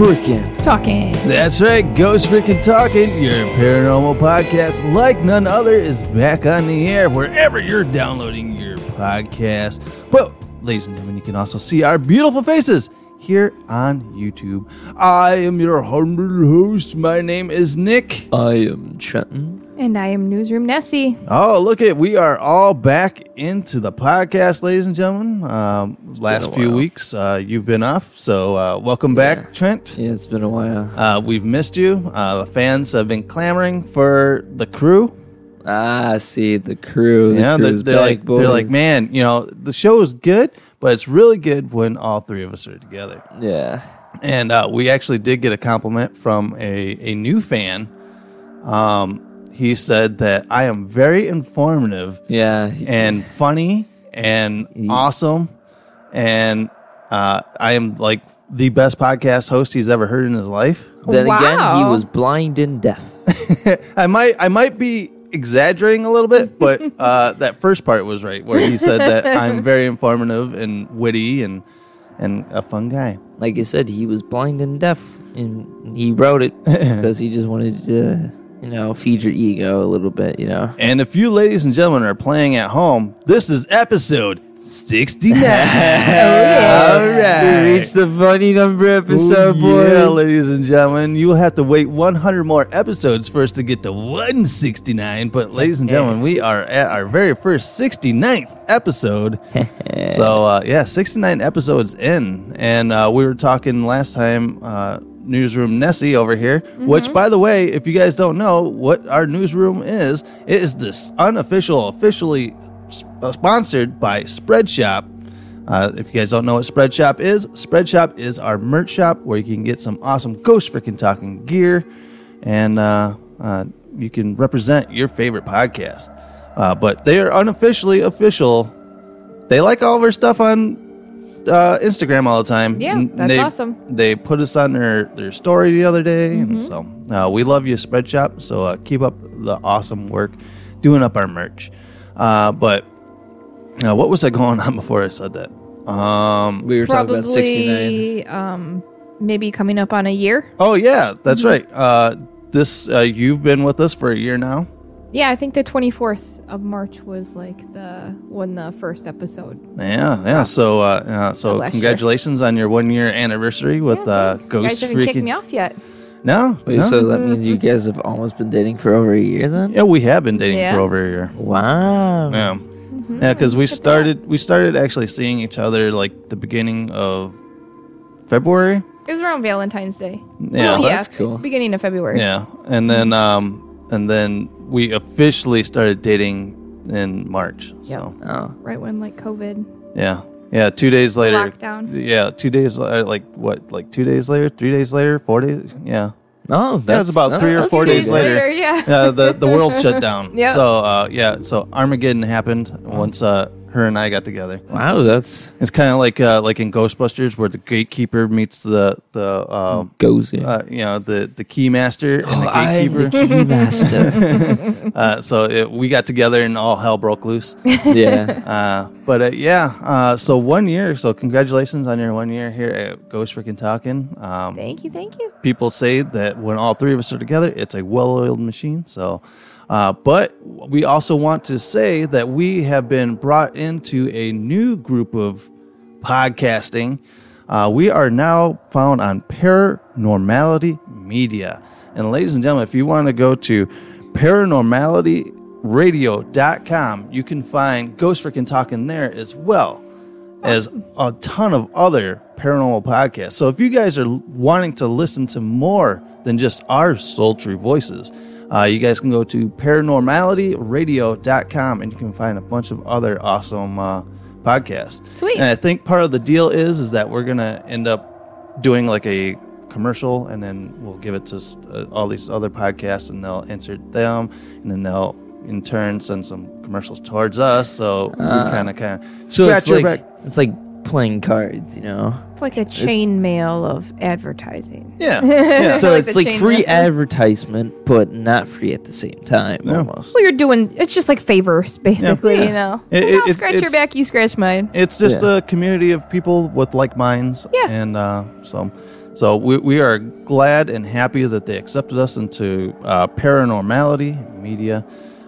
Freaking. 0.00 0.56
Talking. 0.62 1.12
That's 1.28 1.60
right, 1.60 1.82
Ghost 1.94 2.28
Freaking 2.28 2.64
Talking, 2.64 3.22
your 3.22 3.34
paranormal 3.58 4.16
podcast 4.16 4.94
like 4.94 5.20
none 5.20 5.46
other 5.46 5.74
is 5.74 6.02
back 6.04 6.46
on 6.46 6.66
the 6.66 6.88
air 6.88 7.10
wherever 7.10 7.60
you're 7.60 7.84
downloading 7.84 8.56
your 8.56 8.78
podcast. 8.78 9.82
But, 10.10 10.32
ladies 10.62 10.86
and 10.86 10.96
gentlemen, 10.96 11.16
you 11.16 11.22
can 11.22 11.36
also 11.36 11.58
see 11.58 11.82
our 11.82 11.98
beautiful 11.98 12.42
faces 12.42 12.88
here 13.18 13.52
on 13.68 14.00
YouTube. 14.14 14.70
I 14.96 15.34
am 15.34 15.60
your 15.60 15.82
humble 15.82 16.46
host. 16.46 16.96
My 16.96 17.20
name 17.20 17.50
is 17.50 17.76
Nick. 17.76 18.26
I 18.32 18.54
am 18.54 18.96
Trenton. 18.96 19.59
And 19.80 19.96
I 19.96 20.08
am 20.08 20.28
Newsroom 20.28 20.66
Nessie. 20.66 21.16
Oh, 21.26 21.58
look 21.58 21.80
at 21.80 21.96
we 21.96 22.14
are 22.14 22.36
all 22.36 22.74
back 22.74 23.22
into 23.38 23.80
the 23.80 23.90
podcast, 23.90 24.62
ladies 24.62 24.86
and 24.86 24.94
gentlemen. 24.94 25.50
Um, 25.50 25.96
last 26.18 26.52
few 26.52 26.68
while. 26.68 26.76
weeks, 26.76 27.14
uh, 27.14 27.42
you've 27.42 27.64
been 27.64 27.82
off, 27.82 28.14
so 28.18 28.58
uh, 28.58 28.78
welcome 28.78 29.14
back, 29.14 29.54
Trent. 29.54 29.94
Yeah, 29.96 30.10
it's 30.10 30.26
been 30.26 30.42
a 30.42 30.50
while. 30.50 30.90
Uh, 30.94 31.20
we've 31.20 31.46
missed 31.46 31.78
you. 31.78 32.12
Uh, 32.12 32.44
the 32.44 32.46
fans 32.52 32.92
have 32.92 33.08
been 33.08 33.22
clamoring 33.22 33.82
for 33.82 34.44
the 34.54 34.66
crew. 34.66 35.16
Ah, 35.64 36.18
see 36.18 36.58
the 36.58 36.76
crew. 36.76 37.32
The 37.32 37.40
yeah, 37.40 37.56
they're, 37.56 37.78
they're 37.78 37.96
back, 37.96 38.02
like 38.02 38.24
they're 38.26 38.50
like, 38.50 38.68
man, 38.68 39.14
you 39.14 39.22
know, 39.22 39.46
the 39.46 39.72
show 39.72 40.02
is 40.02 40.12
good, 40.12 40.50
but 40.80 40.92
it's 40.92 41.08
really 41.08 41.38
good 41.38 41.72
when 41.72 41.96
all 41.96 42.20
three 42.20 42.42
of 42.42 42.52
us 42.52 42.66
are 42.66 42.76
together. 42.76 43.22
Yeah. 43.40 43.80
And 44.20 44.52
uh, 44.52 44.68
we 44.70 44.90
actually 44.90 45.20
did 45.20 45.40
get 45.40 45.54
a 45.54 45.56
compliment 45.56 46.18
from 46.18 46.54
a, 46.58 46.98
a 47.00 47.14
new 47.14 47.40
fan. 47.40 47.90
Um, 48.62 49.26
he 49.60 49.74
said 49.74 50.18
that 50.18 50.46
I 50.50 50.64
am 50.64 50.88
very 50.88 51.28
informative 51.28 52.18
Yeah. 52.28 52.72
and 52.86 53.22
funny 53.24 53.84
and 54.12 54.66
awesome, 54.88 55.48
and 56.12 56.70
uh, 57.10 57.42
I 57.60 57.72
am 57.72 57.94
like 57.94 58.22
the 58.50 58.70
best 58.70 58.98
podcast 58.98 59.48
host 59.50 59.74
he's 59.74 59.88
ever 59.88 60.06
heard 60.06 60.26
in 60.26 60.34
his 60.34 60.48
life. 60.48 60.88
Then 61.06 61.26
again, 61.26 61.76
he 61.78 61.84
was 61.84 62.04
blind 62.04 62.58
and 62.58 62.80
deaf. 62.82 63.04
I 63.96 64.06
might 64.06 64.34
I 64.38 64.48
might 64.48 64.78
be 64.78 65.10
exaggerating 65.32 66.04
a 66.06 66.10
little 66.10 66.28
bit, 66.28 66.58
but 66.58 66.80
uh, 66.98 67.32
that 67.34 67.60
first 67.60 67.84
part 67.84 68.04
was 68.04 68.24
right 68.24 68.44
where 68.44 68.58
he 68.58 68.76
said 68.78 68.98
that 68.98 69.26
I'm 69.42 69.62
very 69.62 69.86
informative 69.86 70.54
and 70.54 70.90
witty 70.90 71.42
and 71.42 71.62
and 72.18 72.44
a 72.50 72.62
fun 72.62 72.88
guy. 72.88 73.18
Like 73.38 73.56
I 73.58 73.62
said, 73.62 73.88
he 73.88 74.04
was 74.06 74.22
blind 74.22 74.60
and 74.60 74.80
deaf, 74.80 75.00
and 75.36 75.96
he 75.96 76.12
wrote 76.12 76.42
it 76.42 76.52
because 76.64 77.18
he 77.18 77.30
just 77.32 77.48
wanted 77.48 77.82
to, 77.86 78.30
you 78.62 78.68
know, 78.68 78.94
feed 78.94 79.22
your 79.22 79.32
ego 79.32 79.82
a 79.82 79.86
little 79.86 80.10
bit. 80.10 80.38
You 80.38 80.46
know. 80.46 80.74
And 80.78 81.00
if 81.00 81.16
you 81.16 81.30
ladies 81.30 81.64
and 81.64 81.74
gentlemen 81.74 82.02
are 82.04 82.14
playing 82.14 82.56
at 82.56 82.70
home, 82.70 83.14
this 83.26 83.50
is 83.50 83.66
episode 83.70 84.40
69. 84.62 85.42
All 85.42 85.48
right. 87.08 87.64
We 87.64 87.72
reached 87.72 87.94
the 87.94 88.06
funny 88.18 88.52
number 88.52 88.88
episode, 88.88 89.56
Ooh, 89.56 89.60
boys. 89.60 89.90
Yeah, 89.90 90.06
ladies 90.06 90.48
and 90.48 90.64
gentlemen, 90.64 91.16
you 91.16 91.28
will 91.28 91.36
have 91.36 91.54
to 91.54 91.62
wait 91.62 91.88
100 91.88 92.44
more 92.44 92.68
episodes 92.70 93.28
for 93.28 93.42
us 93.42 93.52
to 93.52 93.62
get 93.62 93.82
to 93.84 93.92
169. 93.92 95.30
But, 95.30 95.52
ladies 95.52 95.80
and 95.80 95.88
gentlemen, 95.88 96.20
we 96.20 96.40
are 96.40 96.62
at 96.64 96.88
our 96.88 97.06
very 97.06 97.34
first 97.34 97.80
69th 97.80 98.64
episode. 98.68 99.38
so, 100.14 100.44
uh, 100.44 100.62
yeah, 100.64 100.84
69 100.84 101.40
episodes 101.40 101.94
in. 101.94 102.54
And 102.56 102.92
uh, 102.92 103.10
we 103.12 103.24
were 103.24 103.34
talking 103.34 103.86
last 103.86 104.12
time, 104.12 104.62
uh, 104.62 105.00
Newsroom 105.22 105.78
Nessie 105.78 106.16
over 106.16 106.34
here, 106.36 106.60
which, 106.78 107.12
by 107.12 107.28
the 107.28 107.38
way, 107.38 107.66
if 107.68 107.86
you 107.86 107.92
guys 107.92 108.16
don't 108.16 108.38
know 108.38 108.62
what 108.62 109.06
our 109.08 109.26
newsroom 109.26 109.82
is, 109.82 110.22
it 110.46 110.62
is 110.62 110.74
this 110.76 111.12
unofficial, 111.18 111.88
officially 111.88 112.54
s- 112.88 113.04
uh, 113.22 113.32
sponsored 113.32 114.00
by 114.00 114.24
Spreadshop. 114.24 115.04
Uh, 115.68 115.92
if 115.96 116.06
you 116.08 116.20
guys 116.20 116.30
don't 116.30 116.44
know 116.44 116.54
what 116.54 116.64
Spreadshop 116.64 117.20
is, 117.20 117.46
Spreadshop 117.48 118.18
is 118.18 118.38
our 118.38 118.58
merch 118.58 118.90
shop 118.90 119.20
where 119.22 119.38
you 119.38 119.54
can 119.54 119.62
get 119.62 119.80
some 119.80 119.98
awesome 120.02 120.34
ghost 120.34 120.72
freaking 120.72 120.98
talking 120.98 121.44
gear, 121.46 121.84
and 122.42 122.78
uh, 122.78 123.14
uh, 123.38 123.64
you 123.96 124.10
can 124.10 124.34
represent 124.36 124.90
your 124.92 125.06
favorite 125.06 125.44
podcast. 125.44 126.08
Uh, 126.56 126.74
but 126.74 127.04
they 127.04 127.20
are 127.20 127.30
unofficially 127.32 128.00
official. 128.00 128.74
They 129.48 129.60
like 129.60 129.82
all 129.82 129.96
of 129.96 130.02
our 130.02 130.12
stuff 130.12 130.40
on 130.40 130.89
uh, 131.48 131.78
Instagram 131.80 132.26
all 132.26 132.42
the 132.42 132.48
time. 132.48 132.80
Yeah, 132.80 132.96
And 132.98 133.16
that's 133.16 133.28
they, 133.28 133.38
awesome. 133.38 133.76
They 133.88 134.14
put 134.16 134.40
us 134.40 134.56
on 134.56 134.72
their, 134.72 135.04
their 135.16 135.32
story 135.32 135.72
the 135.72 135.84
other 135.84 136.02
day, 136.02 136.30
Mm-hmm. 136.36 136.52
and 136.52 136.64
so 136.64 136.86
uh, 137.14 137.28
we 137.30 137.44
love 137.44 137.66
you, 137.66 137.76
Spreadshop. 137.76 138.42
So 138.42 138.64
uh, 138.66 138.76
keep 138.84 139.02
up 139.02 139.14
the 139.20 139.58
awesome 139.64 140.06
work 140.08 140.32
doing 140.80 141.02
up 141.02 141.16
our 141.16 141.26
merch. 141.28 141.70
Uh, 142.16 142.52
but 142.52 142.84
uh, 143.86 143.94
what 143.94 144.08
was 144.10 144.24
I 144.24 144.30
going 144.30 144.60
on 144.60 144.74
before 144.82 145.02
I 145.04 145.08
said 145.08 145.32
that? 145.34 145.50
Um, 145.90 146.62
We 146.66 146.78
were 146.78 146.86
talking 146.86 147.10
about 147.14 147.24
sixty 147.24 148.22
nine. 148.22 148.28
Um, 148.28 148.82
maybe 149.20 149.50
coming 149.50 149.78
up 149.78 149.92
on 149.92 150.06
a 150.06 150.12
year. 150.12 150.46
oh 150.58 150.74
yeah, 150.74 151.14
that's 151.22 151.40
Mm-hmm. 151.42 151.48
right. 151.48 151.72
Uh, 151.72 152.16
this 152.50 152.88
uh, 152.88 153.00
you've 153.00 153.42
been 153.42 153.64
with 153.64 153.80
us 153.80 153.94
for 153.94 154.10
a 154.12 154.16
year 154.16 154.36
now. 154.36 154.66
Yeah, 155.12 155.30
I 155.30 155.36
think 155.36 155.54
the 155.54 155.64
24th 155.64 156.40
of 156.48 156.60
March 156.62 157.00
was 157.02 157.34
like 157.34 157.58
the 157.72 158.14
when 158.28 158.54
the 158.54 158.70
first 158.72 159.06
episode. 159.08 159.58
Yeah, 159.76 160.22
yeah. 160.24 160.42
So, 160.44 160.80
uh, 160.80 160.84
uh, 160.84 161.32
so 161.34 161.56
last 161.56 161.74
year. 161.74 161.80
congratulations 161.80 162.42
on 162.42 162.56
your 162.56 162.68
one 162.68 162.90
year 162.90 163.08
anniversary 163.08 163.80
with 163.80 163.98
Yeah, 163.98 164.04
uh, 164.12 164.36
thanks. 164.36 164.48
Ghost 164.48 164.62
you 164.62 164.68
guys 164.68 164.80
haven't 164.80 165.04
kicked 165.04 165.24
me 165.24 165.32
off 165.32 165.52
yet. 165.52 165.76
No, 166.22 166.58
Wait, 166.66 166.76
no. 166.78 166.82
so 166.84 167.06
that 167.06 167.18
means 167.20 167.46
you 167.46 167.56
guys 167.56 167.86
have 167.86 167.98
almost 168.00 168.36
been 168.36 168.50
dating 168.50 168.76
for 168.76 168.92
over 168.94 169.14
a 169.14 169.20
year 169.20 169.48
then? 169.48 169.72
yeah, 169.72 169.82
we 169.82 170.02
have 170.02 170.22
been 170.22 170.36
dating 170.38 170.58
Yeah. 170.58 170.74
for 170.74 170.80
over 170.80 171.04
a 171.04 171.08
year. 171.08 171.32
Wow. 171.34 172.30
Yeah, 172.30 172.58
yeah, 173.20 173.32
because 173.34 173.56
we 173.56 173.66
started 173.66 174.26
we 174.28 174.36
started 174.38 174.76
actually 174.76 175.06
seeing 175.08 175.40
each 175.40 175.58
other 175.58 175.90
like 175.92 176.28
the 176.28 176.36
beginning 176.36 176.90
of 176.90 177.34
February. 178.28 178.82
It 179.08 179.12
was 179.12 179.20
around 179.22 179.42
Valentine's 179.42 179.98
Day. 179.98 180.20
Yeah, 180.38 180.78
Well, 180.78 180.82
that's 180.82 181.08
cool. 181.08 181.38
Beginning 181.38 181.74
of 181.74 181.80
February. 181.80 182.18
Yeah, 182.18 182.44
and 182.66 182.88
then 182.88 183.12
um, 183.12 183.86
and 183.90 184.08
then 184.08 184.48
we 184.70 184.92
officially 184.92 185.62
started 185.64 186.00
dating 186.02 186.56
in 186.88 187.30
March. 187.30 187.74
So 187.84 188.14
Oh. 188.24 188.54
Right 188.62 188.80
when 188.80 189.00
like 189.00 189.16
COVID. 189.16 189.64
yeah, 189.94 190.22
yeah. 190.52 190.70
Two 190.70 190.90
days 190.90 191.16
later, 191.16 191.36
Lockdown. 191.36 191.90
Yeah, 191.92 192.30
two 192.30 192.50
days 192.50 192.78
uh, 192.78 193.04
like 193.06 193.24
what? 193.34 193.70
Like 193.72 193.90
two 193.92 194.04
days 194.04 194.28
later, 194.30 194.48
three 194.48 194.70
days 194.70 194.92
later, 194.92 195.18
four 195.18 195.40
days. 195.42 195.74
Yeah, 195.84 196.10
Oh, 196.48 196.78
that's 196.78 196.88
yeah. 196.88 197.00
It's 197.00 197.10
about 197.10 197.40
three 197.40 197.54
or 197.54 197.66
four 197.68 197.84
Two 197.84 197.92
days 197.92 198.08
later. 198.10 198.50
yeah. 198.50 198.82
uh, 198.86 199.10
the 199.10 199.32
the 199.32 199.46
world 199.46 199.76
shut 199.82 200.00
down. 200.00 200.36
Yeah. 200.36 200.54
So 200.54 200.64
uh, 200.78 201.08
yeah, 201.10 201.40
so 201.42 201.68
Armageddon 201.72 202.22
happened 202.22 202.70
once 202.82 203.22
uh, 203.22 203.50
Her 203.72 203.86
and 203.86 203.98
I 203.98 204.10
got 204.10 204.24
together. 204.24 204.60
Wow, 204.68 205.02
that's 205.02 205.52
It's 205.60 205.70
kind 205.70 205.90
of 205.90 205.98
like 205.98 206.18
uh, 206.20 206.42
like 206.42 206.58
in 206.60 206.72
Ghostbusters, 206.72 207.36
where 207.38 207.48
the 207.48 207.58
gatekeeper 207.58 208.26
meets 208.28 208.62
the 208.62 208.96
the 209.12 209.46
uh, 209.48 209.82
goes 209.98 210.32
in. 210.32 210.44
uh, 210.44 210.64
you 210.68 210.78
know 210.78 210.98
the 210.98 211.30
the 211.34 211.44
key 211.44 211.68
master 211.68 212.16
and 212.20 212.26
Oh, 212.28 212.40
the 212.42 212.48
I 212.50 212.72
am 212.72 212.92
gatekeeper. 212.92 213.10
the 213.10 213.26
key 213.28 213.44
master. 213.44 214.92
uh, 214.94 215.20
so 215.20 215.44
it, 215.44 215.70
we 215.70 215.88
got 215.88 216.06
together 216.06 216.42
and 216.42 216.58
all 216.58 216.76
hell 216.76 216.98
broke 216.98 217.24
loose. 217.24 217.56
yeah. 217.64 218.42
Uh, 218.46 218.88
but 219.06 219.22
uh, 219.22 219.30
yeah, 219.32 219.74
uh, 219.82 220.16
so 220.16 220.36
one 220.36 220.66
year. 220.68 220.96
So 220.96 221.14
congratulations 221.14 221.86
on 221.86 221.98
your 221.98 222.12
one 222.12 222.28
year 222.30 222.50
here 222.50 222.70
at 222.70 223.08
Ghost 223.08 223.34
Freaking 223.34 223.56
Talking. 223.56 224.14
Um, 224.18 224.54
Thank 224.56 224.84
you, 224.84 224.90
thank 224.90 225.18
you. 225.20 225.32
people 225.42 225.70
say 225.70 226.02
that 226.02 226.38
when 226.38 226.56
all 226.58 226.74
three 226.74 226.92
of 226.92 226.98
us 226.98 227.12
are 227.12 227.18
together, 227.18 227.52
it's 227.56 227.74
a 227.74 227.82
well-oiled 227.84 228.40
machine. 228.40 228.84
So, 228.86 229.22
uh, 229.70 229.92
but 229.92 230.36
we 230.44 230.84
also 230.84 231.14
want 231.14 231.44
to 231.44 231.60
say 231.60 232.04
that 232.04 232.28
we 232.28 232.64
have 232.64 232.88
been 232.88 233.14
brought 233.14 233.54
into 233.54 234.10
a 234.10 234.32
new 234.32 234.76
group 234.76 235.14
of 235.14 235.48
podcasting. 236.00 236.98
Uh, 237.48 237.70
we 237.72 237.88
are 237.88 238.10
now 238.10 238.58
found 238.72 239.00
on 239.00 239.20
Paranormality 239.22 240.84
Media, 240.88 241.62
and 241.94 242.10
ladies 242.10 242.34
and 242.34 242.42
gentlemen, 242.42 242.64
if 242.64 242.74
you 242.74 242.84
want 242.84 243.06
to 243.06 243.12
go 243.12 243.36
to 243.36 243.66
paranormalityradio.com, 244.12 247.12
you 247.12 247.22
can 247.22 247.40
find 247.40 247.96
Ghost 247.96 248.24
Freaking 248.24 248.48
Talking 248.48 248.88
there 248.88 249.12
as 249.12 249.36
well 249.36 249.84
as 250.42 250.68
a 250.96 251.12
ton 251.20 251.54
of 251.54 251.72
other 251.76 252.20
paranormal 252.36 252.82
podcasts. 252.82 253.34
So 253.34 253.48
if 253.48 253.60
you 253.60 253.70
guys 253.70 253.98
are 253.98 254.08
wanting 254.08 254.72
to 254.74 254.88
listen 254.88 255.26
to 255.28 255.40
more 255.40 256.02
than 256.24 256.38
just 256.38 256.64
our 256.68 256.96
sultry 256.96 257.54
voices, 257.54 258.10
uh, 258.52 258.64
you 258.64 258.78
guys 258.78 259.00
can 259.00 259.10
go 259.10 259.24
to 259.24 259.48
paranormalityradio.com 259.48 261.82
and 261.82 261.92
you 261.92 261.98
can 261.98 262.12
find 262.12 262.38
a 262.38 262.40
bunch 262.40 262.70
of 262.70 262.86
other 262.86 263.20
awesome 263.22 263.78
uh, 263.78 264.02
podcasts. 264.42 265.06
Sweet. 265.16 265.36
And 265.36 265.44
I 265.44 265.54
think 265.54 265.84
part 265.84 266.02
of 266.02 266.10
the 266.10 266.18
deal 266.18 266.48
is 266.48 266.80
is 266.80 266.90
that 266.92 267.08
we're 267.08 267.24
gonna 267.24 267.62
end 267.66 267.86
up 267.86 268.62
doing 268.62 268.86
like 268.86 269.06
a 269.06 269.36
commercial 269.68 270.26
and 270.26 270.42
then 270.42 270.74
we'll 270.82 270.98
give 270.98 271.14
it 271.14 271.26
to 271.26 271.36
uh, 271.70 271.84
all 271.92 272.08
these 272.08 272.28
other 272.28 272.50
podcasts 272.50 273.10
and 273.10 273.24
they'll 273.24 273.42
insert 273.42 273.92
them 273.92 274.30
and 274.62 274.70
then 274.70 274.82
they'll 274.82 275.14
in 275.46 275.62
turn 275.62 276.00
send 276.00 276.26
some 276.26 276.62
commercials 276.62 277.00
towards 277.00 277.38
us 277.38 277.70
so 277.70 278.08
we 278.08 278.16
kind 278.24 278.68
of 278.68 278.76
kind 278.76 279.02
of 279.02 279.32
So 279.32 279.48
it's 279.48 279.68
like 279.68 280.04
it's 280.24 280.36
like 280.36 280.52
playing 280.84 281.20
cards, 281.20 281.76
you 281.76 281.82
know. 281.82 282.14
It's 282.32 282.42
like 282.42 282.56
a 282.56 282.64
chain 282.64 283.20
mail 283.22 283.64
of 283.64 283.92
advertising. 284.00 284.96
Yeah. 284.98 285.20
yeah. 285.24 285.76
So 285.76 285.92
Like 285.92 286.06
it's 286.08 286.16
like 286.16 286.34
free 286.38 286.58
mail. 286.58 286.64
advertisement, 286.68 287.86
but 287.86 288.12
not 288.12 288.48
free 288.48 288.72
at 288.72 288.84
the 288.84 288.92
same 288.92 289.20
time. 289.24 289.60
Yeah. 289.64 289.78
Almost. 289.78 290.14
Well, 290.14 290.22
you're 290.22 290.32
doing 290.32 290.74
it's 290.76 290.94
just 290.94 291.08
like 291.08 291.20
favors, 291.20 291.78
basically. 291.78 292.36
Yeah. 292.36 292.42
You 292.44 292.52
know, 292.52 292.82
It- 292.90 293.04
it- 293.04 293.14
I'll 293.14 293.20
it's- 293.20 293.36
scratch 293.36 293.60
your 293.60 293.70
back, 293.70 293.94
you 293.94 294.04
scratch 294.04 294.36
mine. 294.38 294.70
It's 294.74 294.98
just 294.98 295.22
Yeah. 295.22 295.36
a 295.38 295.42
community 295.42 295.92
of 295.92 296.08
people 296.10 296.48
with 296.48 296.74
like 296.74 296.96
minds. 296.96 297.46
Yeah. 297.52 297.68
And 297.68 297.96
uh, 297.96 298.24
so, 298.42 298.70
so 299.14 299.36
we, 299.36 299.58
we 299.58 299.80
are 299.80 299.98
glad 299.98 300.70
and 300.70 300.84
happy 300.86 301.24
that 301.24 301.46
they 301.46 301.56
accepted 301.58 301.98
us 301.98 302.16
into 302.16 302.74
uh, 302.84 303.06
Paranormality 303.08 304.40
Media. 304.40 304.84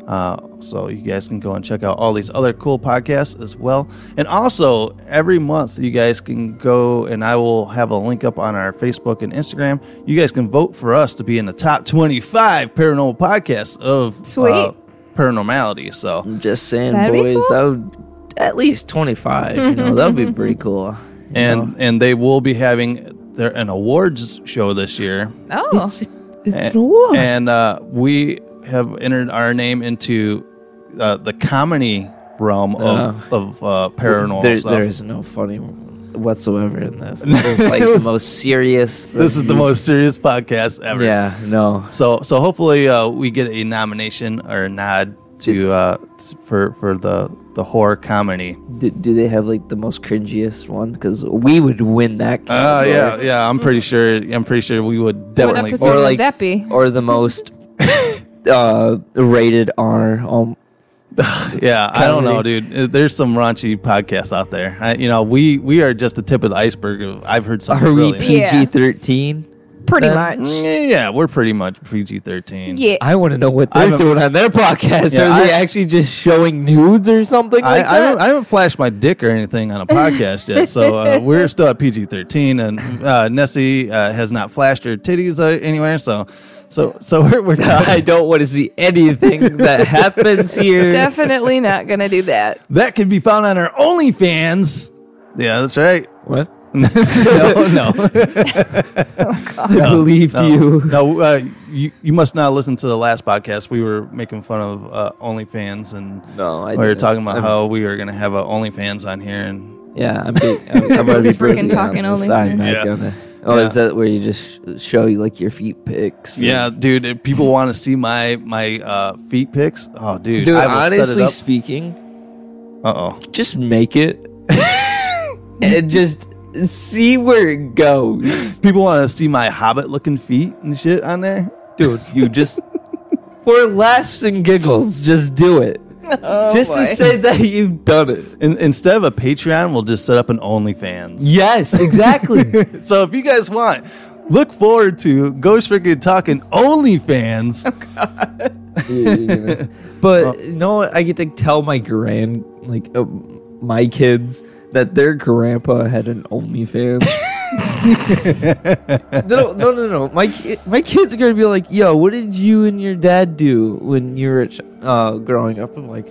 Uh, 0.06 0.36
so 0.60 0.88
you 0.88 1.00
guys 1.02 1.28
can 1.28 1.38
go 1.40 1.54
and 1.54 1.64
check 1.64 1.82
out 1.84 1.96
all 1.98 2.12
these 2.12 2.28
other 2.30 2.52
cool 2.52 2.78
podcasts 2.78 3.40
as 3.40 3.56
well. 3.56 3.88
And 4.16 4.26
also, 4.26 4.96
every 5.08 5.38
month 5.38 5.78
you 5.78 5.90
guys 5.92 6.20
can 6.20 6.56
go 6.58 7.06
and 7.06 7.24
I 7.24 7.36
will 7.36 7.66
have 7.66 7.90
a 7.90 7.96
link 7.96 8.24
up 8.24 8.38
on 8.38 8.54
our 8.56 8.72
Facebook 8.72 9.22
and 9.22 9.32
Instagram. 9.32 9.80
You 10.06 10.18
guys 10.18 10.32
can 10.32 10.50
vote 10.50 10.74
for 10.74 10.94
us 10.94 11.14
to 11.14 11.24
be 11.24 11.38
in 11.38 11.46
the 11.46 11.52
top 11.52 11.86
25 11.86 12.74
paranormal 12.74 13.16
podcasts 13.16 13.80
of 13.80 14.26
Sweet. 14.26 14.50
uh, 14.52 14.72
paranormality. 15.14 15.94
So 15.94 16.20
I'm 16.24 16.40
just 16.40 16.68
saying, 16.68 16.92
That'd 16.94 17.12
boys, 17.12 17.36
cool. 17.36 17.48
that 17.50 17.62
would 17.62 18.38
at 18.38 18.56
least 18.56 18.88
twenty 18.88 19.14
five. 19.14 19.56
You 19.56 19.74
know, 19.74 19.94
that 19.94 20.06
would 20.06 20.16
be 20.16 20.32
pretty 20.32 20.54
cool. 20.56 20.96
and 21.34 21.72
know? 21.72 21.74
and 21.78 22.00
they 22.02 22.14
will 22.14 22.40
be 22.40 22.54
having 22.54 23.32
their 23.34 23.50
an 23.56 23.68
awards 23.68 24.40
show 24.46 24.72
this 24.72 24.98
year. 24.98 25.32
Oh, 25.50 25.84
it's 25.84 26.02
it's 26.44 26.54
and, 26.56 26.74
an 26.74 26.76
award. 26.76 27.16
and 27.16 27.48
uh, 27.48 27.78
we 27.82 28.40
have 28.66 28.98
entered 28.98 29.30
our 29.30 29.54
name 29.54 29.82
into 29.82 30.44
uh, 30.98 31.16
the 31.16 31.32
comedy 31.32 32.08
realm 32.38 32.76
of, 32.76 33.32
of 33.32 33.62
uh, 33.62 33.90
paranormal 33.96 34.42
There, 34.42 34.56
stuff. 34.56 34.72
there 34.72 34.82
is 34.84 35.02
no 35.02 35.22
funny 35.22 35.56
whatsoever 35.58 36.80
in 36.80 36.98
this. 36.98 37.20
This 37.20 37.60
is 37.60 37.68
like 37.68 37.82
the 37.82 37.98
most 38.02 38.40
serious. 38.40 39.06
this 39.08 39.36
is 39.36 39.44
the 39.44 39.54
most 39.54 39.84
serious 39.84 40.18
podcast 40.18 40.82
ever. 40.82 41.04
Yeah, 41.04 41.38
no. 41.44 41.86
So 41.90 42.20
so 42.22 42.40
hopefully 42.40 42.88
uh, 42.88 43.08
we 43.08 43.30
get 43.30 43.48
a 43.48 43.64
nomination 43.64 44.40
or 44.46 44.64
a 44.64 44.68
nod 44.68 45.16
to 45.40 45.72
uh, 45.72 45.96
for 46.44 46.72
for 46.74 46.96
the 46.98 47.30
the 47.54 47.64
horror 47.64 47.96
comedy. 47.96 48.56
Do, 48.78 48.90
do 48.90 49.14
they 49.14 49.28
have 49.28 49.46
like 49.46 49.68
the 49.68 49.76
most 49.76 50.02
cringiest 50.02 50.68
one? 50.68 50.92
Because 50.92 51.24
we 51.24 51.60
would 51.60 51.80
win 51.80 52.18
that. 52.18 52.40
Uh, 52.48 52.84
yeah, 52.86 53.20
yeah. 53.20 53.48
I'm 53.48 53.58
pretty 53.58 53.80
sure. 53.80 54.16
I'm 54.16 54.44
pretty 54.44 54.62
sure 54.62 54.82
we 54.82 54.98
would 54.98 55.16
what 55.16 55.34
definitely. 55.34 55.70
episode 55.70 55.86
Or 55.88 55.94
would 55.96 56.02
like- 56.04 56.18
that 56.18 56.38
be? 56.38 56.66
Or 56.70 56.90
the 56.90 57.02
most 57.02 57.52
uh, 58.48 58.98
rated 59.14 59.70
R. 59.78 60.18
Um, 60.20 60.56
Yeah, 61.60 61.90
I 61.92 62.06
don't 62.06 62.24
know, 62.24 62.42
dude. 62.42 62.74
Uh, 62.74 62.86
There's 62.86 63.14
some 63.14 63.34
raunchy 63.34 63.76
podcasts 63.76 64.32
out 64.34 64.50
there. 64.50 64.78
I, 64.80 64.94
you 64.94 65.08
know, 65.08 65.22
we 65.22 65.58
we 65.58 65.82
are 65.82 65.92
just 65.92 66.16
the 66.16 66.22
tip 66.22 66.42
of 66.42 66.50
the 66.50 66.56
iceberg. 66.56 67.02
Of, 67.02 67.24
I've 67.24 67.44
heard 67.44 67.62
some. 67.62 67.78
are 67.84 67.92
we 67.92 68.12
really 68.12 68.18
PG 68.18 68.66
thirteen? 68.66 69.48
Pretty 69.86 70.06
then- 70.08 70.16
much. 70.16 70.48
Mm, 70.48 70.88
Yeah, 70.88 71.10
we're 71.10 71.26
pretty 71.26 71.52
much 71.52 71.82
PG-13. 71.82 72.74
Yeah. 72.78 72.96
I 73.00 73.16
want 73.16 73.32
to 73.32 73.38
know 73.38 73.50
what 73.50 73.72
they're 73.72 73.96
doing 73.96 74.16
on 74.22 74.32
their 74.32 74.48
podcast. 74.48 75.12
Yeah, 75.12 75.24
Are 75.36 75.44
they 75.44 75.50
actually 75.50 75.86
just 75.86 76.12
showing 76.12 76.64
nudes 76.64 77.08
or 77.08 77.24
something 77.24 77.62
I, 77.64 77.68
like 77.78 77.86
I, 77.86 77.98
that? 77.98 78.04
haven't, 78.04 78.20
I 78.22 78.26
haven't 78.28 78.44
flashed 78.44 78.78
my 78.78 78.90
dick 78.90 79.24
or 79.24 79.30
anything 79.30 79.72
on 79.72 79.80
a 79.80 79.86
podcast 79.86 80.48
yet, 80.48 80.68
so 80.68 80.94
uh, 80.94 81.18
we're 81.22 81.48
still 81.48 81.66
at 81.66 81.80
PG-13, 81.80 82.64
and 82.64 83.04
uh, 83.04 83.28
Nessie 83.28 83.90
uh, 83.90 84.12
has 84.12 84.30
not 84.30 84.52
flashed 84.52 84.84
her 84.84 84.96
titties 84.96 85.40
uh, 85.40 85.46
anywhere. 85.60 85.98
So, 85.98 86.28
so, 86.72 86.96
so 87.00 87.20
we're, 87.22 87.42
we're 87.42 87.56
I 87.62 88.00
don't 88.00 88.28
want 88.28 88.40
to 88.40 88.46
see 88.46 88.70
anything 88.78 89.58
that 89.58 89.86
happens 89.86 90.54
here. 90.54 90.90
Definitely 90.92 91.60
not 91.60 91.86
gonna 91.86 92.08
do 92.08 92.22
that. 92.22 92.60
that 92.70 92.94
can 92.94 93.08
be 93.08 93.20
found 93.20 93.46
on 93.46 93.58
our 93.58 93.70
OnlyFans. 93.74 94.90
Yeah, 95.36 95.60
that's 95.60 95.76
right. 95.76 96.06
What? 96.24 96.50
no, 96.74 96.88
no. 96.88 97.92
I 99.58 99.88
believed 99.90 100.32
no, 100.34 100.46
you. 100.46 100.80
No, 100.86 101.20
uh, 101.20 101.40
you 101.68 101.92
you 102.02 102.14
must 102.14 102.34
not 102.34 102.54
listen 102.54 102.76
to 102.76 102.86
the 102.86 102.96
last 102.96 103.26
podcast. 103.26 103.68
We 103.68 103.82
were 103.82 104.06
making 104.06 104.42
fun 104.42 104.60
of 104.62 104.92
uh, 104.92 105.12
OnlyFans, 105.20 105.92
and 105.92 106.22
No, 106.36 106.62
I 106.62 106.74
we 106.76 106.86
were 106.86 106.94
talking 106.94 107.20
about 107.22 107.34
I'm- 107.34 107.42
how 107.44 107.66
we 107.66 107.82
were 107.84 107.96
going 107.96 108.08
to 108.08 108.14
have 108.14 108.32
a 108.32 108.42
OnlyFans 108.42 109.06
on 109.06 109.20
here, 109.20 109.42
and 109.44 109.96
Yeah, 109.98 110.22
I'm, 110.24 110.32
big, 110.32 110.60
I'm, 110.72 110.92
I'm 110.92 111.08
already 111.10 111.32
freaking 111.32 111.70
talking 111.70 112.06
on. 112.06 112.16
OnlyFans. 112.16 113.12
Yeah. 113.14 113.31
Oh, 113.44 113.58
Yeah. 113.58 113.66
is 113.66 113.74
that 113.74 113.96
where 113.96 114.06
you 114.06 114.20
just 114.22 114.78
show 114.80 115.06
you 115.06 115.18
like 115.18 115.40
your 115.40 115.50
feet 115.50 115.84
pics? 115.84 116.40
yeah, 116.40 116.70
dude, 116.70 117.04
if 117.04 117.22
people 117.24 117.50
want 117.50 117.68
to 117.68 117.74
see 117.74 117.96
my 117.96 118.36
my 118.36 118.78
uh, 118.80 119.16
feet 119.28 119.52
pics. 119.52 119.88
Oh, 119.96 120.16
dude, 120.18 120.44
Dude, 120.44 120.54
honestly 120.56 121.04
set 121.04 121.18
it 121.18 121.22
up. 121.24 121.30
speaking, 121.30 122.80
Uh 122.84 122.92
oh, 122.94 123.20
just 123.32 123.56
make 123.58 123.96
it 123.96 124.24
and 125.60 125.90
just 125.90 126.28
see 126.54 127.16
where 127.16 127.48
it 127.50 127.74
goes. 127.74 128.58
people 128.60 128.82
want 128.82 129.02
to 129.02 129.08
see 129.08 129.26
my 129.26 129.48
hobbit 129.50 129.90
looking 129.90 130.18
feet 130.18 130.54
and 130.62 130.78
shit 130.78 131.02
on 131.02 131.20
there. 131.22 131.50
Dude, 131.76 132.00
you 132.14 132.28
just 132.28 132.60
for 133.42 133.66
laughs 133.66 134.22
and 134.22 134.44
giggles, 134.44 135.00
just 135.00 135.34
do 135.34 135.60
it. 135.62 135.80
Just 136.52 136.74
to 136.74 136.86
say 136.86 137.16
that 137.16 137.40
you've 137.40 137.84
done 137.84 138.10
it. 138.10 138.34
In, 138.40 138.56
instead 138.58 138.96
of 138.96 139.04
a 139.04 139.10
Patreon, 139.10 139.72
we'll 139.72 139.82
just 139.82 140.04
set 140.06 140.16
up 140.16 140.30
an 140.30 140.38
OnlyFans. 140.38 141.18
Yes, 141.20 141.78
exactly. 141.78 142.42
So 142.82 143.02
if 143.04 143.14
you 143.14 143.22
guys 143.22 143.48
want, 143.48 143.84
look 144.28 144.52
forward 144.52 144.98
to 145.00 145.32
Ghost 145.34 145.70
Freaking 145.70 146.00
Talking 146.00 146.40
OnlyFans. 146.50 147.62
but 150.00 150.40
you 150.44 150.52
know 150.52 150.76
what? 150.76 150.96
I 150.96 151.02
get 151.02 151.16
to 151.18 151.26
tell 151.26 151.62
my 151.62 151.78
grand, 151.78 152.44
like 152.62 152.90
uh, 152.94 153.04
my 153.04 153.86
kids, 153.86 154.42
that 154.72 154.94
their 154.94 155.14
grandpa 155.14 155.84
had 155.84 156.08
an 156.08 156.24
OnlyFans. 156.24 157.06
no, 159.26 159.52
no, 159.52 159.70
no, 159.72 159.86
no. 159.88 160.08
My 160.10 160.32
my 160.66 160.80
kids 160.82 161.12
are 161.14 161.16
gonna 161.16 161.34
be 161.34 161.44
like, 161.44 161.66
"Yo, 161.70 161.96
what 161.96 162.12
did 162.12 162.34
you 162.34 162.64
and 162.64 162.80
your 162.80 162.94
dad 162.94 163.36
do 163.36 163.74
when 163.82 164.16
you 164.16 164.28
were 164.30 164.48
uh, 164.82 165.16
growing 165.18 165.60
up?" 165.60 165.76
I'm 165.76 165.88
like, 165.88 166.06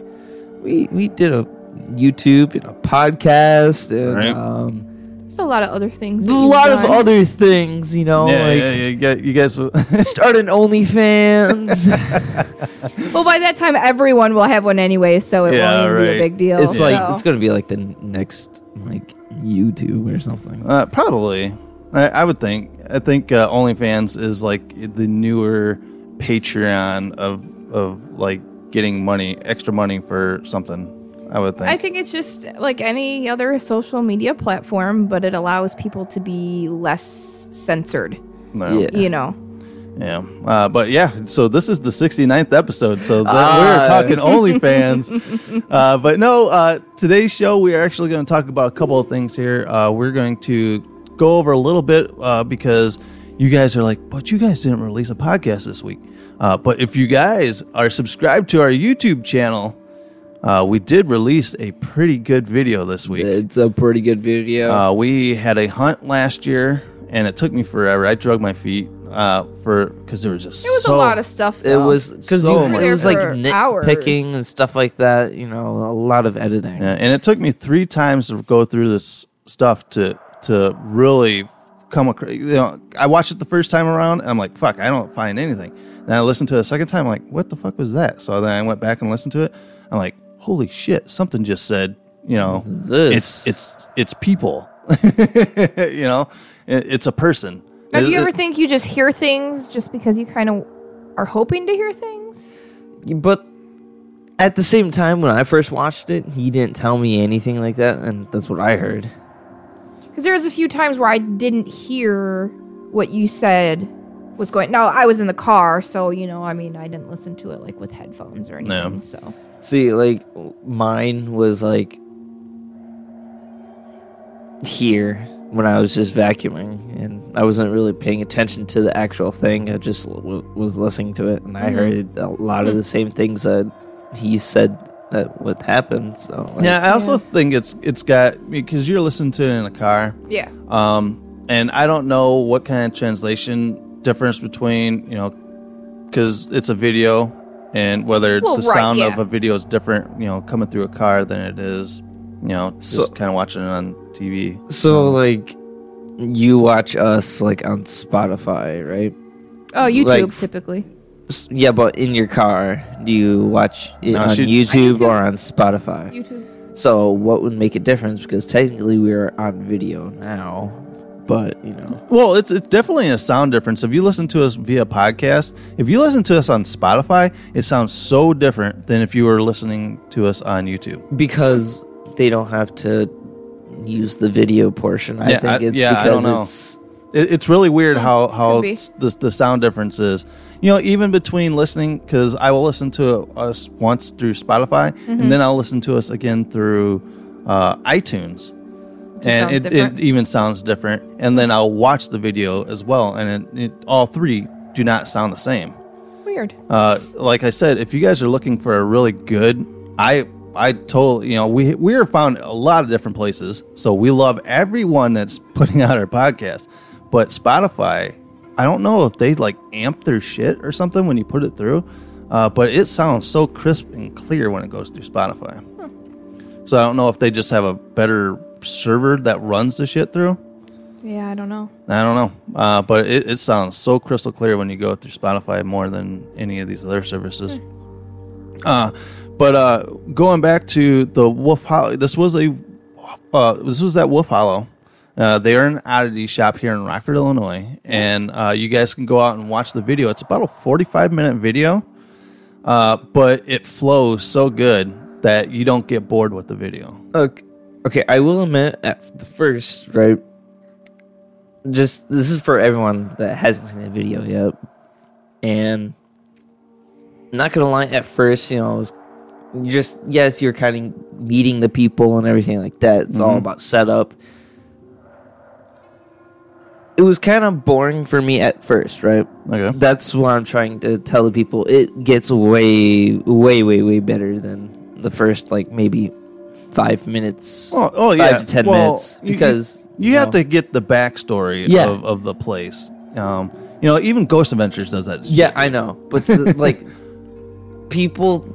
"We 0.62 0.88
we 0.92 1.08
did 1.08 1.34
a 1.34 1.44
YouTube 1.92 2.56
and 2.56 2.66
a 2.66 2.74
podcast 2.74 3.92
and 3.92 4.16
Right. 4.16 4.36
um, 4.36 4.86
There's 5.24 5.40
a 5.40 5.46
lot 5.46 5.64
of 5.64 5.70
other 5.70 5.90
things. 5.90 6.26
a 6.26 6.28
that 6.28 6.34
you've 6.34 6.50
lot 6.50 6.70
of 6.70 6.84
other 6.92 7.24
things, 7.26 7.96
you 7.96 8.04
know, 8.06 8.28
yeah, 8.30 8.44
like 8.48 8.60
yeah, 8.60 8.72
yeah, 8.74 8.88
you 8.88 8.96
guys- 8.98 9.22
you 9.22 9.34
guys. 9.34 9.58
will- 9.58 9.72
start 10.04 10.36
an 10.36 10.48
OnlyFans." 10.48 11.88
Well, 13.14 13.26
by 13.26 13.40
that 13.40 13.58
time, 13.58 13.76
everyone 13.76 14.34
will 14.34 14.44
have 14.48 14.64
one 14.64 14.80
anyway, 14.80 15.20
so 15.20 15.44
it 15.46 15.56
Yeah, 15.56 15.84
won't 15.86 15.92
even 16.00 16.04
be 16.14 16.18
a 16.18 16.22
big 16.30 16.38
deal. 16.38 16.60
It's 16.64 16.80
like 16.80 16.96
it's 17.12 17.22
gonna 17.22 17.40
be 17.40 17.50
like 17.52 17.68
the 17.68 17.76
next 18.02 18.62
like 18.78 19.14
YouTube 19.40 20.14
or 20.14 20.20
something. 20.20 20.70
Uh, 20.70 20.86
probably. 20.86 21.54
I, 21.94 22.08
I 22.08 22.24
would 22.26 22.40
think. 22.40 22.72
I 22.90 23.00
think 23.00 23.32
uh, 23.32 23.50
OnlyFans 23.50 24.20
is 24.20 24.42
like 24.44 24.96
the 24.96 25.08
newer 25.08 25.80
Patreon 26.18 27.16
of 27.16 27.44
of 27.74 28.20
like 28.20 28.42
getting 28.72 29.04
money, 29.04 29.38
extra 29.44 29.74
money 29.74 30.00
for 30.00 30.42
something. 30.44 30.98
I 31.32 31.40
would 31.40 31.58
think. 31.58 31.70
I 31.70 31.78
think 31.78 31.96
it's 31.96 32.12
just 32.12 32.46
like 32.58 32.82
any 32.82 33.30
other 33.30 33.58
social 33.60 34.02
media 34.02 34.36
platform, 34.36 35.08
but 35.08 35.24
it 35.24 35.34
allows 35.34 35.76
people 35.76 36.06
to 36.08 36.20
be 36.20 36.68
less 36.68 37.48
censored. 37.52 38.20
No. 38.54 38.80
Yeah. 38.80 38.90
You 38.94 39.10
know. 39.10 39.36
Yeah. 39.98 40.24
Uh, 40.46 40.70
but 40.70 40.90
yeah, 40.90 41.26
so 41.26 41.48
this 41.48 41.70
is 41.70 41.80
the 41.82 41.90
69th 41.92 42.54
episode. 42.54 43.02
So 43.02 43.24
Ah. 43.28 43.60
we're 43.60 43.88
talking 43.88 44.18
OnlyFans. 44.62 45.64
uh, 45.70 45.98
but 45.98 46.20
no, 46.20 46.48
uh, 46.48 46.80
today's 46.98 47.32
show, 47.32 47.58
we 47.58 47.76
are 47.76 47.82
actually 47.84 48.10
going 48.10 48.26
to 48.26 48.30
talk 48.30 48.48
about 48.48 48.72
a 48.74 48.76
couple 48.76 48.98
of 49.00 49.10
things 49.10 49.36
here. 49.36 49.68
Uh, 49.68 49.92
we're 49.92 50.12
going 50.12 50.38
to 50.38 50.80
go 51.18 51.38
over 51.38 51.52
a 51.52 51.58
little 51.58 51.82
bit 51.82 52.10
uh, 52.20 52.44
because 52.44 52.98
you 53.38 53.50
guys 53.50 53.76
are 53.78 53.84
like, 53.84 54.10
but 54.10 54.32
you 54.32 54.38
guys 54.38 54.62
didn't 54.64 54.82
release 54.82 55.10
a 55.10 55.16
podcast 55.16 55.66
this 55.66 55.84
week. 55.84 56.00
Uh, 56.40 56.58
but 56.58 56.80
if 56.82 56.96
you 56.96 57.06
guys 57.06 57.62
are 57.76 57.90
subscribed 57.92 58.50
to 58.50 58.62
our 58.62 58.72
YouTube 58.72 59.24
channel, 59.24 59.78
uh, 60.42 60.66
we 60.68 60.80
did 60.80 61.08
release 61.08 61.56
a 61.60 61.72
pretty 61.74 62.18
good 62.18 62.48
video 62.48 62.86
this 62.86 63.08
week. 63.08 63.24
It's 63.26 63.58
a 63.58 63.70
pretty 63.70 64.02
good 64.02 64.20
video. 64.22 64.72
Uh, 64.74 64.92
we 64.94 65.36
had 65.36 65.60
a 65.60 65.68
hunt 65.68 66.08
last 66.08 66.48
year, 66.48 66.82
and 67.10 67.28
it 67.28 67.38
took 67.38 67.52
me 67.52 67.62
forever. 67.62 68.08
I 68.08 68.16
drug 68.16 68.42
my 68.42 68.54
feet 68.54 68.90
uh, 69.12 69.44
for 69.64 69.88
because 69.88 70.24
there 70.24 70.32
was 70.34 70.44
just 70.44 70.66
It 70.66 70.70
was 70.70 70.84
so, 70.84 70.96
a 70.96 70.98
lot 70.98 71.18
of 71.18 71.26
stuff. 71.26 71.64
it 71.66 71.78
was 71.78 72.12
because 72.12 72.42
so 72.44 72.66
it 72.66 72.90
was 72.92 73.06
like 73.06 73.20
For 73.20 73.32
hours. 73.54 73.86
nitpicking 73.86 74.34
and 74.34 74.46
stuff 74.48 74.76
like 74.76 74.98
that. 74.98 75.36
You 75.36 75.48
know, 75.48 75.78
a 75.78 75.94
lot 75.94 76.26
of 76.26 76.38
editing. 76.38 76.78
Yeah, 76.82 76.94
and 77.00 77.14
it 77.14 77.24
took 77.24 77.40
me 77.40 77.52
three 77.52 77.86
times 77.86 78.28
to 78.28 78.42
go 78.44 78.66
through 78.66 78.90
this 78.90 79.26
stuff 79.46 79.88
to 79.92 80.18
to 80.44 80.76
really 80.82 81.48
come 81.90 82.08
across. 82.08 82.32
You 82.32 82.46
know, 82.46 82.80
I 82.98 83.08
watched 83.08 83.32
it 83.32 83.40
the 83.40 83.46
first 83.46 83.70
time 83.72 83.86
around, 83.88 84.22
and 84.22 84.30
I'm 84.30 84.38
like, 84.38 84.58
"Fuck, 84.58 84.80
I 84.80 84.88
don't 84.88 85.14
find 85.14 85.38
anything." 85.38 85.74
Then 86.08 86.18
I 86.18 86.22
listened 86.22 86.50
to 86.50 86.56
it 86.56 86.60
a 86.62 86.64
second 86.64 86.88
time, 86.88 87.06
I'm 87.06 87.12
like, 87.12 87.28
"What 87.30 87.50
the 87.50 87.56
fuck 87.56 87.78
was 87.78 87.94
that?" 87.94 88.22
So 88.22 88.42
then 88.42 88.52
I 88.52 88.62
went 88.64 88.80
back 88.80 89.02
and 89.02 89.12
listened 89.12 89.34
to 89.34 89.42
it. 89.42 89.54
I'm 89.92 89.98
like, 89.98 90.16
"Holy 90.40 90.68
shit! 90.68 91.10
Something 91.12 91.44
just 91.44 91.66
said." 91.66 91.96
You 92.28 92.36
know, 92.38 92.64
This. 92.66 93.48
it's 93.48 93.48
it's 93.48 93.90
it's 93.96 94.14
people. 94.14 94.70
you 95.04 96.04
know, 96.04 96.30
it, 96.68 96.86
it's 96.92 97.08
a 97.08 97.12
person. 97.12 97.64
Now, 97.94 98.00
do 98.00 98.10
you 98.10 98.18
ever 98.18 98.32
think 98.32 98.58
you 98.58 98.68
just 98.68 98.86
hear 98.86 99.12
things 99.12 99.68
just 99.68 99.92
because 99.92 100.18
you 100.18 100.26
kind 100.26 100.50
of 100.50 100.66
are 101.18 101.26
hoping 101.26 101.68
to 101.68 101.74
hear 101.74 101.94
things? 101.94 102.52
But 103.14 103.46
at 104.40 104.56
the 104.56 104.64
same 104.64 104.92
time, 104.92 105.22
when 105.22 105.36
I 105.36 105.44
first 105.44 105.72
watched 105.72 106.10
it, 106.10 106.26
he 106.28 106.50
didn't 106.50 106.76
tell 106.76 106.98
me 106.98 107.22
anything 107.22 107.60
like 107.60 107.76
that, 107.76 108.00
and 108.00 108.32
that's 108.32 108.50
what 108.50 108.60
I 108.60 108.78
heard. 108.78 109.10
Because 110.02 110.24
there 110.24 110.34
was 110.34 110.46
a 110.46 110.52
few 110.52 110.68
times 110.68 110.98
where 110.98 111.10
I 111.10 111.18
didn't 111.18 111.68
hear 111.68 112.48
what 112.92 113.10
you 113.10 113.28
said 113.28 113.88
was 114.38 114.52
going. 114.52 114.72
No, 114.72 114.84
I 114.84 115.06
was 115.06 115.20
in 115.20 115.28
the 115.28 115.34
car, 115.34 115.82
so 115.82 116.10
you 116.10 116.28
know, 116.28 116.44
I 116.44 116.54
mean, 116.54 116.76
I 116.76 116.88
didn't 116.88 117.10
listen 117.10 117.36
to 117.38 117.52
it 117.52 117.62
like 117.62 117.80
with 117.80 117.92
headphones 117.92 118.50
or 118.50 118.58
anything. 118.58 118.96
Yeah. 118.96 119.00
So 119.00 119.34
See, 119.62 119.94
like 119.94 120.26
mine 120.66 121.34
was 121.34 121.62
like 121.62 122.00
here 124.66 125.26
when 125.52 125.66
I 125.66 125.80
was 125.80 125.94
just 125.94 126.16
vacuuming, 126.16 127.04
and 127.04 127.22
I 127.38 127.44
wasn't 127.44 127.72
really 127.72 127.94
paying 127.94 128.22
attention 128.22 128.66
to 128.68 128.82
the 128.82 128.96
actual 128.96 129.32
thing. 129.32 129.70
I 129.70 129.78
just 129.78 130.08
w- 130.08 130.44
was 130.56 130.78
listening 130.78 131.14
to 131.16 131.28
it, 131.28 131.44
and 131.44 131.58
I 131.58 131.70
Mhm. 131.70 131.76
heard 131.76 132.18
a 132.18 132.30
lot 132.30 132.68
of 132.68 132.76
the 132.76 132.84
same 132.84 133.12
things 133.12 133.44
that 133.44 133.70
he 134.16 134.38
said 134.38 134.78
that 135.12 135.42
would 135.42 135.62
happen. 135.62 136.16
So 136.16 136.46
like, 136.56 136.64
Yeah, 136.64 136.80
I 136.88 136.92
also 136.92 137.18
think 137.18 137.54
it's 137.54 137.76
it's 137.82 138.02
got 138.02 138.50
because 138.50 138.88
you're 138.88 139.02
listening 139.02 139.32
to 139.34 139.44
it 139.44 139.50
in 139.60 139.66
a 139.66 139.72
car. 139.72 140.16
yeah, 140.30 140.48
Um, 140.70 141.22
and 141.50 141.70
I 141.72 141.86
don't 141.86 142.08
know 142.08 142.36
what 142.36 142.64
kind 142.64 142.92
of 142.92 142.98
translation 142.98 143.78
difference 144.04 144.40
between 144.40 145.06
you 145.12 145.18
know 145.18 145.34
because 146.06 146.48
it's 146.52 146.70
a 146.70 146.74
video 146.74 147.32
and 147.74 148.06
whether 148.08 148.40
Well, 148.42 148.56
the 148.58 148.64
right, 148.68 148.74
sound 148.74 149.00
yeah. 149.00 149.08
of 149.14 149.20
a 149.20 149.26
video 149.26 149.54
is 149.56 149.64
different, 149.66 150.20
you 150.20 150.26
know, 150.28 150.42
coming 150.42 150.68
through 150.68 150.84
a 150.84 150.88
car 150.90 151.24
than 151.24 151.40
it 151.40 151.58
is, 151.60 152.02
you 152.42 152.50
know, 152.50 152.74
just 152.80 152.96
So- 152.96 153.08
kind 153.08 153.30
of 153.30 153.36
watching 153.36 153.62
it 153.62 153.68
on 153.68 153.96
TV. 154.14 154.72
So 154.72 155.08
um, 155.08 155.14
like, 155.14 155.56
you 156.18 156.60
watch 156.60 156.96
us 156.96 157.42
like 157.42 157.66
on 157.66 157.84
Spotify, 157.86 158.88
right? 158.88 159.14
oh, 159.74 159.88
YouTube 159.88 160.08
Like, 160.28 160.38
typically. 160.38 160.86
Yeah, 161.50 161.72
but 161.72 161.96
in 161.98 162.14
your 162.14 162.28
car, 162.28 162.84
do 163.06 163.12
you 163.12 163.46
watch 163.46 163.90
it 164.02 164.12
No, 164.12 164.24
on 164.24 164.30
she- 164.36 164.46
YouTube 164.46 164.96
YouTube. 164.98 165.02
or 165.02 165.14
on 165.24 165.34
Spotify? 165.36 166.12
YouTube. 166.12 166.78
So 166.78 167.10
what 167.12 167.42
would 167.42 167.58
make 167.58 167.76
a 167.76 167.80
difference? 167.80 168.22
Because 168.22 168.46
technically 168.48 168.98
we're 168.98 169.34
on 169.38 169.64
video 169.64 170.10
now, 170.10 170.72
but 171.28 171.64
you 171.64 171.74
know, 171.74 172.06
Well, 172.10 172.36
it's 172.36 172.52
it's 172.52 172.68
definitely 172.68 173.10
a 173.10 173.18
sound 173.18 173.52
difference. 173.54 173.84
If 173.84 173.94
you 173.94 174.02
listen 174.04 174.28
to 174.30 174.44
us 174.44 174.56
via 174.56 174.86
podcast, 174.86 175.54
if 175.78 175.88
you 175.88 176.00
listen 176.02 176.24
to 176.24 176.38
us 176.38 176.50
on 176.50 176.64
Spotify, 176.64 177.34
it 177.54 177.62
sounds 177.64 177.94
so 177.94 178.34
different 178.34 178.88
than 178.88 179.02
if 179.02 179.16
you 179.16 179.26
were 179.26 179.42
listening 179.42 180.00
to 180.12 180.26
us 180.26 180.42
on 180.42 180.66
YouTube. 180.66 181.02
because 181.18 181.86
they 182.18 182.30
don't 182.30 182.50
have 182.50 182.76
to 182.76 183.06
use 183.86 184.18
the 184.18 184.30
video 184.30 184.72
portion. 184.72 185.22
I 185.22 185.30
Yeah, 185.32 185.40
think 185.40 185.52
I- 185.62 185.66
it's 185.66 185.80
yeah, 185.80 185.90
I 185.92 186.04
because 186.04 186.24
don't 186.24 186.32
know. 186.32 186.42
it's 186.42 186.78
It, 187.14 187.32
it's 187.34 187.50
really 187.50 187.70
weird 187.70 187.98
how 187.98 188.28
how 188.30 188.56
could 188.56 188.62
be. 188.64 188.72
s- 188.72 188.90
the 188.98 189.10
the 189.20 189.32
sound 189.32 189.62
difference 189.62 190.00
is. 190.00 190.26
You 190.62 190.72
know, 190.74 190.80
even 190.80 191.10
between 191.12 191.56
listening, 191.56 191.98
because 191.98 192.36
I 192.36 192.52
will 192.52 192.64
listen 192.64 192.92
to 192.92 193.24
us 193.36 193.68
once 193.70 194.12
through 194.12 194.34
Spotify, 194.36 194.92
Mm-hmm. 194.92 195.12
and 195.22 195.32
then 195.32 195.42
I'll 195.42 195.58
listen 195.58 195.82
to 195.82 195.98
us 195.98 196.10
again 196.12 196.46
through 196.46 197.02
uh, 197.48 197.78
iTunes, 197.78 198.54
Just 199.16 199.28
and 199.28 199.52
it, 199.52 199.66
it 199.74 200.00
even 200.00 200.24
sounds 200.26 200.62
different. 200.62 201.02
And 201.20 201.38
then 201.38 201.50
I'll 201.50 201.72
watch 201.72 202.10
the 202.10 202.20
video 202.20 202.64
as 202.66 202.84
well, 202.84 203.16
and 203.16 203.48
it, 203.58 203.60
it, 203.66 203.72
all 203.88 204.06
three 204.06 204.48
do 204.76 204.84
not 204.84 205.08
sound 205.08 205.34
the 205.34 205.38
same. 205.38 205.74
Weird. 206.26 206.54
Uh, 206.70 207.00
like 207.16 207.44
I 207.44 207.50
said, 207.50 207.80
if 207.80 207.92
you 207.94 208.00
guys 208.00 208.22
are 208.22 208.30
looking 208.30 208.60
for 208.60 208.78
a 208.78 208.84
really 208.84 209.12
good, 209.12 209.66
I 209.98 210.28
I 210.56 210.74
told 210.74 211.26
you 211.26 211.36
know 211.36 211.48
we 211.48 211.76
we 211.76 211.94
are 211.96 212.06
found 212.06 212.38
a 212.38 212.52
lot 212.52 212.84
of 212.84 212.90
different 212.90 213.16
places, 213.16 213.64
so 213.76 213.94
we 213.94 214.12
love 214.12 214.40
everyone 214.46 215.14
that's 215.14 215.40
putting 215.54 215.82
out 215.82 215.98
our 215.98 216.08
podcast. 216.08 216.68
But 217.12 217.30
Spotify, 217.30 218.16
I 218.58 218.64
don't 218.64 218.84
know 218.84 219.06
if 219.06 219.14
they 219.18 219.36
like 219.36 219.58
amp 219.74 220.04
their 220.04 220.22
shit 220.22 220.60
or 220.64 220.72
something 220.72 221.08
when 221.08 221.18
you 221.18 221.26
put 221.26 221.44
it 221.44 221.58
through, 221.58 221.84
uh, 222.30 222.50
but 222.50 222.70
it 222.70 222.88
sounds 222.88 223.28
so 223.28 223.48
crisp 223.48 223.92
and 223.94 224.16
clear 224.16 224.50
when 224.50 224.64
it 224.64 224.70
goes 224.70 224.90
through 224.90 225.04
Spotify. 225.04 225.66
So 226.68 226.78
I 226.78 226.84
don't 226.84 226.96
know 226.96 227.10
if 227.10 227.20
they 227.20 227.32
just 227.32 227.52
have 227.52 227.64
a 227.64 227.74
better 227.74 228.40
server 228.62 229.18
that 229.18 229.42
runs 229.42 229.78
the 229.78 229.88
shit 229.88 230.14
through. 230.14 230.38
Yeah, 231.04 231.28
I 231.28 231.34
don't 231.34 231.50
know. 231.50 231.70
I 231.88 232.02
don't 232.04 232.16
know, 232.16 232.60
uh, 232.60 232.82
but 232.84 233.08
it, 233.08 233.30
it 233.30 233.40
sounds 233.40 233.76
so 233.76 234.00
crystal 234.00 234.32
clear 234.32 234.56
when 234.56 234.70
you 234.70 234.78
go 234.78 234.96
through 234.96 235.12
Spotify 235.12 235.64
more 235.66 235.90
than 235.90 236.26
any 236.38 236.60
of 236.60 236.70
these 236.70 236.86
other 236.86 237.04
services. 237.04 237.60
Uh, 238.64 238.92
but 239.42 239.56
uh, 239.56 239.84
going 240.14 240.40
back 240.40 240.68
to 240.68 241.06
the 241.06 241.28
Wolf 241.28 241.64
Hollow, 241.64 241.96
this 241.96 242.16
was 242.16 242.36
a 242.36 242.56
uh, 243.34 243.54
this 243.54 243.82
was 243.82 243.98
at 243.98 244.08
Wolf 244.08 244.28
Hollow. 244.28 244.68
Uh, 245.18 245.40
they 245.40 245.56
are 245.56 245.66
an 245.66 245.82
oddity 245.84 246.28
shop 246.28 246.60
here 246.60 246.74
in 246.74 246.86
Rockford, 246.86 247.16
Illinois, 247.16 247.80
and 247.84 248.30
uh, 248.30 248.54
you 248.56 248.70
guys 248.70 248.94
can 248.94 249.08
go 249.08 249.20
out 249.20 249.40
and 249.40 249.50
watch 249.50 249.74
the 249.74 249.82
video. 249.82 250.10
It's 250.10 250.22
about 250.22 250.44
a 250.44 250.48
forty-five 250.48 251.12
minute 251.12 251.38
video, 251.38 251.84
uh, 252.66 252.98
but 252.98 253.42
it 253.48 253.66
flows 253.66 254.24
so 254.24 254.52
good 254.52 255.24
that 255.24 255.50
you 255.50 255.66
don't 255.66 255.88
get 255.88 256.08
bored 256.08 256.36
with 256.36 256.46
the 256.46 256.56
video. 256.56 257.04
okay. 257.16 257.44
Okay, 257.84 258.04
I 258.08 258.20
will 258.20 258.44
admit 258.44 258.80
at 258.84 259.18
the 259.18 259.26
first, 259.26 259.96
right? 259.96 260.20
Just 261.72 262.10
this 262.10 262.30
is 262.30 262.40
for 262.40 262.60
everyone 262.60 263.16
that 263.18 263.36
hasn't 263.40 263.70
seen 263.70 263.82
the 263.82 263.90
video 263.90 264.24
yet, 264.24 264.54
and 265.42 265.96
not 267.32 267.54
gonna 267.54 267.72
lie, 267.72 267.86
at 267.86 268.06
first, 268.06 268.52
you 268.52 268.60
know, 268.60 268.76
it 268.76 268.78
was 268.78 268.94
just 269.64 270.00
yes, 270.08 270.42
you're 270.42 270.54
kind 270.54 270.94
of 270.96 271.20
meeting 271.20 271.60
the 271.60 271.70
people 271.70 272.18
and 272.18 272.28
everything 272.28 272.60
like 272.62 272.80
that. 272.80 273.02
It's 273.04 273.20
all 273.20 273.36
Mhm. 273.36 273.40
about 273.40 273.62
setup. 273.62 274.14
It 276.98 277.04
was 277.04 277.18
kind 277.18 277.44
of 277.44 277.66
boring 277.66 278.06
for 278.06 278.22
me 278.22 278.42
at 278.42 278.64
first, 278.64 279.02
right? 279.02 279.26
Okay. 279.52 279.78
That's 279.78 280.14
what 280.14 280.34
I'm 280.34 280.44
trying 280.44 280.80
to 280.82 280.98
tell 281.00 281.24
the 281.24 281.32
people. 281.32 281.66
It 281.66 282.04
gets 282.04 282.30
way, 282.30 283.14
way, 283.18 283.64
way, 283.64 283.82
way 283.82 284.00
better 284.00 284.40
than 284.40 285.02
the 285.02 285.10
first, 285.10 285.52
like 285.52 285.72
maybe 285.72 286.12
five 286.74 287.08
minutes. 287.08 287.72
Oh, 287.74 287.90
oh 287.94 288.10
five 288.10 288.18
yeah, 288.18 288.38
to 288.40 288.46
ten 288.46 288.66
Well, 288.66 288.84
minutes 288.84 289.20
you- 289.24 289.34
because 289.34 289.88
you, 289.98 290.16
have 290.18 290.32
to 290.32 290.44
get 290.44 290.74
the 290.74 290.82
backstory 290.82 291.66
Yeah. 291.68 291.88
of, 291.90 292.04
of 292.06 292.24
the 292.24 292.36
place. 292.36 292.92
Um, 293.16 293.52
you 293.82 293.88
know, 293.90 294.00
even 294.00 294.26
Ghost 294.26 294.52
Adventures 294.52 294.92
does 294.92 295.06
that. 295.08 295.24
shit. 295.26 295.32
Yeah, 295.34 295.52
I 295.56 295.70
know, 295.70 295.98
but 296.10 296.24
the, 296.28 296.54
like 296.58 296.86
people, 297.90 298.46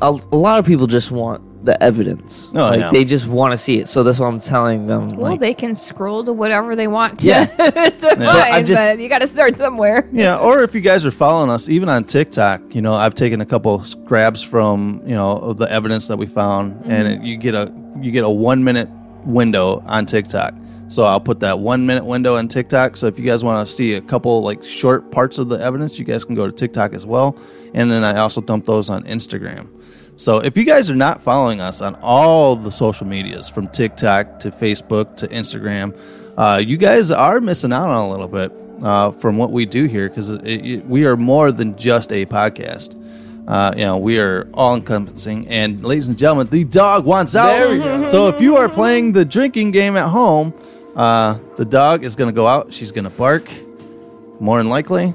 a, 0.00 0.18
a 0.32 0.36
lot 0.36 0.58
of 0.58 0.64
people 0.66 0.86
just 0.86 1.10
want 1.10 1.42
the 1.64 1.82
evidence. 1.82 2.50
Oh, 2.54 2.58
like 2.58 2.80
yeah. 2.80 2.90
they 2.90 3.04
just 3.04 3.26
want 3.26 3.52
to 3.52 3.56
see 3.56 3.78
it. 3.78 3.88
So 3.88 4.02
that's 4.02 4.18
what 4.18 4.26
I'm 4.26 4.38
telling 4.38 4.86
them. 4.86 5.08
Well, 5.10 5.32
like, 5.32 5.40
they 5.40 5.54
can 5.54 5.74
scroll 5.74 6.22
to 6.24 6.32
whatever 6.32 6.76
they 6.76 6.88
want 6.88 7.20
to, 7.20 7.26
Yeah. 7.26 7.46
to 7.46 8.08
find, 8.10 8.22
I'm 8.22 8.66
just- 8.66 8.82
but 8.82 8.98
you 8.98 9.08
got 9.08 9.20
to 9.20 9.26
start 9.26 9.56
somewhere. 9.56 10.06
Yeah, 10.12 10.36
or 10.36 10.62
if 10.62 10.74
you 10.74 10.80
guys 10.82 11.06
are 11.06 11.10
following 11.10 11.50
us, 11.50 11.68
even 11.68 11.88
on 11.88 12.04
TikTok, 12.04 12.74
you 12.74 12.82
know, 12.82 12.94
I've 12.94 13.14
taken 13.14 13.40
a 13.40 13.46
couple 13.46 13.82
grabs 14.04 14.42
from 14.42 15.00
you 15.06 15.14
know 15.14 15.32
of 15.38 15.56
the 15.56 15.70
evidence 15.70 16.08
that 16.08 16.16
we 16.18 16.26
found, 16.26 16.84
and 16.84 17.08
it, 17.08 17.22
you 17.22 17.36
get 17.36 17.54
a 17.54 17.72
you 18.00 18.10
get 18.10 18.24
a 18.24 18.30
one 18.30 18.62
minute 18.62 18.88
window 19.24 19.82
on 19.86 20.04
TikTok. 20.06 20.54
So 20.88 21.04
I'll 21.04 21.18
put 21.20 21.40
that 21.40 21.58
one 21.58 21.86
minute 21.86 22.04
window 22.04 22.36
on 22.36 22.46
TikTok. 22.46 22.98
So 22.98 23.06
if 23.06 23.18
you 23.18 23.24
guys 23.24 23.42
want 23.42 23.66
to 23.66 23.72
see 23.72 23.94
a 23.94 24.00
couple 24.02 24.42
like 24.42 24.62
short 24.62 25.10
parts 25.10 25.38
of 25.38 25.48
the 25.48 25.56
evidence, 25.56 25.98
you 25.98 26.04
guys 26.04 26.26
can 26.26 26.34
go 26.34 26.46
to 26.46 26.52
TikTok 26.52 26.92
as 26.92 27.06
well. 27.06 27.36
And 27.72 27.90
then 27.90 28.04
I 28.04 28.18
also 28.18 28.40
dump 28.42 28.66
those 28.66 28.90
on 28.90 29.02
Instagram. 29.04 29.66
So 30.16 30.38
if 30.38 30.56
you 30.56 30.64
guys 30.64 30.90
are 30.90 30.94
not 30.94 31.20
following 31.20 31.60
us 31.60 31.80
on 31.80 31.96
all 31.96 32.54
the 32.54 32.70
social 32.70 33.06
medias, 33.06 33.48
from 33.48 33.66
TikTok 33.68 34.40
to 34.40 34.50
Facebook 34.50 35.16
to 35.16 35.28
Instagram, 35.28 35.98
uh, 36.36 36.62
you 36.64 36.76
guys 36.76 37.10
are 37.10 37.40
missing 37.40 37.72
out 37.72 37.90
on 37.90 37.96
a 37.96 38.10
little 38.10 38.28
bit 38.28 38.52
uh, 38.84 39.10
from 39.12 39.38
what 39.38 39.50
we 39.50 39.66
do 39.66 39.86
here 39.86 40.08
because 40.08 40.30
we 40.84 41.04
are 41.04 41.16
more 41.16 41.50
than 41.50 41.76
just 41.76 42.12
a 42.12 42.26
podcast. 42.26 43.00
Uh, 43.46 43.74
you 43.76 43.82
know, 43.84 43.98
we 43.98 44.18
are 44.18 44.48
all 44.54 44.74
encompassing. 44.74 45.48
And 45.48 45.82
ladies 45.84 46.08
and 46.08 46.16
gentlemen, 46.16 46.46
the 46.46 46.64
dog 46.64 47.04
wants 47.04 47.36
out. 47.36 47.52
There 47.58 47.70
we 47.70 47.78
go. 47.78 48.06
So 48.08 48.28
if 48.28 48.40
you 48.40 48.56
are 48.56 48.68
playing 48.68 49.12
the 49.12 49.24
drinking 49.24 49.72
game 49.72 49.96
at 49.96 50.08
home, 50.08 50.54
uh, 50.96 51.38
the 51.56 51.64
dog 51.64 52.04
is 52.04 52.16
going 52.16 52.28
to 52.28 52.34
go 52.34 52.46
out. 52.46 52.72
She's 52.72 52.92
going 52.92 53.04
to 53.04 53.10
bark, 53.10 53.48
more 54.40 54.58
than 54.58 54.68
likely. 54.68 55.12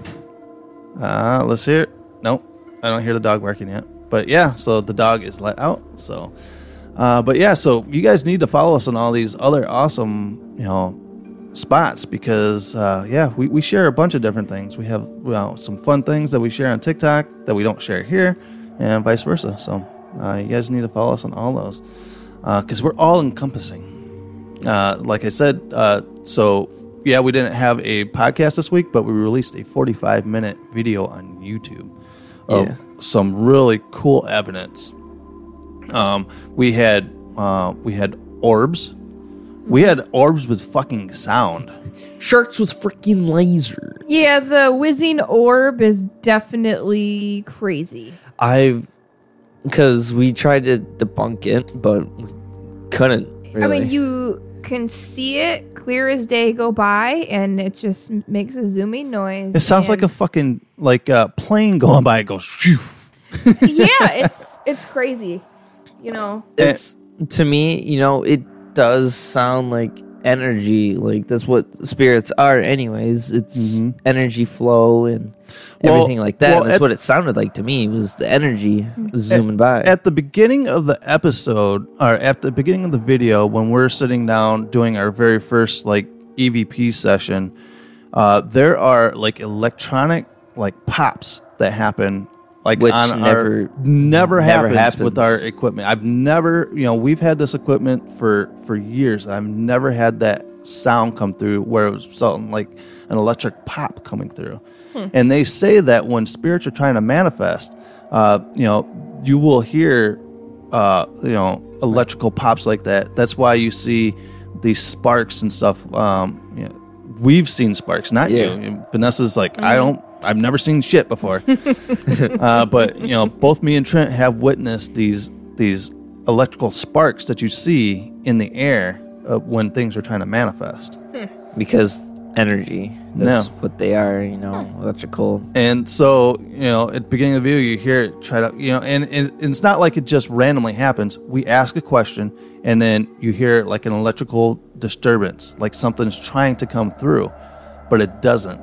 Uh, 1.00 1.44
let's 1.46 1.66
hear 1.66 1.84
it. 1.84 1.90
Nope, 2.22 2.44
I 2.84 2.90
don't 2.90 3.02
hear 3.02 3.14
the 3.14 3.20
dog 3.20 3.42
barking 3.42 3.70
yet. 3.70 3.86
But 4.10 4.28
yeah, 4.28 4.56
so 4.56 4.82
the 4.82 4.94
dog 4.94 5.24
is 5.24 5.40
let 5.40 5.60
out. 5.60 5.84
So, 5.96 6.34
uh, 6.96 7.22
but 7.22 7.38
yeah, 7.38 7.54
so 7.54 7.86
you 7.90 8.02
guys 8.02 8.26
need 8.26 8.40
to 8.40 8.48
follow 8.48 8.76
us 8.76 8.88
on 8.88 8.96
all 8.96 9.12
these 9.12 9.36
other 9.40 9.70
awesome, 9.70 10.56
you 10.58 10.64
know, 10.66 11.00
spots 11.54 12.06
because 12.06 12.76
uh, 12.76 13.06
yeah, 13.08 13.28
we, 13.36 13.48
we 13.48 13.62
share 13.62 13.88
a 13.88 13.92
bunch 13.92 14.16
of 14.16 14.22
different 14.22 14.50
things. 14.50 14.78
We 14.78 14.86
have 14.86 15.04
well 15.06 15.58
some 15.58 15.78
fun 15.78 16.04
things 16.04 16.32
that 16.32 16.40
we 16.40 16.50
share 16.50 16.72
on 16.72 16.80
TikTok 16.80 17.28
that 17.46 17.56
we 17.56 17.64
don't 17.64 17.82
share 17.82 18.04
here, 18.04 18.38
and 18.80 19.04
vice 19.04 19.24
versa. 19.24 19.58
So 19.58 19.88
uh, 20.20 20.38
you 20.38 20.48
guys 20.48 20.70
need 20.70 20.82
to 20.82 20.90
follow 20.90 21.14
us 21.14 21.24
on 21.26 21.34
all 21.34 21.54
those 21.54 21.82
because 22.64 22.82
we're 22.82 22.96
all 22.96 23.20
encompassing. 23.20 23.98
Uh, 24.66 24.98
like 25.00 25.24
I 25.24 25.30
said, 25.30 25.62
uh, 25.74 26.02
so 26.24 26.70
yeah, 27.06 27.20
we 27.20 27.32
didn't 27.32 27.54
have 27.54 27.80
a 27.80 28.06
podcast 28.06 28.56
this 28.56 28.72
week, 28.72 28.92
but 28.92 29.04
we 29.04 29.14
released 29.14 29.56
a 29.56 29.64
45 29.64 30.26
minute 30.26 30.58
video 30.74 31.06
on 31.06 31.40
YouTube 31.40 31.90
of 32.50 32.68
Yeah. 32.68 32.76
some 33.00 33.36
really 33.46 33.82
cool 33.92 34.26
evidence. 34.28 34.94
Um, 35.92 36.28
we 36.56 36.72
had 36.72 37.10
uh, 37.38 37.74
we 37.84 37.94
had 37.94 38.20
orbs. 38.42 38.94
We 39.68 39.84
had 39.84 40.08
orbs 40.12 40.48
with 40.48 40.62
fucking 40.62 41.14
sound. 41.14 41.70
Sharks 42.20 42.60
with 42.60 42.72
freaking 42.72 43.28
lasers. 43.28 44.04
Yeah, 44.08 44.40
the 44.40 44.74
whizzing 44.74 45.22
orb 45.22 45.80
is 45.82 46.04
definitely 46.22 47.44
crazy. 47.46 48.14
I, 48.40 48.84
because 49.64 50.12
we 50.14 50.34
tried 50.34 50.66
to 50.66 50.80
debunk 50.80 51.46
it, 51.46 51.72
but 51.80 52.10
we 52.20 52.32
couldn't. 52.90 53.28
Really. 53.54 53.64
I 53.64 53.68
mean, 53.80 53.90
you 53.92 54.42
can 54.64 54.88
see 54.88 55.40
it 55.40 55.76
clear 55.76 56.08
as 56.08 56.26
day 56.26 56.54
go 56.54 56.72
by, 56.72 57.28
and 57.30 57.60
it 57.60 57.76
just 57.76 58.12
makes 58.28 58.56
a 58.56 58.66
zooming 58.68 59.10
noise. 59.10 59.56
It 59.56 59.62
sounds 59.62 59.90
like 59.90 60.02
a 60.02 60.08
fucking 60.08 60.62
like 60.78 61.10
a 61.10 61.34
plane 61.38 61.78
going 61.78 62.04
by. 62.04 62.20
It 62.20 62.26
goes. 62.26 62.46
Phew. 62.46 62.80
yeah, 63.62 64.12
it's 64.12 64.60
it's 64.66 64.86
crazy. 64.86 65.42
You 66.02 66.12
know, 66.12 66.44
it's 66.58 66.96
to 67.30 67.46
me, 67.46 67.82
you 67.82 68.00
know, 68.00 68.24
it 68.24 68.42
does 68.74 69.16
sound 69.16 69.70
like 69.70 70.04
energy. 70.24 70.96
Like 70.96 71.28
that's 71.28 71.48
what 71.48 71.88
spirits 71.88 72.32
are, 72.38 72.60
anyways. 72.60 73.32
It's 73.32 73.82
energy 74.06 74.46
flow 74.46 75.06
and 75.06 75.34
Mm-hmm. 75.50 75.88
Well- 75.88 75.96
everything 76.04 76.20
like 76.20 76.38
that. 76.40 76.52
well, 76.56 76.64
that's 76.66 76.76
at- 76.76 76.82
what 76.82 76.92
it 76.92 77.00
sounded 77.00 77.36
like 77.36 77.56
to 77.56 77.64
me. 77.64 77.88
Was 77.88 78.18
the 78.18 78.30
energy 78.30 78.86
zooming 79.16 79.58
by? 79.58 79.82
At 79.82 80.04
the 80.04 80.12
beginning 80.12 80.68
of 80.68 80.86
the 80.86 81.00
episode, 81.02 81.88
or 82.00 82.14
at 82.16 82.42
the 82.44 82.52
beginning 82.52 82.86
of 82.86 82.92
the 82.92 83.00
video, 83.00 83.48
when 83.48 83.70
we're 83.72 83.90
sitting 83.90 84.26
down 84.28 84.68
doing 84.68 84.96
our 84.98 85.10
very 85.10 85.40
first 85.40 85.86
like 85.86 86.08
EVP 86.38 86.94
session, 86.94 87.52
uh, 88.14 88.42
there 88.42 88.78
are 88.78 89.16
like 89.16 89.40
electronic 89.40 90.26
like 90.56 90.76
pops 90.86 91.42
that 91.58 91.72
happen. 91.74 92.28
Like 92.66 92.82
Which 92.82 92.94
on 92.94 93.22
never- 93.22 93.40
our, 93.64 93.70
never, 93.84 94.42
never 94.42 94.42
happens, 94.42 94.98
with 94.98 95.18
our 95.18 95.36
equipment. 95.36 95.88
I've 95.88 96.04
never, 96.04 96.70
you 96.74 96.84
know, 96.84 96.94
we've 96.94 97.20
had 97.20 97.38
this 97.38 97.54
equipment 97.54 98.12
for 98.20 98.50
for 98.66 98.76
years. 98.76 99.28
I've 99.28 99.46
never 99.48 99.92
had 99.92 100.20
that 100.20 100.46
sound 100.64 101.16
come 101.16 101.34
through 101.34 101.62
where 101.62 101.88
it 101.88 101.92
was 101.92 102.08
something 102.12 102.52
like 102.52 102.70
an 103.10 103.18
electric 103.18 103.66
pop 103.66 104.04
coming 104.04 104.30
through. 104.30 104.60
And 105.14 105.32
they 105.32 105.46
say 105.46 105.80
that 105.80 106.08
when 106.08 106.26
spirits 106.26 106.68
are 106.68 106.72
trying 106.72 106.96
to 106.96 107.02
manifest, 107.02 107.72
uh, 108.12 108.40
you 108.56 108.64
know, 108.66 108.86
you 109.24 109.38
will 109.38 109.62
hear, 109.62 110.20
uh, 110.74 111.06
you 111.24 111.32
know, 111.32 111.64
electrical 111.82 112.30
pops 112.32 112.66
like 112.66 112.84
that. 112.84 113.16
That's 113.16 113.38
why 113.38 113.54
you 113.54 113.72
see 113.72 114.14
these 114.62 114.80
sparks 114.84 115.42
and 115.42 115.54
stuff. 115.54 115.92
Um, 115.94 116.54
you 116.58 116.64
know, 116.66 116.76
we've 117.22 117.48
seen 117.48 117.76
sparks, 117.76 118.12
not 118.12 118.30
Yeah. 118.32 118.56
you. 118.56 118.84
Vanessa's 118.92 119.38
like, 119.38 119.62
I 119.62 119.78
don't, 119.78 120.02
I've 120.22 120.38
never 120.38 120.58
seen 120.58 120.82
shit 120.82 121.08
before. 121.08 121.44
uh, 121.48 122.66
but 122.66 123.00
you 123.00 123.10
know, 123.10 123.28
both 123.28 123.64
me 123.64 123.76
and 123.76 123.86
Trent 123.86 124.12
have 124.12 124.38
witnessed 124.38 124.96
these 124.96 125.30
these 125.56 125.92
electrical 126.28 126.72
sparks 126.72 127.26
that 127.26 127.42
you 127.42 127.50
see 127.50 128.12
in 128.24 128.38
the 128.38 128.54
air 128.54 129.02
uh, 129.30 129.40
when 129.40 129.72
things 129.72 129.96
are 129.98 130.02
trying 130.02 130.20
to 130.20 130.26
manifest. 130.26 131.00
because 131.58 132.14
energy. 132.38 132.96
That's 133.16 133.48
No. 133.48 133.54
what 133.56 133.78
they 133.78 133.96
are. 133.96 134.22
You 134.22 134.38
know, 134.38 134.54
electrical. 134.82 135.42
And 135.56 135.90
so, 135.90 136.38
you 136.50 136.60
know, 136.60 136.88
at 136.90 136.94
the 136.94 137.02
beginning 137.02 137.36
of 137.36 137.44
the 137.44 137.50
video, 137.50 137.62
you 137.64 137.78
hear 137.78 138.04
it 138.04 138.22
try 138.22 138.42
to, 138.42 138.54
you 138.58 138.72
know, 138.72 138.80
and, 138.80 139.06
and 139.06 139.32
it's 139.44 139.64
not 139.64 139.80
like 139.80 139.98
it 139.98 140.06
just 140.06 140.30
randomly 140.30 140.74
happens. 140.74 141.18
We 141.18 141.46
ask 141.46 141.76
a 141.76 141.82
question, 141.82 142.32
and 142.64 142.82
then 142.82 143.08
you 143.20 143.32
hear 143.32 143.64
like 143.66 143.86
an 143.86 143.94
electrical 143.94 144.62
disturbance, 144.78 145.56
like 145.60 145.74
something's 145.74 146.20
trying 146.20 146.56
to 146.58 146.66
come 146.68 146.92
through, 146.92 147.32
but 147.90 148.02
it 148.02 148.22
doesn't. 148.22 148.62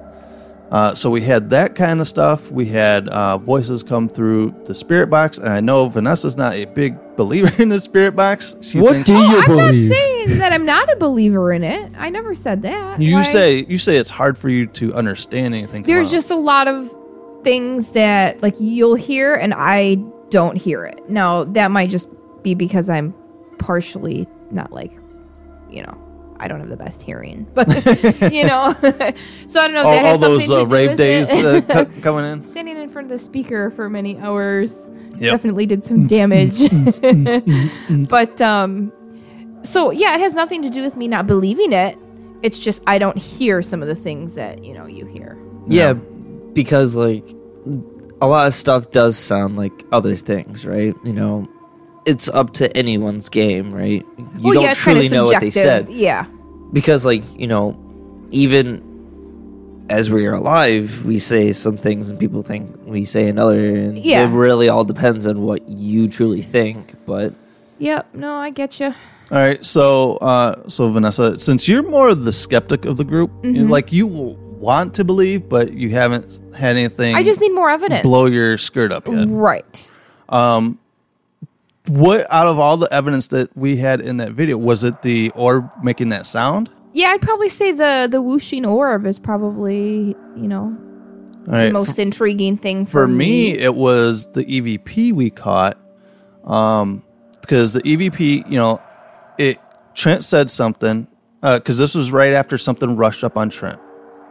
Uh, 0.70 0.94
so 0.94 1.10
we 1.10 1.20
had 1.20 1.50
that 1.50 1.74
kind 1.76 2.00
of 2.00 2.08
stuff. 2.08 2.50
We 2.50 2.66
had 2.66 3.08
uh, 3.08 3.38
voices 3.38 3.82
come 3.84 4.08
through 4.08 4.52
the 4.64 4.74
spirit 4.74 5.08
box, 5.08 5.38
and 5.38 5.48
I 5.48 5.60
know 5.60 5.88
Vanessa's 5.88 6.36
not 6.36 6.54
a 6.54 6.64
big 6.64 6.96
believer 7.16 7.50
in 7.62 7.68
the 7.68 7.80
spirit 7.80 8.16
box. 8.16 8.56
She 8.62 8.80
What 8.80 8.92
thinks- 8.94 9.06
do 9.06 9.12
you 9.16 9.38
I'm 9.46 9.56
not 9.56 9.74
saying 9.74 10.38
that 10.38 10.52
I'm 10.52 10.66
not 10.66 10.92
a 10.92 10.96
believer 10.96 11.52
in 11.52 11.62
it. 11.62 11.92
I 11.96 12.10
never 12.10 12.34
said 12.34 12.62
that. 12.62 13.00
You 13.00 13.14
Why- 13.16 13.22
say 13.22 13.64
you 13.68 13.78
say 13.78 13.96
it's 13.96 14.10
hard 14.10 14.36
for 14.36 14.48
you 14.48 14.66
to 14.66 14.92
understand 14.94 15.54
anything. 15.54 15.84
there's 15.84 16.08
out. 16.08 16.12
just 16.12 16.30
a 16.32 16.36
lot 16.36 16.66
of 16.68 16.92
things 17.44 17.90
that 17.92 18.42
like 18.42 18.56
you'll 18.58 18.96
hear 18.96 19.34
and 19.34 19.54
I 19.54 19.94
don't 20.30 20.56
hear 20.56 20.84
it. 20.84 21.08
Now 21.08 21.44
that 21.44 21.70
might 21.70 21.90
just 21.90 22.08
be 22.42 22.54
because 22.54 22.90
I'm 22.90 23.14
partially 23.58 24.26
not 24.50 24.72
like, 24.72 24.92
you 25.70 25.82
know, 25.82 25.96
I 26.38 26.48
don't 26.48 26.60
have 26.60 26.68
the 26.68 26.76
best 26.76 27.02
hearing, 27.02 27.46
but 27.54 27.66
you 28.32 28.44
know, 28.44 28.74
so 29.46 29.60
I 29.60 29.66
don't 29.66 29.74
know 29.74 29.80
if 29.80 29.86
all, 29.86 29.92
that 29.92 30.04
all 30.04 30.10
has 30.10 30.20
something 30.20 30.38
those 30.38 30.50
uh, 30.50 30.58
to 30.60 30.64
do 30.68 30.74
rave 30.74 30.88
with 30.90 30.98
days 30.98 31.28
it. 31.34 31.70
uh, 31.70 31.84
co- 31.84 32.00
coming 32.00 32.24
in. 32.32 32.42
Standing 32.42 32.76
in 32.76 32.88
front 32.88 33.06
of 33.06 33.10
the 33.10 33.18
speaker 33.18 33.70
for 33.70 33.88
many 33.88 34.18
hours 34.18 34.76
Yep. 35.18 35.32
definitely 35.32 35.64
did 35.64 35.82
some 35.82 36.06
damage. 36.06 36.58
but 38.10 38.38
um, 38.42 38.92
so 39.62 39.90
yeah, 39.90 40.14
it 40.14 40.20
has 40.20 40.34
nothing 40.34 40.60
to 40.62 40.70
do 40.70 40.82
with 40.82 40.96
me 40.96 41.08
not 41.08 41.26
believing 41.26 41.72
it. 41.72 41.96
It's 42.42 42.58
just 42.58 42.82
I 42.86 42.98
don't 42.98 43.16
hear 43.16 43.62
some 43.62 43.80
of 43.80 43.88
the 43.88 43.94
things 43.94 44.34
that 44.34 44.62
you 44.62 44.74
know 44.74 44.86
you 44.86 45.06
hear. 45.06 45.38
Yeah, 45.66 45.94
because 45.94 46.96
like 46.96 47.24
a 48.20 48.26
lot 48.26 48.46
of 48.46 48.54
stuff 48.54 48.90
does 48.92 49.16
sound 49.16 49.56
like 49.56 49.72
other 49.90 50.16
things, 50.16 50.66
right? 50.66 50.94
You 51.02 51.12
know, 51.14 51.48
it's 52.06 52.28
up 52.28 52.52
to 52.54 52.74
anyone's 52.76 53.28
game, 53.28 53.70
right? 53.70 54.04
You 54.16 54.28
well, 54.40 54.54
don't 54.54 54.62
yeah, 54.62 54.74
truly 54.74 55.08
know 55.08 55.24
what 55.24 55.40
they 55.40 55.50
said 55.50 55.90
Yeah. 55.90 56.24
because, 56.72 57.04
like, 57.04 57.22
you 57.38 57.46
know, 57.48 57.76
even 58.30 59.84
as 59.90 60.10
we 60.10 60.26
are 60.26 60.32
alive, 60.34 61.04
we 61.04 61.18
say 61.18 61.52
some 61.52 61.76
things 61.76 62.08
and 62.08 62.18
people 62.18 62.42
think 62.42 62.74
we 62.86 63.04
say 63.04 63.28
another, 63.28 63.58
and 63.74 63.98
Yeah. 63.98 64.24
it 64.28 64.32
really 64.32 64.68
all 64.68 64.84
depends 64.84 65.26
on 65.26 65.42
what 65.42 65.68
you 65.68 66.08
truly 66.08 66.42
think. 66.42 66.94
But 67.04 67.34
Yep. 67.78 68.14
No, 68.14 68.36
I 68.36 68.50
get 68.50 68.80
you. 68.80 68.94
All 69.30 69.38
right, 69.38 69.64
so 69.66 70.16
uh, 70.18 70.68
so 70.68 70.90
Vanessa, 70.92 71.38
since 71.40 71.66
you're 71.66 71.82
more 71.82 72.14
the 72.14 72.32
skeptic 72.32 72.84
of 72.84 72.96
the 72.96 73.04
group, 73.04 73.30
you 73.42 73.52
know, 73.52 73.70
like 73.70 73.92
you 73.92 74.06
will 74.06 74.36
want 74.36 74.94
to 74.94 75.04
believe, 75.04 75.48
but 75.48 75.72
you 75.72 75.90
haven't 75.90 76.40
had 76.54 76.76
anything. 76.76 77.14
I 77.16 77.24
just 77.24 77.40
need 77.40 77.52
more 77.52 77.68
evidence. 77.68 78.02
blow 78.02 78.26
your 78.26 78.56
skirt 78.56 78.92
up 78.92 79.08
yet. 79.08 79.26
Right. 79.28 79.90
Um, 80.28 80.78
what 81.88 82.26
out 82.32 82.46
of 82.46 82.58
all 82.58 82.76
the 82.76 82.92
evidence 82.92 83.28
that 83.28 83.56
we 83.56 83.76
had 83.76 84.00
in 84.00 84.16
that 84.18 84.32
video 84.32 84.56
was 84.56 84.84
it 84.84 85.02
the 85.02 85.30
orb 85.34 85.70
making 85.82 86.08
that 86.10 86.26
sound? 86.26 86.70
Yeah, 86.92 87.08
I'd 87.08 87.20
probably 87.22 87.48
say 87.48 87.72
the 87.72 88.08
the 88.10 88.22
whooshing 88.22 88.64
orb 88.64 89.06
is 89.06 89.18
probably 89.18 90.16
you 90.36 90.48
know 90.48 90.76
All 91.46 91.52
right, 91.52 91.66
the 91.66 91.72
most 91.72 91.98
intriguing 91.98 92.56
thing 92.56 92.86
for, 92.86 93.02
for 93.04 93.08
me, 93.08 93.52
it 93.52 93.74
was 93.74 94.32
the 94.32 94.44
EVP 94.44 95.12
we 95.12 95.30
caught. 95.30 95.78
Um, 96.44 97.02
because 97.40 97.72
the 97.72 97.82
EVP, 97.82 98.50
you 98.50 98.56
know, 98.56 98.80
it 99.38 99.58
Trent 99.94 100.24
said 100.24 100.50
something 100.50 101.06
because 101.42 101.78
this 101.78 101.94
was 101.94 102.10
right 102.10 102.32
after 102.32 102.58
something 102.58 102.96
rushed 102.96 103.22
up 103.22 103.36
on 103.36 103.50
Trent. 103.50 103.78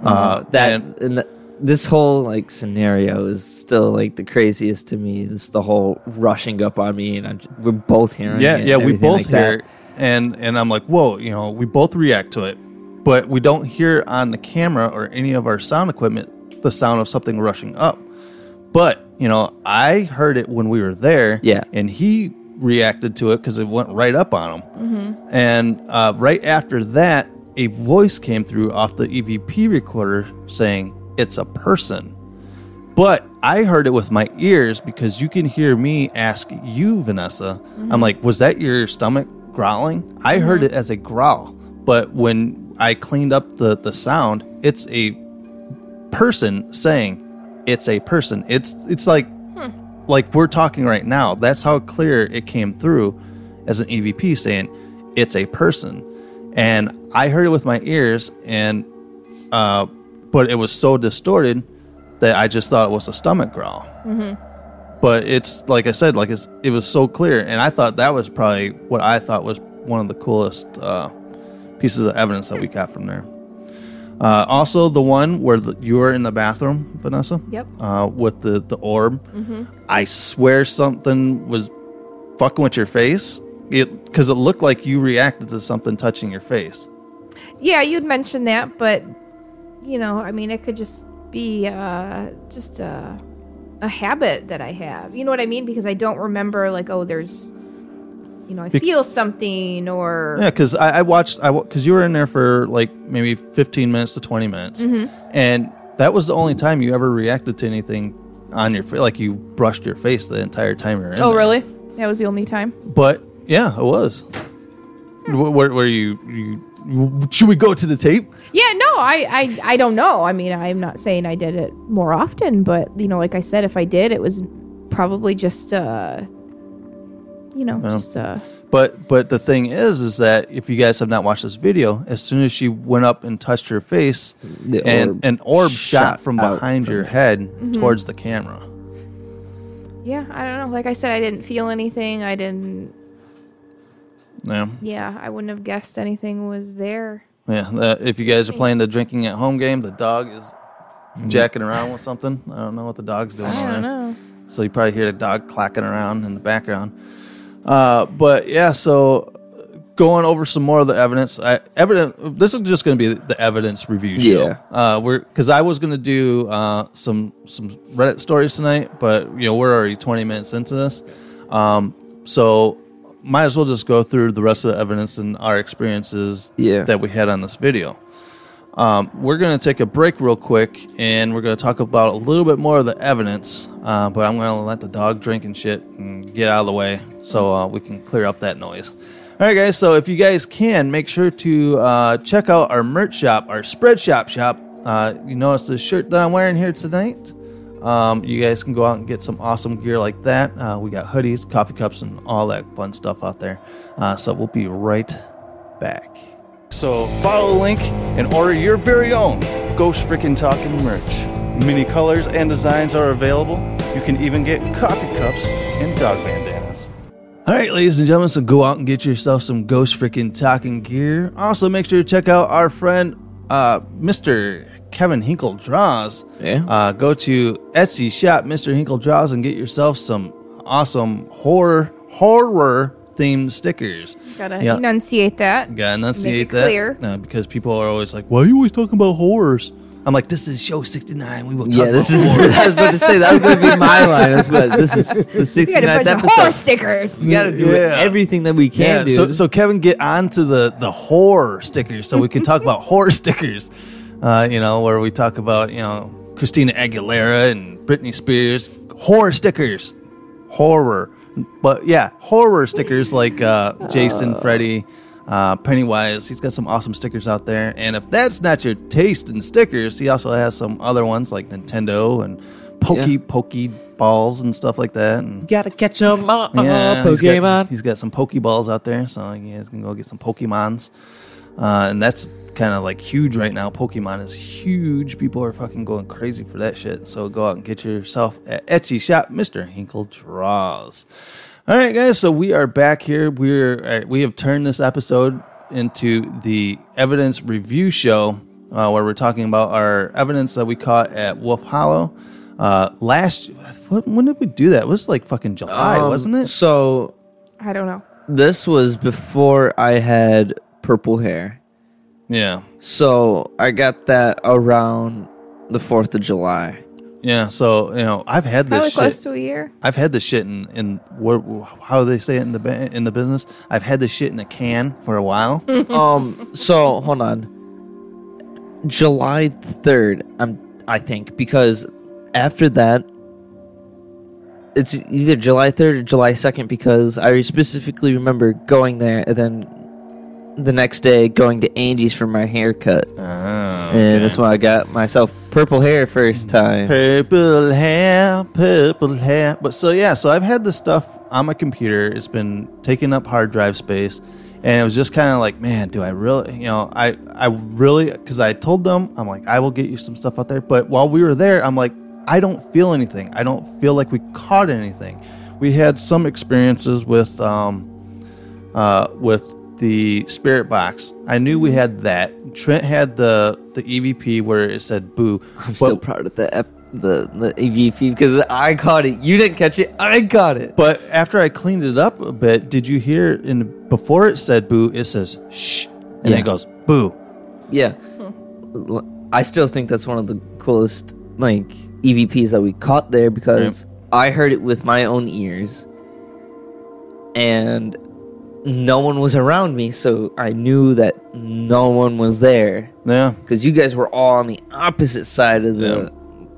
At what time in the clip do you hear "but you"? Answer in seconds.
18.72-19.30, 88.78-90.00, 122.64-123.08, 169.00-169.46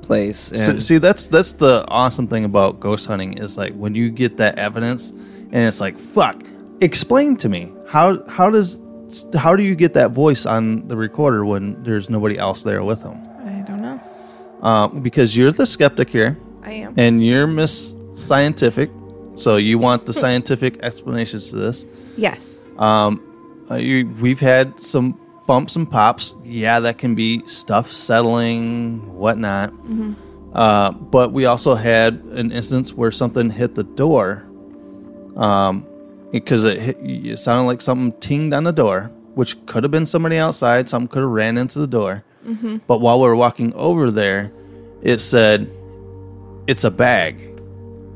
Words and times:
place. 0.08 0.38
So, 0.56 0.80
see, 0.80 0.98
that's 0.98 1.28
that's 1.28 1.52
the 1.52 1.86
awesome 1.90 2.28
thing 2.28 2.46
about 2.46 2.80
ghost 2.80 3.06
hunting 3.06 3.38
is 3.38 3.58
like 3.58 3.74
when 3.76 3.94
you 3.94 4.10
get 4.10 4.38
that 4.38 4.58
evidence, 4.58 5.12
and 5.12 5.68
it's 5.68 5.82
like 5.82 6.00
fuck. 6.00 6.42
Explain 6.82 7.36
to 7.38 7.50
me 7.50 7.72
how 7.88 8.24
how 8.28 8.50
does 8.50 8.80
how 9.36 9.56
do 9.56 9.64
you 9.64 9.76
get 9.76 9.94
that 9.94 10.12
voice 10.12 10.46
on 10.46 10.88
the 10.88 10.96
recorder 10.96 11.46
when 11.46 11.82
there's 11.84 12.10
nobody 12.10 12.38
else 12.38 12.64
there 12.64 12.84
with 12.84 13.04
them? 13.04 13.22
I 13.46 13.62
don't 13.68 13.82
know. 13.82 14.00
Uh, 14.62 14.88
because 14.88 15.36
you're 15.36 15.52
the 15.52 15.66
skeptic 15.66 16.10
here. 16.10 16.38
I 16.64 16.72
am. 16.72 16.94
And 16.98 17.26
you're 17.26 17.48
Miss 17.48 17.94
Scientific, 18.14 18.90
so 19.38 19.58
you 19.58 19.78
want 19.80 20.06
the 20.06 20.14
scientific 20.14 20.78
explanations 20.84 21.52
to 21.52 21.58
this. 21.58 21.86
Yes. 22.18 22.66
Um, 22.78 23.22
uh, 23.70 23.76
you, 23.76 24.08
we've 24.20 24.40
had 24.40 24.80
some 24.80 25.20
bumps 25.46 25.76
and 25.76 25.90
pops. 25.90 26.34
Yeah, 26.44 26.80
that 26.82 26.98
can 26.98 27.16
be 27.16 27.46
stuff 27.48 27.92
settling, 27.92 29.16
whatnot. 29.16 29.72
Mhm. 29.74 30.16
Uh, 30.54 30.92
but 30.92 31.32
we 31.34 31.46
also 31.46 31.76
had 31.76 32.16
an 32.32 32.52
instance 32.52 32.94
where 32.94 33.12
something 33.12 33.50
hit 33.50 33.76
the 33.76 33.84
door. 33.84 34.44
Um, 35.36 35.86
because 36.32 36.66
it 36.66 36.80
hit, 36.80 36.98
it 37.02 37.38
sounded 37.40 37.68
like 37.68 37.82
something 37.82 38.12
tinged 38.20 38.54
on 38.54 38.64
the 38.64 38.74
door, 38.74 39.12
which 39.36 39.64
could 39.66 39.84
have 39.84 39.92
been 39.92 40.06
somebody 40.06 40.38
outside. 40.38 40.90
Something 40.90 41.08
could 41.08 41.22
have 41.22 41.30
ran 41.30 41.58
into 41.58 41.80
the 41.80 41.88
door. 41.88 42.24
Mhm. 42.48 42.82
But 42.88 43.00
while 43.02 43.20
we 43.22 43.28
were 43.28 43.36
walking 43.36 43.74
over 43.76 44.10
there, 44.12 44.52
it 45.02 45.20
said, 45.22 45.68
"It's 46.66 46.84
a 46.84 46.92
bag." 46.92 47.40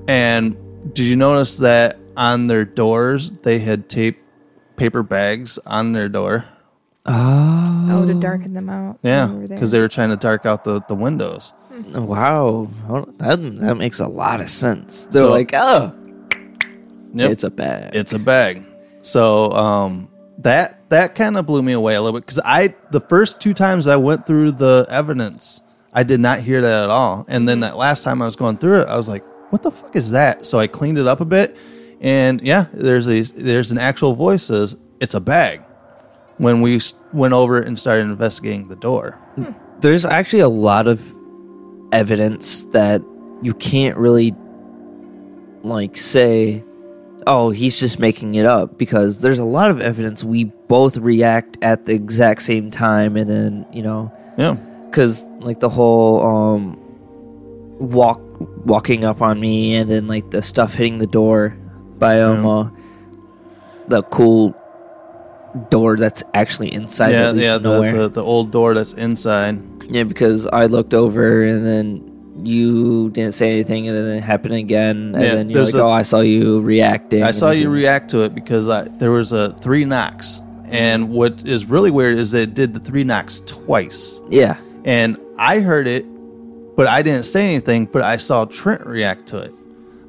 And 0.08 0.56
did 0.94 1.04
you 1.06 1.16
notice 1.16 1.56
that 1.58 1.98
on 2.18 2.48
their 2.48 2.66
doors 2.66 3.32
they 3.32 3.60
had 3.60 3.90
taped 3.90 4.22
paper 4.76 5.04
bags 5.04 5.58
on 5.66 5.94
their 5.94 6.10
door? 6.10 6.46
Oh, 7.06 7.88
Oh, 7.94 8.06
to 8.06 8.14
darken 8.14 8.54
them 8.54 8.70
out. 8.70 9.00
Yeah, 9.04 9.28
we 9.28 9.34
were 9.42 9.48
there. 9.48 9.58
because 9.58 9.72
they 9.72 9.80
were 9.80 9.88
trying 9.90 10.10
to 10.10 10.16
dark 10.16 10.46
out 10.46 10.64
the, 10.64 10.82
the 10.88 10.96
windows. 10.96 11.52
Wow, 11.94 12.68
Hold- 12.88 13.18
that 13.20 13.38
that 13.58 13.76
makes 13.76 14.00
a 14.00 14.08
lot 14.08 14.40
of 14.42 14.50
sense. 14.50 15.06
They're 15.08 15.24
So- 15.24 15.30
like, 15.32 15.52
oh, 15.54 15.94
Yep. 17.14 17.32
it's 17.32 17.44
a 17.44 17.50
bag. 17.50 17.96
It's 17.96 18.14
a 18.14 18.20
bag. 18.20 18.64
So 19.02 19.52
um, 19.52 20.08
that 20.40 20.88
that 20.90 21.16
kind 21.16 21.38
of 21.38 21.46
blew 21.46 21.62
me 21.62 21.74
away 21.74 21.96
a 21.96 22.02
little 22.02 22.18
bit 22.20 22.26
because 22.26 22.40
I 22.46 22.76
the 22.92 23.02
first 23.02 23.42
two 23.42 23.54
times 23.54 23.88
I 23.88 23.96
went 23.98 24.26
through 24.26 24.54
the 24.54 24.86
evidence, 24.90 25.60
I 25.94 26.04
did 26.04 26.20
not 26.22 26.40
hear 26.42 26.62
that 26.62 26.84
at 26.86 26.90
all. 26.90 27.26
And 27.28 27.50
then 27.50 27.62
that 27.62 27.76
last 27.78 28.04
time 28.04 28.22
I 28.22 28.26
was 28.26 28.36
going 28.36 28.58
through 28.58 28.82
it, 28.82 28.88
I 28.88 28.96
was 28.96 29.10
like, 29.10 29.24
"What 29.52 29.62
the 29.62 29.72
fuck 29.72 29.96
is 29.96 30.12
that?" 30.12 30.46
So 30.46 30.58
I 30.60 30.66
cleaned 30.68 30.98
it 30.98 31.08
up 31.08 31.22
a 31.22 31.26
bit, 31.26 31.56
and 32.02 32.42
yeah, 32.42 32.66
there's 32.74 33.08
a 33.08 33.22
there's 33.22 33.72
an 33.72 33.78
actual 33.78 34.16
voice 34.16 34.44
says 34.44 34.76
it's 35.00 35.14
a 35.14 35.20
bag. 35.20 35.62
When 36.38 36.62
we 36.62 36.82
went 37.14 37.34
over 37.36 37.62
and 37.62 37.78
started 37.78 38.04
investigating 38.06 38.68
the 38.68 38.76
door, 38.76 39.20
There's 39.82 40.06
actually 40.06 40.40
a 40.40 40.50
lot 40.50 40.88
of 40.88 41.04
evidence 41.92 42.64
that 42.66 43.02
you 43.42 43.54
can't 43.54 43.98
really 43.98 44.36
like 45.64 45.98
say, 45.98 46.64
oh, 47.28 47.50
he's 47.52 47.80
just 47.80 48.00
making 48.00 48.36
it 48.36 48.46
up 48.46 48.78
because 48.78 49.20
there's 49.20 49.40
a 49.40 49.46
lot 49.46 49.70
of 49.70 49.82
evidence 49.82 50.24
we 50.24 50.46
both 50.46 50.98
react 50.98 51.58
at 51.62 51.86
the 51.86 51.94
exact 51.94 52.42
same 52.42 52.72
time, 52.72 53.16
and 53.18 53.30
then 53.30 53.66
you 53.72 53.84
know, 53.84 54.12
yeah, 54.38 54.56
because 54.90 55.24
like 55.40 55.60
the 55.60 55.70
whole 55.70 56.26
um 56.26 56.78
walk 57.80 58.20
walking 58.66 59.04
up 59.04 59.22
on 59.22 59.40
me, 59.40 59.76
and 59.76 59.90
then 59.90 60.08
like 60.08 60.30
the 60.32 60.42
stuff 60.42 60.76
hitting 60.76 60.98
the 60.98 61.08
door 61.08 61.58
by 61.98 62.22
um 62.22 62.46
uh, 62.46 62.70
the 63.88 64.04
cool 64.04 64.56
door 65.70 65.98
that's 65.98 66.24
actually 66.34 66.74
inside 66.74 67.12
yeah, 67.12 67.32
yeah, 67.34 67.58
the, 67.58 67.82
the 67.92 68.10
the 68.10 68.24
old 68.24 68.52
door 68.52 68.74
that's 68.74 68.94
inside. 68.94 69.60
Yeah, 69.90 70.04
because 70.04 70.48
I 70.48 70.68
looked 70.68 70.94
over 70.94 71.44
and 71.44 71.66
then 71.66 72.08
you 72.44 73.10
didn't 73.12 73.34
say 73.34 73.52
anything, 73.52 73.88
and 73.88 73.98
then 73.98 74.18
it 74.18 74.22
happened 74.24 74.56
again, 74.56 75.14
and 75.14 75.24
Yeah, 75.24 75.36
then 75.36 75.50
you're 75.50 75.66
like, 75.66 75.74
a- 75.74 75.84
"Oh, 75.84 75.92
I 75.92 76.04
saw 76.04 76.22
you 76.22 76.62
reacting." 76.62 77.24
I 77.24 77.32
saw 77.32 77.52
you 77.52 77.70
react 77.70 78.12
to 78.12 78.24
it 78.24 78.34
because 78.34 78.70
I, 78.70 78.84
there 78.88 79.12
was 79.12 79.34
a 79.34 79.54
three 79.56 79.84
knocks, 79.86 80.42
and 80.66 81.10
what 81.10 81.46
is 81.46 81.66
really 81.66 81.92
weird 81.92 82.18
is 82.18 82.32
that 82.32 82.42
it 82.42 82.54
did 82.54 82.74
the 82.74 82.80
three 82.80 83.04
knocks 83.04 83.42
twice. 83.42 84.20
Yeah. 84.30 84.56
and 84.86 85.20
I 85.38 85.60
heard 85.60 85.88
it, 85.88 86.06
but 86.82 86.88
I 86.88 87.04
didn't 87.04 87.26
say 87.26 87.46
anything. 87.46 87.86
But 87.86 88.02
I 88.02 88.18
saw 88.18 88.46
Trent 88.46 88.88
react 88.88 89.28
to 89.28 89.38
it. 89.38 89.54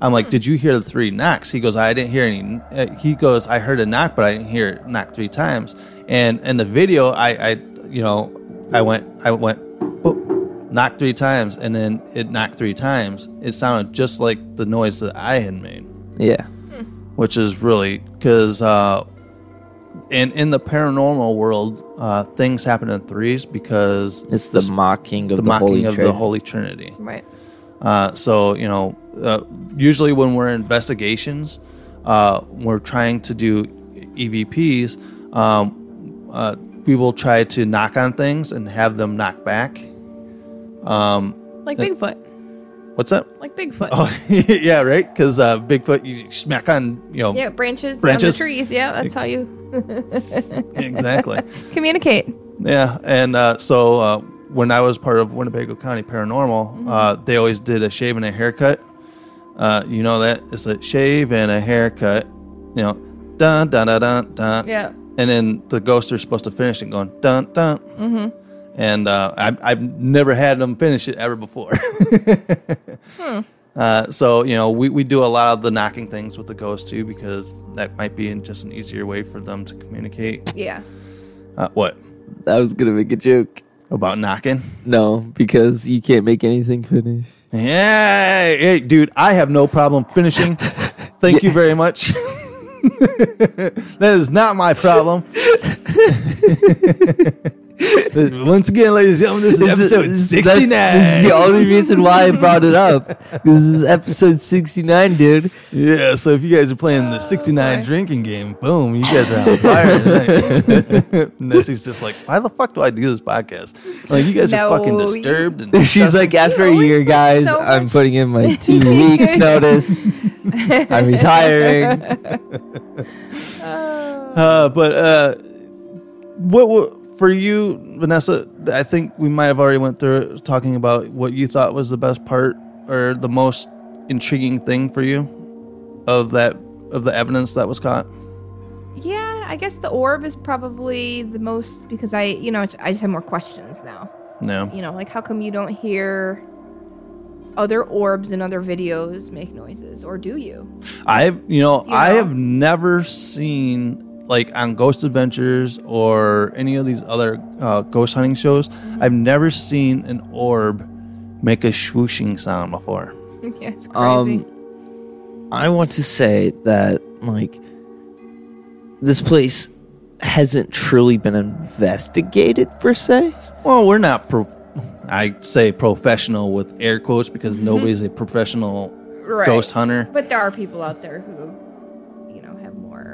I'm 0.00 0.11
like, 0.11 0.30
"Did 0.30 0.46
you 0.46 0.56
hear 0.56 0.78
the 0.78 0.82
three 0.82 1.11
knocks?" 1.11 1.50
He 1.50 1.61
goes, 1.61 1.76
"I 1.76 1.92
didn't 1.92 2.12
hear 2.12 2.24
any." 2.24 2.62
uh, 2.72 2.94
He 2.98 3.14
goes, 3.14 3.46
"I 3.46 3.58
heard 3.58 3.78
a 3.78 3.85
knock, 3.85 4.16
but 4.16 4.24
I 4.24 4.32
didn't 4.32 4.46
hear 4.48 4.68
it 4.70 4.87
knock 4.88 5.12
three 5.12 5.28
times." 5.28 5.76
And 6.08 6.40
in 6.40 6.56
the 6.56 6.64
video, 6.64 7.11
I, 7.11 7.28
I, 7.50 7.50
you 7.90 8.00
know, 8.02 8.32
I 8.72 8.80
went, 8.80 9.04
I 9.22 9.32
went, 9.32 9.58
boop, 10.02 10.72
knock 10.72 10.98
three 10.98 11.12
times, 11.12 11.56
and 11.56 11.74
then 11.74 12.00
it 12.14 12.30
knocked 12.30 12.54
three 12.54 12.72
times. 12.72 13.28
It 13.42 13.52
sounded 13.52 13.92
just 13.92 14.18
like 14.18 14.38
the 14.56 14.64
noise 14.64 15.00
that 15.00 15.14
I 15.14 15.40
had 15.40 15.52
made 15.61 15.85
Yeah. 16.16 16.46
which 17.16 17.37
is 17.37 17.61
really 17.61 17.98
because 17.98 18.62
uh, 18.62 19.04
in 20.11 20.32
in 20.32 20.48
the 20.48 20.58
paranormal 20.61 21.37
world, 21.37 21.85
uh, 22.02 22.24
things 22.24 22.64
happen 22.64 22.90
in 22.90 23.00
threes 23.02 23.46
because 23.46 24.24
It's 24.24 24.48
the 24.48 24.68
mocking 24.72 25.30
of 25.30 25.36
the 25.36 25.44
mocking 25.44 25.68
Holy 25.68 25.84
of 25.84 25.94
the 25.94 26.02
Trinity. 26.02 26.18
Holy 26.18 26.40
Trinity. 26.40 26.94
Right. 26.98 27.24
Uh, 27.80 28.12
so 28.14 28.54
you 28.54 28.66
know, 28.66 28.98
uh, 29.22 29.42
usually 29.76 30.12
when 30.12 30.34
we're 30.34 30.48
in 30.48 30.56
investigations, 30.56 31.60
uh, 32.04 32.40
we're 32.48 32.80
trying 32.80 33.20
to 33.20 33.34
do 33.34 33.66
EVPs. 34.16 34.98
Um, 35.32 36.28
uh, 36.32 36.56
we 36.84 36.96
will 36.96 37.12
try 37.12 37.44
to 37.44 37.64
knock 37.64 37.96
on 37.96 38.14
things 38.14 38.50
and 38.50 38.68
have 38.68 38.96
them 38.96 39.16
knock 39.16 39.44
back. 39.44 39.78
Um, 40.82 41.36
Like 41.64 41.78
Bigfoot. 41.78 42.18
What's 42.94 43.11
that? 43.11 43.40
Like 43.40 43.57
Bigfoot. 43.57 43.88
Oh, 43.90 44.11
yeah, 44.28 44.83
right. 44.83 45.09
Because 45.12 45.38
uh, 45.38 45.59
Bigfoot, 45.61 46.05
you 46.05 46.31
smack 46.31 46.68
on, 46.68 47.02
you 47.12 47.22
know, 47.22 47.35
yeah, 47.35 47.48
branches, 47.48 48.00
branches. 48.00 48.24
on 48.24 48.31
the 48.33 48.37
trees. 48.38 48.70
Yeah, 48.70 48.92
that's 48.92 49.14
how 49.14 49.22
you 49.24 49.48
Exactly. 50.74 51.40
communicate. 51.72 52.35
Yeah, 52.61 52.98
and 53.02 53.35
uh, 53.35 53.59
so 53.59 54.00
uh, 54.00 54.18
when 54.18 54.70
I 54.70 54.81
was 54.81 54.98
part 54.98 55.18
of 55.18 55.33
Winnebago 55.33 55.74
County 55.74 56.02
Paranormal, 56.02 56.85
uh, 56.88 57.16
they 57.16 57.37
always 57.37 57.61
did 57.61 57.83
a 57.83 57.90
shave 57.90 58.16
and 58.16 58.24
a 58.24 58.31
haircut. 58.31 58.81
Uh, 59.57 59.85
you 59.87 60.02
know 60.02 60.18
that 60.20 60.42
it's 60.52 60.66
a 60.66 60.81
shave 60.83 61.33
and 61.33 61.50
a 61.50 61.61
haircut. 61.61 62.26
You 62.26 62.83
know, 62.83 62.94
dun 63.37 63.68
dun 63.70 63.87
dun 63.87 64.00
dun 64.00 64.35
dun. 64.35 64.68
Yeah. 64.68 64.92
And 65.18 65.28
then 65.28 65.62
the 65.68 65.78
ghosts 65.81 66.11
are 66.12 66.18
supposed 66.18 66.44
to 66.44 66.50
finish 66.50 66.83
it 66.83 66.90
going 66.90 67.12
dun 67.20 67.52
dun. 67.52 67.78
Mm-hmm. 67.78 68.41
And 68.76 69.06
uh, 69.08 69.35
I've, 69.37 69.58
I've 69.62 69.82
never 69.82 70.35
had 70.35 70.58
them 70.58 70.76
finish 70.76 71.08
it 71.08 71.16
ever 71.16 71.37
before. 71.37 71.72
uh, 73.76 74.11
so 74.11 74.42
you 74.44 74.54
know, 74.54 74.70
we, 74.70 74.88
we 74.88 75.04
do 75.04 75.24
a 75.24 75.26
lot 75.26 75.52
of 75.52 75.62
the 75.62 75.70
knocking 75.70 76.08
things 76.08 76.38
with 76.38 76.46
the 76.46 76.54
ghost 76.54 76.88
too 76.88 77.04
because 77.04 77.54
that 77.74 77.96
might 77.96 78.16
be 78.16 78.32
just 78.37 78.64
an 78.64 78.72
easier 78.72 79.06
way 79.06 79.22
for 79.22 79.40
them 79.40 79.64
to 79.66 79.74
communicate. 79.74 80.54
Yeah. 80.54 80.80
Uh, 81.56 81.68
what 81.74 81.98
I 82.46 82.61
was 82.61 82.74
gonna 82.74 82.92
make 82.92 83.12
a 83.12 83.16
joke. 83.16 83.62
about 83.90 84.18
knocking? 84.18 84.62
No, 84.87 85.20
because 85.20 85.88
you 85.88 86.00
can't 86.00 86.24
make 86.24 86.44
anything 86.44 86.82
finish. 86.82 87.26
Yeah, 87.52 88.54
hey, 88.54 88.80
dude, 88.80 89.11
I 89.14 89.35
have 89.35 89.50
no 89.50 89.66
problem 89.66 90.06
finishing. 90.06 90.56
Thank 90.56 91.42
you 91.42 91.50
very 91.61 91.74
much. 91.74 92.12
that 92.82 94.12
is 94.14 94.30
not 94.30 94.56
my 94.56 94.72
problem. 94.72 95.24
Once 98.14 98.68
again, 98.68 98.95
ladies 98.95 99.12
and 99.12 99.21
gentlemen, 99.21 99.42
this 99.42 99.61
is 99.61 99.68
episode 99.68 100.05
is- 100.11 100.29
69. 100.31 100.68
This 100.68 101.14
is 101.16 101.23
the 101.25 101.33
only 101.35 101.66
reason 101.66 102.03
why 102.03 102.25
I 102.27 102.31
brought 102.31 102.62
it 102.64 102.75
up. 102.75 103.09
This 103.42 103.61
is 103.62 103.85
episode 103.85 104.40
69, 104.40 105.16
dude. 105.16 105.51
Yeah, 105.73 106.14
so 106.14 106.31
if 106.31 106.42
you 106.42 106.55
guys 106.57 106.71
are 106.71 106.77
playing 106.77 107.11
the 107.11 107.18
69 107.18 107.81
boy. 107.81 107.87
drinking 107.87 108.23
game, 108.23 108.53
boom, 108.61 108.95
you 108.95 109.03
guys 109.05 109.31
are 109.31 109.51
on 109.51 109.57
fire 109.59 109.99
tonight. 110.01 111.33
Nessie's 111.40 111.85
just 111.85 112.03
like, 112.03 112.14
why 112.27 112.38
the 112.38 112.51
fuck 112.51 112.75
do 112.75 112.83
I 112.83 112.90
do 112.90 113.01
this 113.09 113.21
podcast? 113.21 113.75
Like, 114.09 114.27
you 114.27 114.33
guys 114.35 114.53
are 114.53 114.79
fucking 114.79 114.99
disturbed. 114.99 115.62
And 115.62 115.87
She's 115.92 116.14
like, 116.14 116.35
after 116.35 116.64
a 116.64 116.75
year, 116.75 117.03
guys, 117.03 117.47
so 117.47 117.59
I'm 117.59 117.88
putting 117.88 118.14
in 118.14 118.29
my 118.29 118.55
two 118.57 118.79
weeks 118.79 119.37
notice. 119.37 120.05
I'm 120.05 121.07
retiring. 121.07 122.03
Uh, 123.61 124.68
but 124.71 124.92
uh, 124.92 125.35
what, 126.37 126.68
what 126.68 127.01
for 127.18 127.31
you, 127.31 127.79
Vanessa? 127.98 128.46
I 128.72 128.83
think 128.83 129.12
we 129.18 129.29
might 129.29 129.46
have 129.46 129.61
already 129.61 129.79
went 129.79 129.98
through 129.98 130.16
it, 130.18 130.44
talking 130.44 130.77
about 130.77 131.09
what 131.09 131.33
you 131.33 131.46
thought 131.46 131.75
was 131.75 131.90
the 131.90 131.98
best 131.98 132.25
part 132.25 132.57
or 132.88 133.14
the 133.14 133.29
most 133.29 133.68
intriguing 134.09 134.61
thing 134.61 134.90
for 134.90 135.03
you 135.03 135.29
of 136.07 136.31
that 136.33 136.57
of 136.90 137.05
the 137.05 137.14
evidence 137.14 137.55
that 137.55 137.68
was 137.68 137.81
caught. 137.81 138.07
Yeah, 138.96 139.44
I 139.46 139.57
guess 139.57 139.77
the 139.77 139.88
orb 139.88 140.25
is 140.25 140.37
probably 140.37 141.22
the 141.22 141.38
most 141.38 141.88
because 141.88 142.12
I, 142.12 142.25
you 142.25 142.51
know, 142.51 142.61
I 142.79 142.90
just 142.92 143.01
have 143.01 143.11
more 143.11 143.22
questions 143.22 143.83
now. 143.83 144.11
No, 144.40 144.68
You 144.75 144.83
know, 144.83 144.92
like 144.92 145.09
how 145.09 145.20
come 145.20 145.40
you 145.40 145.53
don't 145.53 145.68
hear 145.68 146.42
other 147.57 147.85
orbs 147.85 148.33
in 148.33 148.42
other 148.42 148.61
videos 148.62 149.31
make 149.31 149.53
noises, 149.53 150.03
or 150.05 150.18
do 150.18 150.37
you? 150.37 150.68
I've 151.07 151.40
you 151.48 151.62
know 151.62 151.85
You 151.87 151.94
I 151.94 152.11
have 152.11 152.35
never 152.35 153.05
seen 153.05 154.12
like 154.33 154.51
on 154.57 154.75
Ghost 154.75 155.05
Adventures 155.05 155.79
or 155.85 156.55
any 156.57 156.77
of 156.77 156.87
these 156.87 157.03
other 157.03 157.38
uh, 157.61 157.83
ghost 157.83 158.14
hunting 158.14 158.35
shows. 158.35 158.68
Mm-hmm. 158.71 159.03
I've 159.03 159.12
never 159.12 159.51
seen 159.51 160.07
an 160.07 160.27
orb 160.33 160.88
make 161.42 161.64
a 161.64 161.68
swooshing 161.68 162.40
sound 162.40 162.71
before. 162.71 163.14
yeah, 163.61 163.68
it's 163.68 163.87
crazy. 163.88 164.38
Um, 164.47 165.49
I 165.53 165.68
want 165.68 165.90
to 165.92 166.03
say 166.03 166.51
that, 166.64 167.03
like, 167.23 167.61
this 169.03 169.21
place 169.21 169.68
hasn't 170.23 170.73
truly 170.73 171.18
been 171.18 171.35
investigated, 171.35 172.71
per 172.81 172.95
se. 172.95 173.35
Well, 173.64 173.87
we're 173.87 173.99
not 173.99 174.31
pro. 174.31 174.49
I 175.09 175.35
say 175.40 175.73
professional 175.73 176.53
with 176.53 176.75
air 176.81 177.01
quotes 177.01 177.29
because 177.29 177.59
nobody's 177.59 178.01
a 178.01 178.09
professional 178.09 178.88
Mm-hmm. 179.23 179.31
right. 179.31 179.47
ghost 179.47 179.73
hunter. 179.73 180.09
But 180.12 180.29
there 180.29 180.40
are 180.40 180.51
people 180.51 180.83
out 180.83 181.01
there 181.03 181.21
who, 181.21 181.33
you 181.33 181.45
know, 181.45 181.49
have 181.51 181.62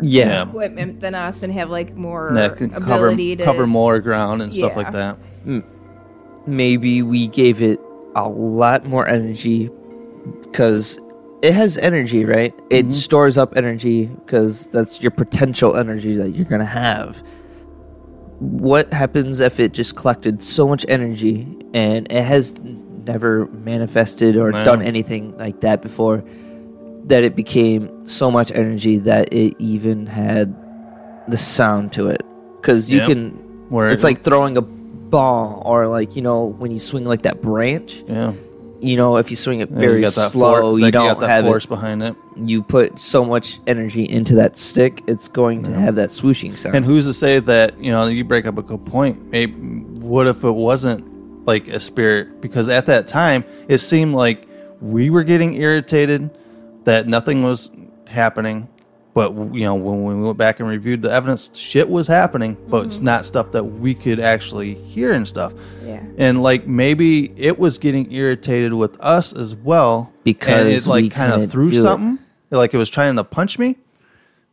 more 0.02 0.10
Yeah. 0.10 0.42
equipment 0.42 1.00
than 1.00 1.14
us 1.14 1.42
and 1.42 1.52
have 1.52 1.70
like 1.70 1.96
more 1.96 2.30
That 2.32 2.56
can 2.56 2.70
cover 2.70 3.08
ability 3.08 3.36
to 3.36 3.44
cover 3.44 3.66
more 3.66 4.00
ground 4.00 4.42
and 4.42 4.54
stuff 4.54 4.72
Yeah. 4.72 4.76
like 4.76 4.92
that. 4.92 5.16
Maybe 6.46 7.02
we 7.02 7.26
gave 7.26 7.60
it 7.60 7.80
a 8.16 8.28
lot 8.28 8.86
more 8.86 9.06
energy 9.06 9.70
because 10.42 11.00
it 11.42 11.52
has 11.54 11.78
energy, 11.78 12.24
right? 12.24 12.54
It 12.70 12.86
mm-hmm. 12.86 12.92
stores 12.92 13.38
up 13.38 13.56
energy 13.56 14.06
because 14.06 14.66
that's 14.68 15.00
your 15.00 15.10
potential 15.10 15.76
energy 15.76 16.16
that 16.16 16.34
you're 16.34 16.46
going 16.46 16.60
to 16.60 16.64
have. 16.66 17.22
What 18.40 18.92
happens 18.92 19.40
if 19.40 19.60
it 19.60 19.72
just 19.72 19.96
collected 19.96 20.42
so 20.42 20.66
much 20.68 20.84
energy 20.88 21.46
and 21.74 22.10
it 22.10 22.24
has 22.24 22.54
never 22.58 23.46
manifested 23.46 24.36
or 24.36 24.50
Wow. 24.52 24.64
done 24.64 24.82
anything 24.82 25.36
like 25.38 25.60
that 25.60 25.82
before? 25.82 26.24
That 27.08 27.24
it 27.24 27.34
became 27.34 28.06
so 28.06 28.30
much 28.30 28.50
energy 28.52 28.98
that 28.98 29.32
it 29.32 29.54
even 29.58 30.06
had 30.06 30.54
the 31.28 31.36
sound 31.38 31.92
to 31.92 32.08
it. 32.08 32.24
Because 32.60 32.90
you 32.90 32.98
Yep. 32.98 33.08
can 33.08 33.30
Where 33.70 33.90
it's 33.90 34.04
like 34.04 34.22
throwing 34.22 34.56
a 34.56 34.62
ball 34.62 35.62
or 35.64 35.88
like 35.88 36.16
you 36.16 36.22
know 36.22 36.44
when 36.44 36.70
you 36.70 36.78
swing 36.78 37.04
like 37.04 37.22
that 37.22 37.40
branch 37.40 38.02
yeah, 38.06 38.34
you 38.80 38.94
know 38.98 39.16
if 39.16 39.30
you 39.30 39.36
swing 39.38 39.60
it 39.60 39.70
very 39.70 40.02
you 40.02 40.10
slow 40.10 40.76
you 40.76 40.90
don't 40.90 41.18
that 41.20 41.30
have 41.30 41.44
force 41.46 41.64
it 41.64 41.68
behind 41.68 42.02
it. 42.02 42.14
you 42.36 42.62
put 42.62 42.98
so 42.98 43.24
much 43.24 43.58
energy 43.66 44.06
into 44.06 44.34
that 44.34 44.58
stick 44.58 45.02
it's 45.06 45.26
going 45.26 45.62
to 45.62 45.72
have 45.72 45.94
that 45.94 46.10
swooshing 46.10 46.58
sound 46.58 46.74
And 46.74 46.84
who's 46.84 47.06
to 47.06 47.14
say 47.14 47.38
that 47.38 47.82
you 47.82 47.90
know 47.90 48.06
you 48.06 48.22
break 48.22 48.44
up 48.44 48.58
a 48.58 48.62
good 48.62 48.84
point? 48.84 49.30
Maybe 49.30 49.54
what 49.54 50.26
if 50.26 50.44
it 50.44 50.50
wasn't 50.50 51.46
like 51.46 51.68
a 51.68 51.80
spirit? 51.80 52.42
Because 52.42 52.68
at 52.68 52.84
that 52.86 53.06
time, 53.06 53.44
it 53.66 53.78
seemed 53.78 54.14
like 54.14 54.46
we 54.82 55.08
were 55.08 55.24
getting 55.24 55.54
irritated 55.54 56.28
that 56.84 57.06
nothing 57.08 57.42
was 57.42 57.70
happening. 58.06 58.68
But 59.14 59.32
you 59.52 59.62
know, 59.64 59.74
when 59.74 60.04
we 60.04 60.14
went 60.22 60.38
back 60.38 60.60
and 60.60 60.68
reviewed 60.68 61.02
the 61.02 61.10
evidence, 61.10 61.50
shit 61.58 61.88
was 61.88 62.06
happening, 62.06 62.56
but 62.68 62.86
it's 62.86 63.00
not 63.00 63.24
stuff 63.26 63.50
that 63.52 63.64
we 63.64 63.94
could 63.94 64.20
actually 64.20 64.74
hear 64.74 65.12
and 65.12 65.26
stuff. 65.26 65.52
Yeah. 65.84 66.02
And 66.18 66.40
like 66.42 66.66
maybe 66.68 67.32
it 67.36 67.58
was 67.58 67.78
getting 67.78 68.12
irritated 68.12 68.72
with 68.74 68.96
us 69.00 69.32
as 69.32 69.56
well 69.56 70.12
Because 70.22 70.60
and 70.60 70.68
it 70.68 70.86
like 70.86 71.10
kind 71.10 71.32
of 71.32 71.36
couldn't 71.40 71.50
threw 71.50 71.68
do 71.68 71.78
it. 71.78 71.82
something, 71.82 72.18
like 72.50 72.74
it 72.74 72.76
was 72.76 72.90
trying 72.90 73.16
to 73.16 73.24
punch 73.24 73.58
me. 73.58 73.76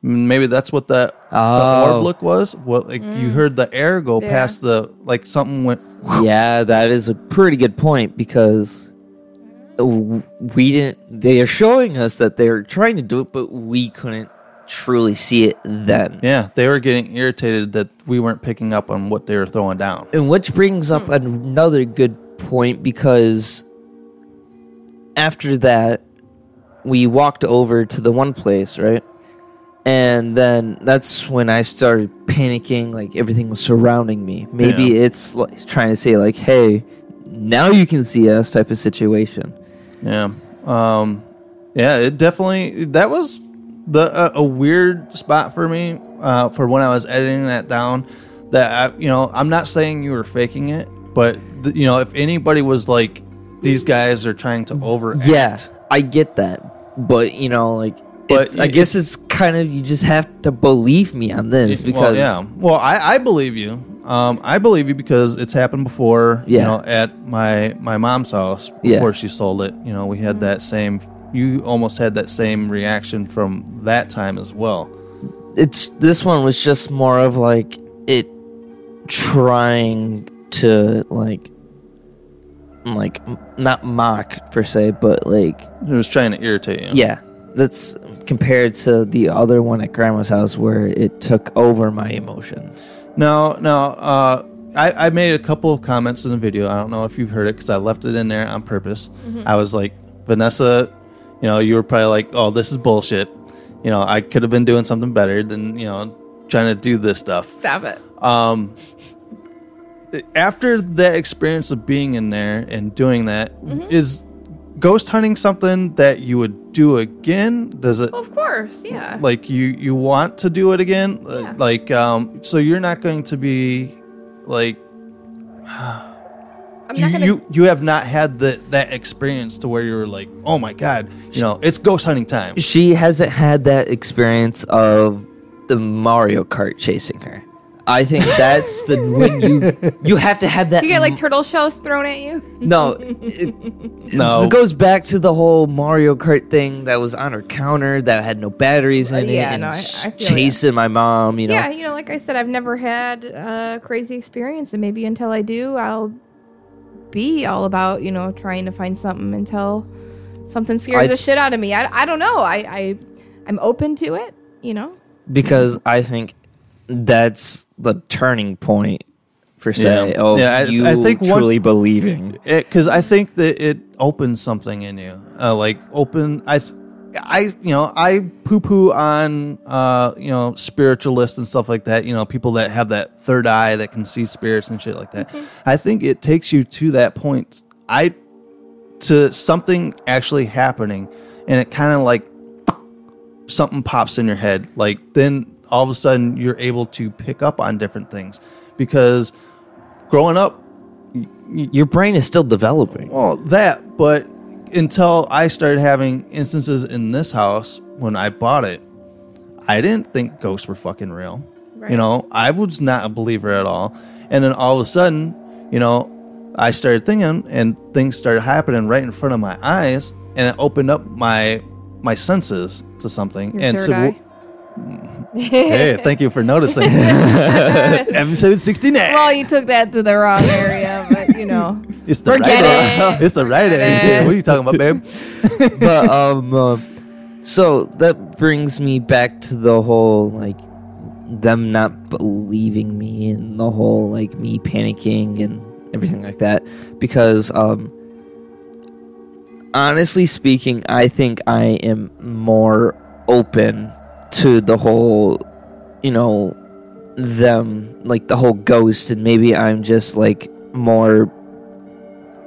Mm, 0.03 0.25
Maybe 0.27 0.47
that's 0.47 0.71
what 0.71 0.87
that 0.87 1.11
the 1.29 1.37
Oh. 1.37 1.95
orb 1.97 2.03
look 2.03 2.21
was. 2.23 2.55
What 2.55 2.87
like 2.87 3.03
you 3.03 3.29
heard 3.31 3.55
the 3.55 3.71
air 3.71 4.01
go 4.01 4.19
Yeah. 4.19 4.29
past 4.29 4.61
the 4.63 4.89
like 5.03 5.27
something 5.27 5.63
went. 5.63 5.81
yeah 6.23 6.63
that 6.63 6.89
is 6.89 7.07
a 7.07 7.13
pretty 7.13 7.57
good 7.57 7.77
point 7.77 8.17
because 8.17 8.85
w- 8.87 8.94
we 9.77 10.71
didn't 10.71 11.21
they 11.21 11.41
are 11.41 11.47
showing 11.47 11.97
us 11.97 12.17
that 12.17 12.37
they're 12.37 12.63
trying 12.63 12.95
to 12.95 13.01
do 13.01 13.19
it 13.19 13.31
but 13.31 13.51
we 13.51 13.89
couldn't 13.89 14.29
truly 14.67 15.15
see 15.15 15.45
it 15.45 15.57
then 15.63 16.19
Yeah, 16.23 16.49
they 16.55 16.67
were 16.67 16.79
getting 16.79 17.15
irritated 17.15 17.73
that 17.73 17.89
we 18.05 18.19
weren't 18.19 18.41
picking 18.41 18.73
up 18.73 18.89
on 18.89 19.09
what 19.09 19.25
they 19.25 19.37
were 19.37 19.45
throwing 19.45 19.77
down. 19.77 20.07
And 20.13 20.29
which 20.29 20.53
brings 20.53 20.91
up 20.91 21.03
hmm. 21.03 21.13
another 21.13 21.85
good 21.85 22.37
point 22.37 22.83
because 22.83 23.63
after 25.15 25.57
that, 25.57 26.01
we 26.83 27.07
walked 27.07 27.43
over 27.43 27.85
to 27.85 28.01
the 28.01 28.11
one 28.11 28.33
place, 28.33 28.77
right? 28.77 29.03
And 29.85 30.35
then 30.35 30.79
that's 30.81 31.29
when 31.29 31.49
I 31.49 31.61
started 31.61 32.09
panicking, 32.25 32.93
like 32.93 33.15
everything 33.15 33.49
was 33.49 33.59
surrounding 33.59 34.25
me. 34.25 34.47
Maybe 34.51 34.85
Yeah. 34.85 35.03
it's 35.03 35.35
like 35.35 35.65
trying 35.67 35.89
to 35.89 35.95
say, 35.95 36.17
like, 36.17 36.35
hey, 36.35 36.83
now 37.25 37.69
you 37.69 37.85
can 37.85 38.03
see 38.03 38.29
us 38.29 38.51
type 38.51 38.71
of 38.71 38.79
situation. 38.79 39.53
Yeah. 40.03 40.29
Um 40.65 41.23
yeah, 41.73 41.97
it 41.97 42.17
definitely 42.17 42.85
that 42.85 43.09
was 43.09 43.41
the 43.87 44.01
uh, 44.01 44.31
a 44.35 44.43
weird 44.43 45.17
spot 45.17 45.53
for 45.53 45.67
me 45.67 45.99
uh 46.21 46.49
for 46.49 46.67
when 46.67 46.81
I 46.81 46.89
was 46.89 47.05
editing 47.05 47.45
that 47.45 47.67
down 47.67 48.07
that 48.51 48.93
I, 48.93 48.97
you 48.97 49.07
know, 49.07 49.29
I'm 49.33 49.49
not 49.49 49.67
saying 49.67 50.03
you 50.03 50.11
were 50.11 50.23
faking 50.23 50.69
it, 50.69 50.89
but 51.13 51.39
th- 51.63 51.75
you 51.75 51.85
know, 51.85 51.99
if 51.99 52.13
anybody 52.15 52.61
was 52.61 52.87
like 52.87 53.21
these 53.65 53.83
guys 53.83 54.25
are 54.25 54.33
trying 54.33 54.65
to 54.65 54.75
overact. 54.81 55.27
Yeah, 55.27 55.57
I 55.89 56.01
get 56.01 56.35
that. 56.37 56.97
But, 57.07 57.33
you 57.33 57.49
know, 57.49 57.75
like, 57.75 57.97
But 58.27 58.47
it's, 58.47 58.57
I 58.59 58.67
guess 58.67 58.95
it's 58.95 59.15
kind 59.15 59.57
of, 59.57 59.67
you 59.67 59.81
just 59.81 60.03
have 60.03 60.41
to 60.43 60.51
believe 60.51 61.13
me 61.13 61.31
on 61.31 61.49
this 61.49 61.81
because 61.81 62.01
Well, 62.01 62.15
yeah. 62.15 62.45
Well, 62.55 62.75
I, 62.75 62.97
I 62.97 63.17
believe 63.17 63.57
you. 63.57 63.83
Um, 64.05 64.39
I 64.43 64.59
believe 64.59 64.87
you 64.87 64.93
because 64.95 65.35
it's 65.35 65.53
happened 65.53 65.83
before. 65.83 66.43
You 66.45 66.57
Yeah. 66.59 66.65
know, 66.65 66.81
at 66.85 67.27
my 67.27 67.75
my 67.79 67.97
mom's 67.97 68.31
house 68.31 68.71
Yeah. 68.83 68.95
before 68.97 69.13
she 69.13 69.27
sold 69.27 69.61
it. 69.63 69.73
You 69.83 69.93
know, 69.93 70.05
we 70.05 70.17
had 70.19 70.39
that 70.41 70.61
same. 70.61 71.01
You 71.33 71.59
almost 71.65 71.97
had 71.97 72.13
that 72.15 72.29
same 72.29 72.69
reaction 72.69 73.25
from 73.27 73.65
that 73.83 74.09
time 74.09 74.37
as 74.37 74.53
well. 74.53 74.87
it's 75.57 75.87
this 75.99 76.25
one 76.25 76.43
was 76.43 76.61
just 76.61 76.91
more 76.91 77.17
of 77.17 77.37
like 77.37 77.79
it 78.07 78.27
trying 79.07 80.29
to 80.49 81.05
like 81.09 81.49
like 82.85 83.21
m- 83.27 83.37
not 83.57 83.83
mock 83.85 84.51
per 84.51 84.63
se 84.63 84.91
but 84.99 85.25
like 85.25 85.61
It 85.87 85.93
was 85.93 86.07
trying 86.09 86.31
to 86.31 86.43
irritate 86.43 86.81
you. 86.81 86.89
yeah 86.93 87.19
that's 87.55 87.95
compared 88.25 88.73
to 88.73 89.05
the 89.05 89.29
other 89.29 89.61
one 89.63 89.79
at 89.81 89.93
grandma's 89.93 90.27
house 90.29 90.57
where 90.57 90.87
it 90.87 91.21
took 91.21 91.55
over 91.55 91.89
my 91.89 92.09
emotions 92.09 92.91
No, 93.17 93.53
no. 93.59 93.75
Uh, 93.77 94.45
I, 94.75 95.07
I 95.07 95.09
made 95.09 95.33
a 95.33 95.39
couple 95.39 95.73
of 95.73 95.81
comments 95.81 96.25
in 96.25 96.31
the 96.31 96.37
video. 96.37 96.67
I 96.67 96.75
don't 96.75 96.91
know 96.91 97.05
if 97.05 97.17
you've 97.17 97.29
heard 97.29 97.47
it 97.47 97.55
because 97.55 97.69
I 97.69 97.77
left 97.77 98.03
it 98.05 98.15
in 98.15 98.27
there 98.27 98.47
on 98.47 98.61
purpose. 98.61 99.09
I 99.45 99.55
was 99.55 99.73
like, 99.73 99.93
Vanessa, 100.25 100.91
you 101.41 101.47
know, 101.47 101.59
you 101.59 101.75
were 101.75 101.83
probably 101.83 102.07
like, 102.07 102.29
oh, 102.33 102.51
this 102.51 102.71
is 102.71 102.77
bullshit. 102.77 103.29
You 103.83 103.91
know, 103.91 104.01
I 104.01 104.21
could 104.21 104.41
have 104.41 104.51
been 104.51 104.65
doing 104.65 104.83
something 104.83 105.13
better 105.13 105.43
than, 105.43 105.77
you 105.77 105.85
know, 105.85 106.17
trying 106.49 106.75
to 106.75 106.81
do 106.81 106.97
this 106.97 107.19
stuff. 107.19 107.49
Stop 107.49 107.83
it. 107.83 108.01
Um, 108.21 108.75
after 110.33 110.81
that 110.81 111.15
experience 111.15 111.71
of 111.71 111.85
being 111.85 112.15
in 112.15 112.29
there 112.29 112.65
and 112.67 112.93
doing 112.95 113.25
that, 113.25 113.53
is 113.89 114.21
Mm-hmm. 114.21 114.24
Ghost 114.79 115.07
hunting 115.09 115.35
something 115.35 115.95
that 115.95 116.19
you 116.19 116.37
would 116.37 116.71
do 116.73 116.97
again? 116.97 117.69
Does 117.79 117.99
it 117.99 118.13
Of 118.13 118.33
course, 118.33 118.83
yeah. 118.85 119.17
like 119.21 119.49
you 119.49 119.65
you 119.67 119.95
want 119.95 120.37
to 120.39 120.49
do 120.49 120.73
it 120.73 120.79
again? 120.81 121.19
Uh, 121.25 121.53
Like 121.57 121.91
um, 121.91 122.43
so 122.43 122.57
you're 122.57 122.79
not 122.81 123.01
going 123.01 123.23
to 123.23 123.37
be 123.37 123.95
like 124.45 124.77
I'm 126.87 126.95
you, 126.95 127.01
not 127.01 127.11
gonna. 127.13 127.25
you 127.25 127.45
you 127.51 127.63
have 127.63 127.81
not 127.81 128.05
had 128.05 128.37
the 128.39 128.61
that 128.69 128.93
experience 128.93 129.57
to 129.59 129.67
where 129.67 129.81
you're 129.83 130.05
like, 130.07 130.29
oh 130.45 130.59
my 130.59 130.73
god, 130.73 131.09
you 131.31 131.41
know, 131.41 131.59
it's 131.63 131.77
ghost 131.77 132.05
hunting 132.05 132.25
time. 132.25 132.57
She 132.57 132.93
hasn't 132.93 133.31
had 133.31 133.63
that 133.65 133.87
experience 133.89 134.63
of 134.65 135.25
the 135.67 135.77
Mario 135.77 136.43
Kart 136.43 136.77
chasing 136.77 137.19
her. 137.21 137.43
I 137.87 138.03
think 138.03 138.25
that's 138.25 138.83
the 138.85 138.97
when 138.97 139.41
you 139.41 139.93
you 140.09 140.15
have 140.15 140.39
to 140.39 140.47
have 140.47 140.71
that. 140.71 140.81
you 140.83 140.89
get 140.89 141.01
like 141.01 141.15
turtle 141.17 141.43
shells 141.43 141.77
thrown 141.77 142.05
at 142.07 142.17
you. 142.19 142.41
no, 142.59 142.91
it, 142.99 143.53
No. 144.13 144.43
It 144.43 144.49
goes 144.49 144.73
back 144.73 145.03
to 145.05 145.19
the 145.19 145.33
whole 145.33 145.67
Mario 145.67 146.15
Kart 146.15 146.49
thing 146.49 146.85
that 146.85 146.99
was 146.99 147.13
on 147.13 147.33
her 147.33 147.41
counter 147.43 148.01
that 148.01 148.23
had 148.23 148.39
no 148.39 148.49
batteries 148.49 149.11
in 149.11 149.25
Uh, 149.25 149.31
it 149.31 149.37
and 149.37 149.61
no, 149.61 149.67
I- 149.67 149.69
I 149.69 149.73
s- 149.73 150.03
feel 150.03 150.13
ya. 150.17 150.17
chasing 150.29 150.73
my 150.73 150.87
mom. 150.87 151.37
You 151.39 151.47
know, 151.49 151.53
Yeah, 151.53 151.69
you 151.69 151.83
know, 151.83 151.93
like 151.93 152.09
I 152.09 152.17
said, 152.17 152.35
I've 152.35 152.47
never 152.49 152.75
had 152.77 153.23
a 153.25 153.79
crazy 153.83 154.15
experience, 154.15 154.73
and 154.73 154.81
maybe 154.81 155.05
until 155.05 155.29
I 155.31 155.41
do, 155.43 155.75
I'll 155.75 156.11
be 157.11 157.45
all 157.45 157.63
about 157.65 158.01
you 158.03 158.11
know 158.11 158.31
trying 158.31 158.65
to 158.65 158.71
find 158.71 158.97
something 158.97 159.33
until 159.33 159.85
something 160.45 160.77
scares 160.77 161.03
I- 161.05 161.07
the 161.07 161.17
shit 161.17 161.37
out 161.37 161.53
of 161.53 161.59
me. 161.59 161.73
I, 161.73 162.01
I 162.01 162.05
don't 162.05 162.19
know. 162.19 162.39
I, 162.39 162.55
I 162.67 162.97
I'm 163.47 163.59
open 163.61 163.95
to 163.97 164.15
it. 164.15 164.33
You 164.61 164.73
know. 164.73 164.97
because 165.31 165.77
I 165.85 166.01
think 166.01 166.33
that's 166.87 167.67
the 167.77 167.95
turning 168.09 168.57
point 168.57 169.03
for 169.57 169.73
say 169.73 170.11
Yeah. 170.11 170.21
of 170.21 170.39
Yeah, 170.39 170.57
I- 170.57 170.63
you 170.65 170.85
I 170.85 170.95
think 170.95 171.21
one- 171.21 171.37
truly 171.39 171.59
believing. 171.59 172.37
because 172.43 172.87
I 172.87 173.01
think 173.01 173.35
that 173.35 173.61
it 173.63 173.79
opens 173.99 174.41
something 174.41 174.81
in 174.83 174.97
you. 174.97 175.13
Uh, 175.39 175.55
like 175.55 175.79
open, 175.91 176.43
I, 176.45 176.59
I, 177.19 177.39
you 177.63 177.71
know, 177.71 177.91
I 177.95 178.19
poo 178.43 178.59
poo 178.59 178.91
on, 178.91 179.57
uh, 179.65 180.13
you 180.17 180.29
know, 180.29 180.53
spiritualists 180.55 181.37
and 181.37 181.47
stuff 181.47 181.67
like 181.69 181.85
that. 181.85 182.05
You 182.05 182.13
know, 182.13 182.25
people 182.25 182.51
that 182.53 182.69
have 182.71 182.89
that 182.89 183.19
third 183.21 183.47
eye 183.47 183.77
that 183.77 183.91
can 183.91 184.05
see 184.05 184.25
spirits 184.25 184.69
and 184.69 184.81
shit 184.81 184.95
like 184.95 185.11
that. 185.13 185.33
I 185.65 185.77
think 185.77 186.03
it 186.03 186.21
takes 186.21 186.51
you 186.53 186.63
to 186.65 186.91
that 186.91 187.15
point. 187.15 187.61
I 187.89 188.13
to 189.01 189.31
something 189.33 189.93
actually 190.07 190.45
happening, 190.45 191.07
and 191.47 191.59
it 191.59 191.71
kind 191.71 191.93
of 191.93 192.01
like 192.01 192.25
something 193.47 193.83
pops 193.83 194.17
in 194.17 194.27
your 194.27 194.35
head. 194.35 194.67
Like 194.75 195.13
then 195.13 195.54
all 195.75 195.83
of 195.83 195.89
a 195.89 195.95
sudden 195.95 196.37
you're 196.37 196.57
able 196.57 196.85
to 196.85 197.11
pick 197.11 197.41
up 197.41 197.59
on 197.59 197.77
different 197.77 198.09
things 198.09 198.39
because 198.77 199.33
growing 200.07 200.37
up 200.37 200.53
Your 201.49 201.85
brain 201.85 202.15
is 202.15 202.25
still 202.25 202.43
developing. 202.43 203.09
well, 203.09 203.35
that, 203.55 203.97
but 203.97 204.25
until 204.73 205.27
I 205.29 205.47
started 205.49 205.79
having 205.79 206.29
instances 206.31 206.83
in 206.85 207.11
this 207.11 207.31
house 207.31 207.81
when 207.97 208.15
I 208.15 208.29
bought 208.29 208.63
it, 208.65 208.81
I 209.67 209.81
didn't 209.81 210.11
think 210.13 210.39
ghosts 210.41 210.67
were 210.67 210.75
fucking 210.75 211.11
real. 211.11 211.43
You 211.89 211.97
know, 211.97 212.25
I 212.31 212.51
was 212.51 212.81
not 212.81 213.05
a 213.05 213.09
believer 213.09 213.51
at 213.53 213.65
all. 213.65 213.95
And 214.31 214.43
then 214.43 214.53
all 214.53 214.79
of 214.79 214.83
a 214.83 214.87
sudden, 214.87 215.35
you 215.71 215.79
know, 215.79 216.09
I 216.55 216.71
started 216.71 217.05
thinking 217.05 217.45
and 217.49 217.75
things 217.93 218.15
started 218.17 218.41
happening 218.41 218.87
right 218.87 219.03
in 219.03 219.11
front 219.11 219.33
of 219.33 219.39
my 219.39 219.57
eyes 219.61 220.13
and 220.35 220.47
it 220.49 220.55
opened 220.57 220.89
up 220.89 221.05
my 221.05 221.61
my 222.01 222.15
senses 222.15 222.83
to 222.99 223.09
something 223.09 223.51
Your 223.53 223.61
and 223.61 223.79
third 223.79 223.87
to 223.87 223.95
eye. 223.95 224.15
Hey, 225.35 225.97
thank 226.03 226.21
you 226.21 226.29
for 226.29 226.43
noticing. 226.43 226.83
Episode 226.89 228.59
69. 228.59 228.93
Well, 229.13 229.33
you 229.33 229.45
took 229.45 229.65
that 229.67 229.91
to 229.91 230.01
the 230.01 230.15
wrong 230.15 230.41
area, 230.43 231.05
but 231.09 231.37
you 231.37 231.45
know. 231.45 231.81
It's 232.07 232.21
the 232.21 232.33
Forget 232.33 232.61
right 232.61 233.19
it. 233.19 233.25
It's 233.25 233.33
the 233.33 233.47
right 233.47 233.71
area. 233.71 234.23
What 234.23 234.33
are 234.33 234.35
you 234.35 234.43
talking 234.43 234.61
about, 234.61 234.77
babe? 234.77 235.03
but 235.79 236.07
um, 236.07 236.53
uh, 236.53 236.77
so 237.41 237.85
that 237.97 238.37
brings 238.37 238.79
me 238.79 238.99
back 238.99 239.41
to 239.41 239.55
the 239.55 239.81
whole 239.81 240.29
like 240.29 240.57
them 241.27 241.71
not 241.71 242.09
believing 242.09 242.97
me 242.99 243.31
and 243.31 243.59
the 243.59 243.71
whole 243.71 244.11
like 244.11 244.35
me 244.35 244.59
panicking 244.59 245.43
and 245.43 245.59
everything 245.95 246.21
like 246.21 246.37
that 246.37 246.63
because 246.99 247.49
um 247.55 247.91
honestly 249.73 250.25
speaking 250.25 250.83
i 250.87 251.07
think 251.07 251.39
i 251.47 251.79
am 251.81 252.11
more 252.19 252.95
open 253.27 253.91
to 254.41 254.61
the 254.61 254.77
whole 254.77 255.39
you 256.03 256.11
know 256.11 256.55
them 257.17 257.97
like 258.03 258.27
the 258.27 258.35
whole 258.35 258.53
ghost 258.53 259.09
and 259.11 259.23
maybe 259.23 259.55
i'm 259.55 259.81
just 259.83 260.17
like 260.17 260.49
more 260.73 261.31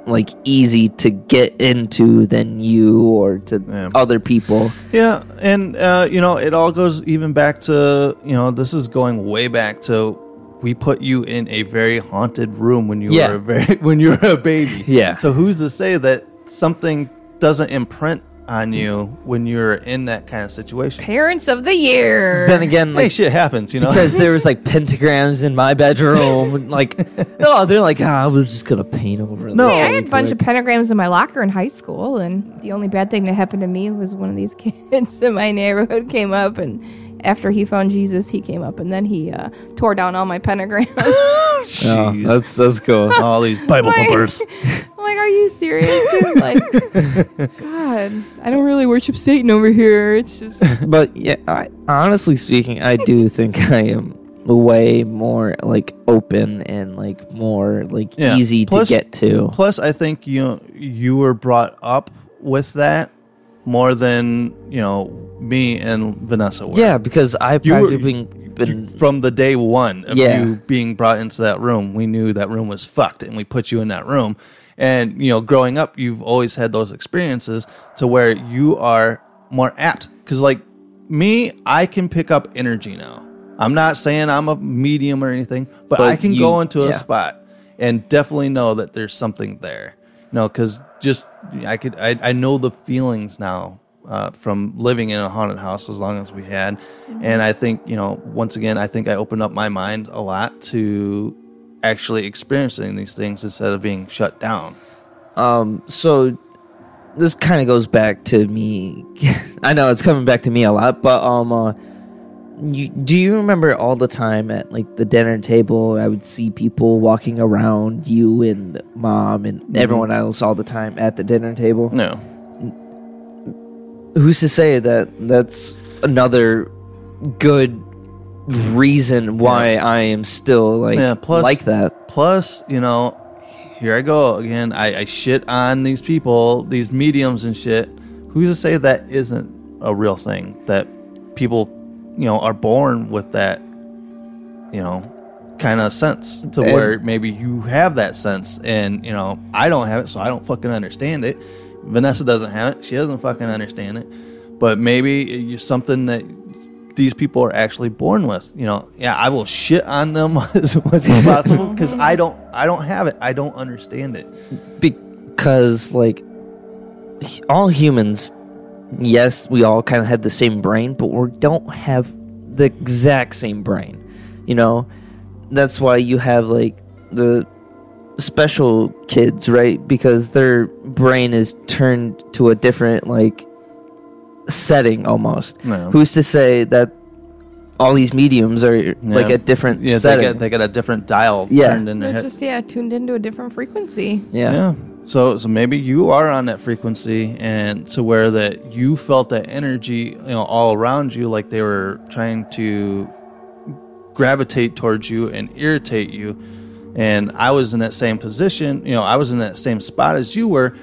like 0.05 0.29
easy 0.43 0.89
to 0.89 1.09
get 1.11 1.59
into 1.61 2.25
than 2.25 2.59
you 2.59 3.01
or 3.09 3.37
to 3.39 3.63
Yeah. 3.67 3.89
other 3.93 4.19
people 4.19 4.71
Yeah, 4.91 5.23
and 5.39 5.75
uh, 5.75 6.07
you 6.09 6.19
know, 6.19 6.37
it 6.37 6.53
all 6.55 6.71
goes 6.71 7.03
even 7.03 7.31
back 7.33 7.59
to 7.61 8.17
you 8.25 8.33
know, 8.33 8.49
this 8.49 8.73
is 8.73 8.87
going 8.87 9.23
way 9.25 9.47
back 9.47 9.81
to 9.83 10.17
we 10.63 10.73
put 10.73 11.01
you 11.01 11.23
in 11.23 11.47
a 11.49 11.61
very 11.63 11.99
haunted 11.99 12.55
room 12.55 12.87
when 12.87 13.01
you 13.01 13.11
Yeah. 13.13 13.27
were 13.29 13.35
a 13.35 13.39
very 13.39 13.75
when 13.81 13.99
you 13.99 14.09
were 14.11 14.29
a 14.29 14.37
baby. 14.37 14.83
Yeah. 14.87 15.15
So 15.17 15.31
who's 15.31 15.57
to 15.59 15.69
say 15.69 15.97
that 15.97 16.25
something 16.45 17.07
doesn't 17.37 17.69
imprint 17.69 18.23
on 18.49 18.73
you 18.73 19.05
when 19.23 19.45
you're 19.45 19.75
in 19.75 20.05
that 20.05 20.27
kind 20.27 20.43
of 20.43 20.51
situation? 20.51 21.03
Parents 21.03 21.47
of 21.47 21.63
the 21.63 21.73
year. 21.75 22.47
then 22.47 22.61
again 22.63 22.89
Hey, 22.89 22.93
like 23.03 23.11
shit 23.11 23.31
happens, 23.31 23.73
you 23.73 23.79
know. 23.79 23.89
because 23.89 24.17
there 24.17 24.31
was 24.31 24.43
like 24.43 24.63
pentagrams 24.63 25.43
in 25.43 25.55
my 25.55 25.73
bedroom 25.75 26.67
like 26.69 26.95
oh 27.39 27.65
they're 27.65 27.79
like 27.81 28.01
ah, 28.01 28.23
i 28.23 28.27
was 28.27 28.49
just 28.49 28.65
gonna 28.65 28.83
paint 28.83 29.21
over 29.21 29.49
No. 29.53 29.67
this 29.67 29.75
Hey, 29.75 29.81
I 29.83 29.91
had 29.93 30.05
a 30.05 30.09
bunch 30.09 30.31
of 30.31 30.37
pentagrams 30.39 30.89
in 30.91 30.97
my 30.97 31.07
locker 31.07 31.41
in 31.41 31.49
high 31.49 31.67
school, 31.67 32.17
and 32.17 32.59
the 32.61 32.71
only 32.71 32.87
bad 32.87 33.09
thing 33.11 33.25
that 33.25 33.33
happened 33.33 33.61
to 33.61 33.67
me 33.67 33.91
was 33.91 34.15
one 34.15 34.29
of 34.29 34.35
these 34.35 34.55
kids 34.57 35.21
in 35.21 35.33
my 35.33 35.51
neighborhood 35.51 36.09
came 36.09 36.33
up, 36.33 36.57
and 36.57 36.83
after 37.23 37.51
he 37.51 37.65
found 37.65 37.91
Jesus, 37.91 38.29
he 38.29 38.41
came 38.41 38.61
up, 38.61 38.79
and 38.79 38.91
then 38.91 39.05
he 39.05 39.31
uh, 39.31 39.49
tore 39.75 39.95
down 39.95 40.15
all 40.15 40.25
my 40.25 40.39
pentagrams. 40.39 40.89
Oh, 41.61 41.61
Jeez. 41.67 42.25
that's 42.25 42.55
that's 42.55 42.79
cool 42.79 43.11
all 43.21 43.41
these 43.41 43.59
Bible 43.59 43.89
Like- 43.89 44.07
thumpers. 44.07 44.41
I'm 44.63 45.03
like, 45.03 45.17
are 45.17 45.27
you 45.27 45.49
serious, 45.49 46.11
dude? 46.11 46.37
Like, 46.37 46.63
God, 47.57 48.23
I 48.41 48.49
don't 48.49 48.63
really 48.63 48.85
worship 48.85 49.17
Satan 49.17 49.51
over 49.51 49.67
here. 49.69 50.15
It's 50.15 50.39
just 50.39 50.63
but 50.89 51.15
yeah 51.17 51.35
I, 51.49 51.69
honestly 51.89 52.35
speaking 52.37 52.81
i 52.81 52.95
do 52.95 53.27
think 53.27 53.57
i 53.71 53.81
am 53.81 54.15
way 54.45 55.03
more 55.03 55.55
like 55.61 55.93
open 56.07 56.61
and 56.63 56.95
like 56.95 57.29
more 57.33 57.83
like 57.85 58.17
Yeah. 58.17 58.37
easy 58.37 58.65
Plus- 58.65 58.87
to 58.87 58.93
get 58.93 59.11
to 59.13 59.49
Plus, 59.53 59.79
I 59.79 59.91
think 59.91 60.25
you 60.27 60.61
you 60.73 61.17
were 61.17 61.33
brought 61.33 61.77
up 61.83 62.09
with 62.39 62.73
that 62.73 63.11
more 63.69 63.93
than 63.95 64.53
you 64.71 64.81
know 64.81 64.97
me 65.39 65.79
and 65.79 66.17
Vanessa 66.31 66.65
were. 66.67 66.77
yeah 66.77 66.97
because 66.97 67.35
i've 67.39 67.65
You 67.65 67.73
were- 67.75 67.87
practically 67.87 68.23
been 68.59 68.87
from 68.87 69.21
the 69.21 69.31
day 69.31 69.55
one 69.55 70.03
of 70.05 70.17
Yeah. 70.17 70.43
you 70.43 70.55
being 70.67 70.95
brought 70.95 71.17
into 71.19 71.41
that 71.43 71.61
room, 71.61 71.93
we 71.93 72.05
knew 72.07 72.33
that 72.33 72.49
room 72.49 72.67
was 72.67 72.83
fucked, 72.83 73.23
and 73.23 73.37
we 73.37 73.45
put 73.45 73.71
you 73.71 73.79
in 73.79 73.87
that 73.87 74.05
room. 74.05 74.35
And 74.77 75.21
you 75.23 75.29
know, 75.31 75.39
growing 75.39 75.77
up, 75.77 75.97
you've 75.97 76.21
always 76.21 76.55
had 76.55 76.73
those 76.73 76.91
experiences 76.91 77.65
to 77.99 78.05
where 78.05 78.31
you 78.35 78.75
are 78.77 79.21
more 79.49 79.71
apt. 79.77 80.09
Because 80.25 80.41
like 80.41 80.59
me, 81.07 81.53
I 81.65 81.85
can 81.85 82.09
pick 82.09 82.31
up 82.31 82.49
energy 82.55 82.97
now. 82.97 83.23
I'm 83.57 83.73
not 83.73 83.95
saying 83.95 84.29
I'm 84.29 84.49
a 84.49 84.57
medium 84.57 85.23
or 85.23 85.29
anything, 85.29 85.65
but, 85.87 85.99
But 85.99 86.09
I 86.09 86.15
can 86.17 86.33
you- 86.33 86.41
go 86.41 86.59
into 86.59 86.79
yeah. 86.79 86.89
a 86.89 86.93
spot 86.93 87.41
and 87.77 87.93
definitely 88.09 88.49
know 88.49 88.73
that 88.73 88.91
there's 88.91 89.13
something 89.13 89.59
there. 89.61 89.95
You 90.31 90.35
know, 90.37 90.47
because 90.49 90.81
just 90.99 91.27
I 91.65 91.77
could 91.77 91.95
I, 91.95 92.17
I 92.21 92.31
know 92.31 92.57
the 92.57 92.71
feelings 92.71 93.39
now 93.39 93.79
uh, 94.07 94.31
from 94.31 94.73
living 94.77 95.09
in 95.09 95.19
a 95.19 95.29
haunted 95.29 95.59
house 95.59 95.89
as 95.89 95.97
long 95.99 96.19
as 96.19 96.31
we 96.31 96.43
had, 96.43 96.79
and 97.21 97.41
I 97.41 97.53
think 97.53 97.81
you 97.85 97.95
know 97.95 98.21
once 98.25 98.55
again 98.55 98.77
I 98.77 98.87
think 98.87 99.07
I 99.07 99.15
opened 99.15 99.41
up 99.41 99.51
my 99.51 99.69
mind 99.69 100.07
a 100.07 100.21
lot 100.21 100.61
to 100.63 101.35
actually 101.83 102.25
experiencing 102.25 102.95
these 102.95 103.13
things 103.13 103.43
instead 103.43 103.71
of 103.71 103.81
being 103.81 104.07
shut 104.07 104.39
down. 104.39 104.75
Um, 105.35 105.83
so 105.87 106.37
this 107.17 107.35
kind 107.35 107.61
of 107.61 107.67
goes 107.67 107.87
back 107.87 108.23
to 108.25 108.47
me. 108.47 109.05
I 109.63 109.73
know 109.73 109.91
it's 109.91 110.01
coming 110.01 110.25
back 110.25 110.43
to 110.43 110.51
me 110.51 110.63
a 110.63 110.71
lot, 110.71 111.01
but 111.01 111.23
um, 111.23 111.51
uh, 111.51 111.73
you, 112.61 112.89
do 112.89 113.17
you 113.17 113.35
remember 113.35 113.75
all 113.75 113.95
the 113.95 114.07
time 114.07 114.51
at 114.51 114.71
like 114.71 114.97
the 114.97 115.05
dinner 115.05 115.37
table? 115.39 115.99
I 115.99 116.07
would 116.07 116.23
see 116.23 116.49
people 116.49 116.99
walking 116.99 117.39
around 117.39 118.07
you 118.07 118.41
and 118.41 118.81
mom 118.95 119.45
and 119.45 119.61
mm-hmm. 119.61 119.77
everyone 119.77 120.11
else 120.11 120.41
all 120.41 120.55
the 120.55 120.63
time 120.63 120.97
at 120.99 121.15
the 121.15 121.23
dinner 121.23 121.53
table. 121.55 121.89
No, 121.91 122.15
Who's 124.15 124.39
to 124.39 124.49
say 124.49 124.79
that 124.79 125.27
that's 125.27 125.73
another 126.03 126.71
good 127.37 127.81
reason 128.47 129.37
why 129.37 129.75
I 129.75 129.99
am 129.99 130.23
still 130.23 130.79
like 130.79 130.97
Yeah, 130.97 131.15
plus- 131.15 131.43
like 131.43 131.65
that? 131.65 132.07
plus 132.07 132.63
you 132.67 132.81
know 132.81 133.15
here 133.79 133.95
I 133.95 134.01
go 134.01 134.35
again. 134.35 134.73
I, 134.73 134.99
I 134.99 135.05
shit 135.05 135.47
on 135.47 135.83
these 135.83 136.01
people, 136.01 136.63
these 136.63 136.91
mediums 136.91 137.45
and 137.45 137.55
shit. 137.55 137.89
Who's 138.29 138.49
to 138.49 138.55
say 138.55 138.75
that 138.75 139.09
isn't 139.09 139.79
a 139.81 139.95
real 139.95 140.17
thing? 140.17 140.61
That 140.65 140.87
people, 141.35 141.67
you 142.19 142.25
know, 142.25 142.39
are 142.39 142.53
born 142.53 143.09
with 143.09 143.31
that, 143.31 143.59
you 144.71 144.83
know, 144.83 145.01
kind 145.57 145.79
of 145.79 145.91
sense 145.91 146.41
to 146.51 146.61
And- 146.61 146.73
where 146.73 146.99
maybe 146.99 147.29
you 147.29 147.61
have 147.61 147.95
that 147.95 148.15
sense 148.15 148.59
and 148.63 149.05
you 149.05 149.11
know 149.11 149.37
I 149.53 149.67
don't 149.69 149.87
have 149.87 150.05
it 150.05 150.07
so 150.09 150.19
I 150.21 150.27
don't 150.27 150.45
fucking 150.45 150.69
understand 150.71 151.25
it. 151.25 151.37
Vanessa 151.83 152.23
doesn't 152.23 152.51
have 152.51 152.75
it. 152.75 152.85
She 152.85 152.95
doesn't 152.95 153.19
fucking 153.19 153.47
understand 153.47 153.97
it. 153.97 154.07
But 154.59 154.77
maybe 154.77 155.53
it's 155.53 155.65
something 155.65 156.05
that 156.07 156.23
these 156.95 157.13
people 157.13 157.41
are 157.43 157.53
actually 157.55 157.89
born 157.89 158.27
with. 158.27 158.51
You 158.55 158.65
know, 158.65 158.89
yeah, 158.97 159.15
I 159.15 159.29
will 159.29 159.45
shit 159.45 159.83
on 159.85 160.13
them 160.13 160.37
as 160.53 160.75
much 160.85 161.07
as 161.09 161.23
possible 161.25 161.67
because 161.73 161.93
I 161.93 162.15
don't 162.17 162.37
I 162.53 162.65
don't 162.65 162.83
have 162.83 163.07
it. 163.07 163.15
I 163.21 163.31
don't 163.33 163.55
understand 163.55 164.15
it. 164.17 164.27
because 164.81 165.93
like 165.93 166.23
all 167.49 167.67
humans 167.67 168.31
yes 168.97 169.49
we 169.49 169.63
all 169.63 169.83
kind 169.83 170.01
of 170.01 170.07
had 170.07 170.23
the 170.23 170.29
same 170.29 170.61
brain 170.61 170.93
but 170.93 171.07
we 171.07 171.29
don't 171.39 171.67
have 171.73 172.11
the 172.55 172.65
exact 172.65 173.35
same 173.35 173.61
brain 173.61 173.95
you 174.47 174.55
know 174.55 174.87
that's 175.51 175.79
why 175.79 175.95
you 175.97 176.17
have 176.17 176.47
like 176.47 176.77
the 177.11 177.45
special 178.17 178.89
kids 179.07 179.47
right 179.47 179.87
because 179.87 180.31
their 180.31 180.67
brain 180.67 181.33
is 181.33 181.55
turned 181.67 182.21
to 182.33 182.49
a 182.49 182.55
different 182.55 183.07
like 183.07 183.45
setting 184.47 185.05
almost 185.07 185.63
No. 185.63 185.91
who's 185.91 186.13
to 186.13 186.23
say 186.23 186.63
that 186.65 186.91
all 187.79 187.93
these 187.93 188.13
mediums 188.13 188.63
are 188.63 188.93
like 189.03 189.29
a 189.29 189.37
different 189.37 189.81
Yeah, 189.81 189.93
they 189.93 189.99
setting 189.99 190.25
got 190.25 190.39
they 190.39 190.49
got 190.49 190.61
a 190.61 190.67
different 190.67 191.07
dial 191.07 191.47
Yeah. 191.49 191.69
turned 191.75 191.87
in 191.87 191.99
their 191.99 192.09
They're 192.11 192.21
head. 192.21 192.29
just 192.29 192.41
yeah 192.41 192.59
tuned 192.61 192.91
into 192.91 193.13
a 193.13 193.19
different 193.19 193.53
frequency. 193.53 194.21
yeah. 194.31 194.51
Yeah. 194.51 194.75
So 195.05 195.37
so 195.37 195.47
maybe 195.47 195.77
you 195.77 196.11
are 196.11 196.29
on 196.29 196.45
that 196.45 196.59
frequency 196.59 197.35
and 197.39 197.87
to 197.91 198.03
where 198.03 198.29
that 198.31 198.71
you 198.71 198.95
felt 198.95 199.29
that 199.29 199.49
energy, 199.49 200.15
you 200.15 200.17
know, 200.17 200.43
all 200.43 200.73
around 200.73 201.15
you 201.15 201.27
like 201.27 201.49
they 201.49 201.61
were 201.61 201.99
trying 202.09 202.49
to 202.51 203.09
gravitate 204.13 204.75
towards 204.75 205.09
you 205.09 205.29
and 205.29 205.49
irritate 205.55 206.11
you. 206.11 206.37
And 206.95 207.31
I 207.31 207.51
was 207.51 207.73
in 207.73 207.79
that 207.79 207.93
same 207.93 208.17
position, 208.17 208.85
you 208.85 208.91
know, 208.91 209.03
I 209.03 209.15
was 209.15 209.31
in 209.31 209.39
that 209.39 209.57
same 209.57 209.79
spot 209.79 210.15
as 210.15 210.35
you 210.35 210.47
were. 210.47 210.75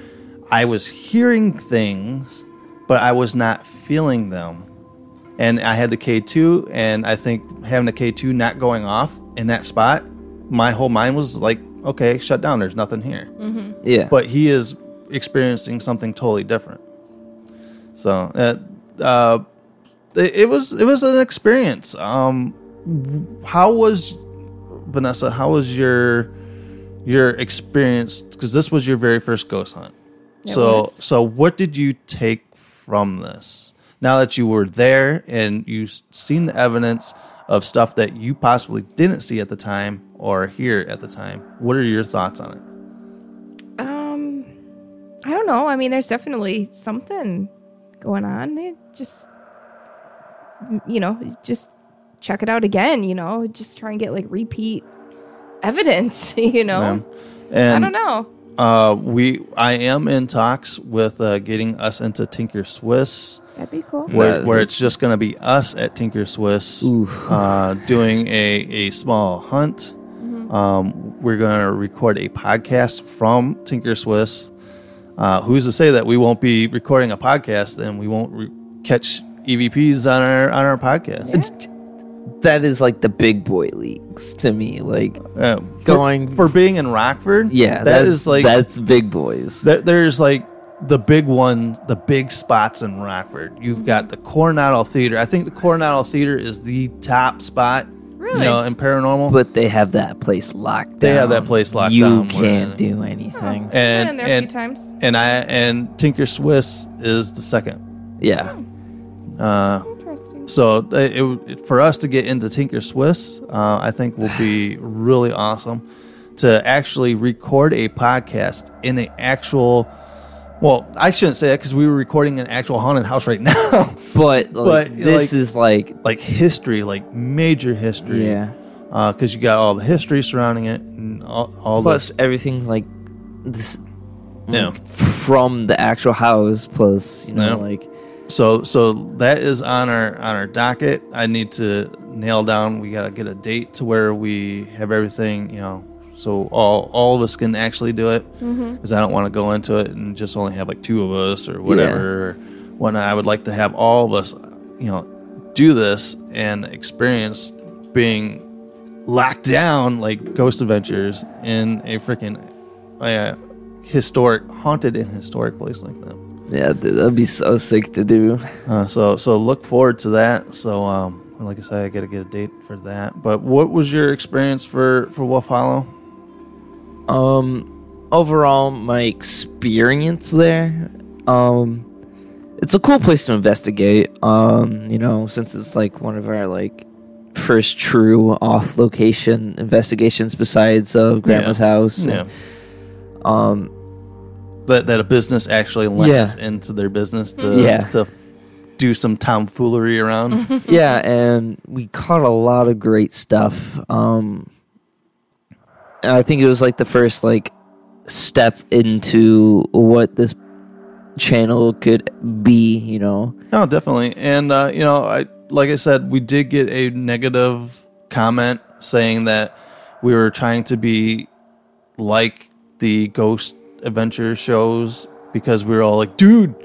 I 0.49 0.65
was 0.65 0.87
hearing 0.87 1.57
things, 1.57 2.43
but 2.87 3.01
I 3.01 3.11
was 3.11 3.35
not 3.35 3.65
feeling 3.65 4.29
them. 4.29 4.65
And 5.37 5.59
I 5.59 5.73
had 5.75 5.91
the 5.91 5.97
K2 5.97 6.69
and 6.71 7.05
I 7.05 7.15
think 7.15 7.63
having 7.63 7.85
the 7.85 7.93
K2 7.93 8.33
not 8.33 8.57
going 8.57 8.85
off 8.85 9.17
in 9.35 9.47
that 9.47 9.65
spot, 9.65 10.03
my 10.49 10.71
whole 10.71 10.89
mind 10.89 11.15
was 11.15 11.37
like, 11.37 11.59
okay, 11.87 12.19
shut 12.19 12.41
down. 12.41 12.59
There's 12.59 12.75
nothing 12.75 13.01
here 13.01 13.27
yeah 13.83 14.07
but 14.09 14.25
he 14.25 14.49
is 14.49 14.75
experiencing 15.09 15.79
something 15.79 16.13
totally 16.13 16.43
different. 16.43 16.81
So 17.95 18.11
uh, 18.35 18.57
uh, 19.01 19.43
it, 20.15 20.35
it 20.35 20.49
was 20.49 20.73
it 20.73 20.85
was 20.85 21.03
an 21.03 21.19
experience. 21.19 21.95
Um, 21.95 22.53
how 23.45 23.71
was 23.71 24.15
Vanessa? 24.87 25.31
How 25.31 25.51
was 25.51 25.75
your 25.77 26.31
your 27.05 27.31
experience? 27.31 28.21
Because 28.21 28.53
this 28.53 28.71
was 28.71 28.85
your 28.87 28.97
very 28.97 29.19
first 29.19 29.47
ghost 29.49 29.73
hunt. 29.73 29.95
It 30.45 30.51
so 30.51 30.81
was. 30.81 31.03
so 31.03 31.21
what 31.21 31.57
did 31.57 31.75
you 31.75 31.93
take 32.05 32.43
from 32.55 33.19
this? 33.19 33.73
Now 33.99 34.19
that 34.19 34.37
you 34.37 34.45
were 34.45 34.67
there 34.67 35.23
and 35.27 35.67
you've 35.67 36.01
seen 36.11 36.45
the 36.45 36.55
evidence 36.55 37.15
of 37.47 37.65
stuff 37.65 37.95
that 37.95 38.15
you 38.15 38.35
possibly 38.35 38.83
didn't 38.83 39.21
see 39.21 39.39
at 39.39 39.49
the 39.49 39.55
time 39.55 40.06
or 40.19 40.47
hear 40.47 40.85
at 40.89 40.99
the 41.01 41.07
time, 41.07 41.39
what 41.59 41.75
are 41.75 41.83
your 41.83 42.03
thoughts 42.03 42.39
on 42.39 42.53
it? 43.77 43.81
Um, 43.81 44.45
I 45.25 45.29
don't 45.31 45.45
know. 45.47 45.67
I 45.67 45.75
mean, 45.75 45.91
there's 45.91 46.07
definitely 46.07 46.69
something 46.71 47.49
going 47.99 48.25
on. 48.25 48.57
It 48.57 48.75
just, 48.95 49.27
you 50.87 50.99
know, 50.99 51.35
just 51.43 51.69
check 52.19 52.41
it 52.43 52.49
out 52.49 52.63
again. 52.63 53.03
You 53.03 53.15
know, 53.15 53.47
just 53.47 53.77
try 53.77 53.91
and 53.91 53.99
get 53.99 54.11
like 54.13 54.25
repeat 54.29 54.83
evidence. 55.63 56.35
You 56.37 56.63
know, 56.63 56.81
Um, 56.81 57.05
I 57.53 57.79
don't 57.79 57.91
know. 57.91 58.27
Uh, 58.57 58.95
we 58.99 59.45
I 59.55 59.73
am 59.73 60.07
in 60.07 60.25
talks 60.25 60.79
with 60.79 61.21
uh, 61.21 61.37
getting 61.39 61.79
us 61.79 62.01
into 62.01 62.25
Tinker 62.25 62.63
Swiss, 62.63 63.39
That'd 63.55 63.69
be 63.69 63.83
cool. 63.83 64.07
where, 64.07 64.39
Yeah, 64.39 64.45
where 64.45 64.59
it's 64.59 64.75
just 64.77 64.99
going 64.99 65.13
to 65.13 65.17
be 65.17 65.37
us 65.37 65.75
at 65.75 65.95
Tinker 65.95 66.25
Swiss, 66.25 66.83
uh, 66.83 67.75
doing 67.85 68.27
a, 68.27 68.31
a 68.31 68.89
small 68.89 69.39
hunt. 69.41 69.93
Um, 70.49 71.21
we're 71.21 71.37
going 71.37 71.59
to 71.59 71.71
record 71.71 72.17
a 72.17 72.29
podcast 72.29 73.01
from 73.01 73.55
Tinker 73.65 73.95
Swiss. 73.95 74.49
Uh, 75.17 75.41
who's 75.41 75.65
to 75.65 75.71
say 75.71 75.91
that 75.91 76.05
we 76.05 76.15
won't 76.15 76.39
be 76.39 76.67
recording 76.67 77.11
a 77.11 77.17
podcast 77.17 77.79
and 77.79 77.97
we 77.99 78.07
won't 78.07 78.31
re- 78.31 78.51
catch 78.83 79.21
EVPs 79.47 80.05
on 80.11 80.21
our 80.21 80.51
on 80.51 80.65
our 80.65 80.77
podcast? 80.77 81.73
that 82.41 82.63
is 82.63 82.79
like 82.81 83.01
the 83.01 83.09
big 83.09 83.43
boy 83.43 83.67
leagues 83.73 84.33
to 84.35 84.51
me 84.53 84.79
like 84.81 85.17
Uh, 85.37 85.57
for, 85.79 85.83
Going- 85.85 86.29
for 86.29 86.47
being 86.47 86.75
in 86.75 86.87
Rockford, 86.89 87.51
yeah 87.51 87.83
that's, 87.83 88.27
like 88.27 88.43
that's 88.43 88.77
big 88.77 89.09
boys 89.09 89.61
There, 89.61 89.81
there's 89.81 90.19
like 90.19 90.45
the 90.87 90.99
big 90.99 91.25
one, 91.25 91.79
the 91.87 91.95
big 91.95 92.29
spots 92.29 92.83
in 92.83 93.01
Rockford. 93.01 93.57
You've 93.59 93.83
got 93.85 94.09
the 94.09 94.17
Coronado 94.17 94.83
Theater. 94.83 95.17
I 95.17 95.25
think 95.25 95.45
the 95.45 95.51
Coronado 95.51 96.03
Theater 96.03 96.37
is 96.37 96.61
the 96.61 96.89
top 97.01 97.41
spot. 97.41 97.87
Really? 98.17 98.39
You 98.39 98.45
know, 98.49 98.63
in 98.63 98.75
paranormal. 98.75 99.31
but 99.31 99.53
they 99.53 99.67
have 99.67 99.91
that 99.93 100.19
place 100.19 100.53
locked 100.55 100.89
down 100.91 100.99
They 100.99 101.13
have 101.13 101.29
that 101.29 101.45
place 101.45 101.73
locked 101.75 101.93
you 101.93 102.03
down 102.03 102.27
where- 102.29 102.43
can't 102.43 102.77
do 102.77 103.03
anything 103.03 103.65
I've 103.65 103.71
been 103.71 104.07
in 104.07 104.07
and 104.09 104.19
a 104.19 104.23
few 104.23 104.33
and, 104.33 104.49
times. 104.49 104.91
and 105.01 105.15
I 105.15 105.29
and 105.41 105.99
Tinker 105.99 106.25
Swiss 106.25 106.87
is 106.99 107.33
the 107.33 107.41
second. 107.41 108.17
yeah 108.19 108.55
Uh, 109.39 109.83
Interesting. 109.87 110.47
so 110.47 110.77
it, 110.91 111.49
it, 111.51 111.65
for 111.67 111.79
us 111.79 111.97
to 111.97 112.07
get 112.07 112.25
into 112.25 112.49
Tinker 112.49 112.81
Swiss, 112.81 113.39
uh, 113.49 113.77
I 113.81 113.91
think 113.91 114.17
will 114.17 114.31
be 114.37 114.77
really 114.77 115.31
awesome 115.31 115.87
to 116.37 116.65
actually 116.67 117.13
record 117.15 117.73
a 117.73 117.87
podcast 117.89 118.71
in 118.83 118.97
an 118.97 119.09
actual. 119.19 119.87
Well, 120.61 120.87
I 120.95 121.11
shouldn't 121.11 121.35
say 121.37 121.49
that 121.49 121.59
because 121.59 121.75
we 121.75 121.85
were 121.85 121.95
recording 121.95 122.39
an 122.39 122.47
actual 122.47 122.79
haunted 122.79 123.05
house 123.05 123.27
right 123.27 123.39
now. 123.51 123.53
but, 124.15 124.53
like, 124.53 124.53
But, 124.53 124.97
this 124.97 125.31
like- 125.33 125.39
is 125.39 125.55
like 125.55 125.95
like 126.03 126.19
history, 126.19 126.83
like 126.83 127.13
major 127.13 127.73
history. 127.75 128.25
yeah 128.25 128.51
uh, 128.91 129.11
Because 129.11 129.35
you 129.35 129.41
got 129.41 129.57
all 129.59 129.75
the 129.75 129.83
history 129.83 130.23
surrounding 130.23 130.65
it 130.65 130.81
and 130.81 131.21
all, 131.23 131.53
all 131.63 131.81
plus 131.83 132.09
the 132.09 132.21
everything 132.21 132.65
like 132.65 132.85
this 133.45 133.77
Yeah. 134.47 134.69
like, 134.69 134.87
from 134.87 135.67
the 135.67 135.79
actual 135.79 136.13
house 136.13 136.65
plus 136.67 137.27
you 137.27 137.35
know 137.35 137.49
Yeah. 137.49 137.53
like 137.55 137.89
So 138.29 138.63
so 138.63 138.93
that 139.17 139.37
is 139.39 139.61
on 139.61 139.89
our 139.89 140.15
on 140.17 140.35
our 140.35 140.47
docket. 140.47 141.01
I 141.13 141.27
need 141.27 141.51
to 141.53 141.89
nail 142.09 142.43
down. 142.43 142.79
We 142.81 142.89
gotta 142.91 143.11
get 143.11 143.27
a 143.27 143.35
date 143.35 143.75
to 143.75 143.85
where 143.85 144.11
we 144.13 144.65
have 144.77 144.91
everything. 144.91 145.49
You 145.53 145.59
know, 145.61 145.83
so 146.17 146.49
all 146.51 146.89
all 146.93 147.15
of 147.15 147.21
us 147.21 147.35
can 147.35 147.55
actually 147.55 147.93
do 147.93 148.09
it. 148.11 148.23
Because 148.73 148.91
I 148.91 148.99
don't 148.99 149.11
want 149.11 149.25
to 149.27 149.29
go 149.29 149.51
into 149.51 149.77
it 149.77 149.87
and 149.91 150.17
just 150.17 150.35
only 150.35 150.53
have 150.55 150.67
like 150.67 150.81
two 150.81 151.03
of 151.03 151.11
us 151.11 151.47
or 151.47 151.61
whatever. 151.61 152.33
When 152.77 152.95
I 152.95 153.13
would 153.13 153.25
like 153.25 153.45
to 153.45 153.53
have 153.53 153.73
all 153.75 154.05
of 154.05 154.13
us, 154.13 154.33
you 154.79 154.85
know, 154.91 155.03
do 155.53 155.73
this 155.73 156.15
and 156.31 156.65
experience 156.65 157.51
being 157.93 158.43
locked 159.07 159.45
down 159.45 159.99
like 159.99 160.33
Ghost 160.35 160.61
Adventures 160.61 161.23
in 161.43 161.81
a 161.85 161.97
freaking 161.97 162.37
uh, 162.99 163.35
historic, 163.85 164.45
haunted 164.49 164.95
and 164.97 165.09
historic 165.11 165.57
place 165.57 165.81
like 165.81 165.99
that. 166.01 166.15
yeah 166.49 166.73
dude, 166.73 166.95
that'd 166.97 167.15
be 167.15 167.25
so 167.25 167.57
sick 167.57 167.93
to 167.93 168.03
do 168.03 168.37
Uh, 168.67 168.85
so 168.85 169.17
so 169.17 169.37
look 169.37 169.63
forward 169.65 169.97
to 169.99 170.09
that. 170.11 170.53
So 170.53 170.83
um, 170.83 171.23
like 171.39 171.57
I 171.57 171.61
said, 171.61 171.85
I 171.85 171.89
got 171.89 172.01
to 172.01 172.07
get 172.07 172.21
a 172.21 172.29
date 172.29 172.51
for 172.67 172.75
that. 172.77 173.21
But 173.21 173.41
what 173.41 173.71
was 173.71 173.91
your 173.91 174.11
experience 174.13 174.65
for 174.65 175.09
for 175.13 175.25
Wolf 175.25 175.47
Hollow? 175.47 175.85
Um, 177.07 178.07
overall, 178.11 178.71
my 178.71 179.01
experience 179.01 180.31
there, 180.31 180.89
um, 181.27 181.83
it's 182.61 182.73
a 182.73 182.79
cool 182.79 182.99
place 182.99 183.25
to 183.25 183.33
investigate. 183.33 184.11
Um, 184.23 184.89
you 184.89 184.97
know, 184.99 185.27
since 185.27 185.55
it's 185.55 185.75
like 185.75 186.01
one 186.01 186.17
of 186.17 186.27
our 186.27 186.47
like 186.47 186.85
first 187.35 187.77
true 187.77 188.31
off 188.41 188.77
location 188.77 189.55
investigations 189.57 190.35
besides 190.35 190.95
of 190.95 191.21
Grandma's 191.21 191.59
house. 191.59 192.05
Yeah, 192.05 192.21
and, 192.21 193.25
um, 193.25 194.63
that 194.67 194.87
that 194.87 194.99
a 194.99 195.03
business 195.03 195.47
actually 195.47 195.87
lent 195.87 196.11
Yeah. 196.11 196.23
us 196.23 196.35
into 196.35 196.73
their 196.73 196.89
business 196.89 197.31
to 197.33 197.61
Yeah. 197.61 197.87
to 197.89 198.07
do 198.77 198.93
some 198.93 199.17
tomfoolery 199.17 199.99
around. 199.99 200.61
yeah, 200.67 200.97
and 201.07 201.57
we 201.67 201.87
caught 201.87 202.21
a 202.21 202.29
lot 202.29 202.67
of 202.67 202.79
great 202.79 203.13
stuff. 203.13 203.79
Um, 203.89 204.49
and 206.03 206.11
I 206.11 206.23
think 206.23 206.41
it 206.41 206.47
was 206.47 206.61
like 206.61 206.77
the 206.77 206.85
first 206.85 207.23
like 207.23 207.51
step 208.05 208.59
into 208.71 209.63
what 209.71 210.15
this 210.15 210.35
channel 211.17 211.73
could 211.73 212.09
be. 212.43 212.77
You 212.77 212.99
know, 212.99 213.35
No, 213.51 213.65
definitely. 213.65 214.15
And 214.17 214.51
uh, 214.51 214.71
you 214.73 214.81
know, 214.81 215.03
I 215.03 215.25
like 215.49 215.69
I 215.69 215.75
said, 215.75 216.09
we 216.09 216.19
did 216.19 216.45
get 216.49 216.69
a 216.69 216.89
negative 216.91 217.85
comment 218.09 218.61
saying 218.79 219.25
that 219.25 219.57
we 220.01 220.13
were 220.13 220.29
trying 220.29 220.63
to 220.65 220.77
be 220.77 221.27
like 221.97 222.49
the 222.79 223.07
ghost 223.09 223.55
adventure 223.83 224.35
shows 224.35 225.07
because 225.33 225.65
we 225.65 225.75
were 225.75 225.81
all 225.81 225.97
like, 225.97 226.17
dude, 226.17 226.55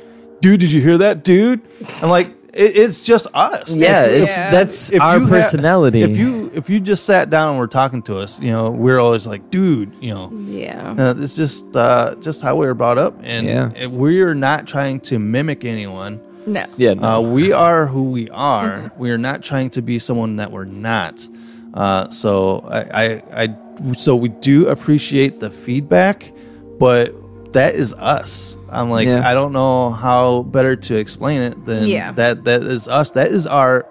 dude, 0.41 0.61
did 0.61 0.72
you 0.72 0.80
hear 0.80 0.99
that, 0.99 1.24
dude? 1.24 1.61
I'm 2.03 2.11
like, 2.11 2.30
it, 2.53 2.76
it's 2.76 3.00
just 3.00 3.26
us. 3.34 3.74
Yeah, 3.76 4.05
If- 4.05 4.22
it's- 4.22 4.40
that's 4.53 4.92
if 4.92 5.00
our 5.00 5.18
you 5.18 5.24
ha- 5.24 5.30
personality. 5.30 6.03
if 6.03 6.16
you 6.16 6.50
if 6.55 6.68
you 6.70 6.80
just 6.80 7.05
sat 7.07 7.30
down 7.30 7.50
and 7.50 7.59
were 7.59 7.66
talking 7.66 8.03
to 8.03 8.18
us, 8.18 8.38
you 8.40 8.50
know, 8.50 8.70
we're 8.70 8.98
always 8.98 9.26
like, 9.26 9.50
dude, 9.50 9.92
you 10.00 10.12
know, 10.12 10.30
Yeah. 10.46 10.94
uh, 10.98 11.14
it's 11.18 11.34
just 11.36 11.74
uh, 11.76 12.14
just 12.20 12.42
how 12.42 12.57
we 12.57 12.66
were 12.66 12.74
brought 12.74 12.98
up, 12.98 13.14
and 13.22 13.46
Yeah. 13.46 13.86
we're 13.86 14.34
not 14.34 14.66
trying 14.66 15.00
to 15.00 15.18
mimic 15.18 15.64
anyone. 15.64 16.20
No. 16.46 16.64
Yeah, 16.76 16.94
no. 16.94 17.03
Uh, 17.09 17.20
we 17.20 17.53
are 17.53 17.86
who 17.86 18.11
we 18.11 18.28
are. 18.30 18.90
we 18.98 19.11
are 19.12 19.18
not 19.18 19.42
trying 19.42 19.70
to 19.70 19.82
be 19.82 19.98
someone 19.98 20.36
that 20.36 20.50
we're 20.50 20.64
not. 20.64 21.26
Uh, 21.72 22.11
so 22.11 22.59
I, 22.68 22.80
I, 23.05 23.22
I, 23.44 23.57
so 23.96 24.14
we 24.16 24.28
do 24.28 24.66
appreciate 24.66 25.40
the 25.40 25.48
feedback, 25.50 26.30
but 26.78 27.14
that 27.53 27.74
is 27.74 27.92
us. 27.94 28.57
I'm 28.70 28.90
like, 28.90 29.07
Yeah. 29.07 29.28
I 29.28 29.34
don't 29.34 29.53
know 29.53 29.90
how 29.90 30.42
better 30.44 30.76
to 30.76 30.96
explain 30.96 31.42
it 31.42 31.66
than 31.66 31.84
Yeah. 31.86 32.12
that. 32.12 32.44
That 32.44 32.62
is 32.62 32.88
us. 32.88 33.11
That 33.11 33.28
is 33.28 33.46
our, 33.46 33.86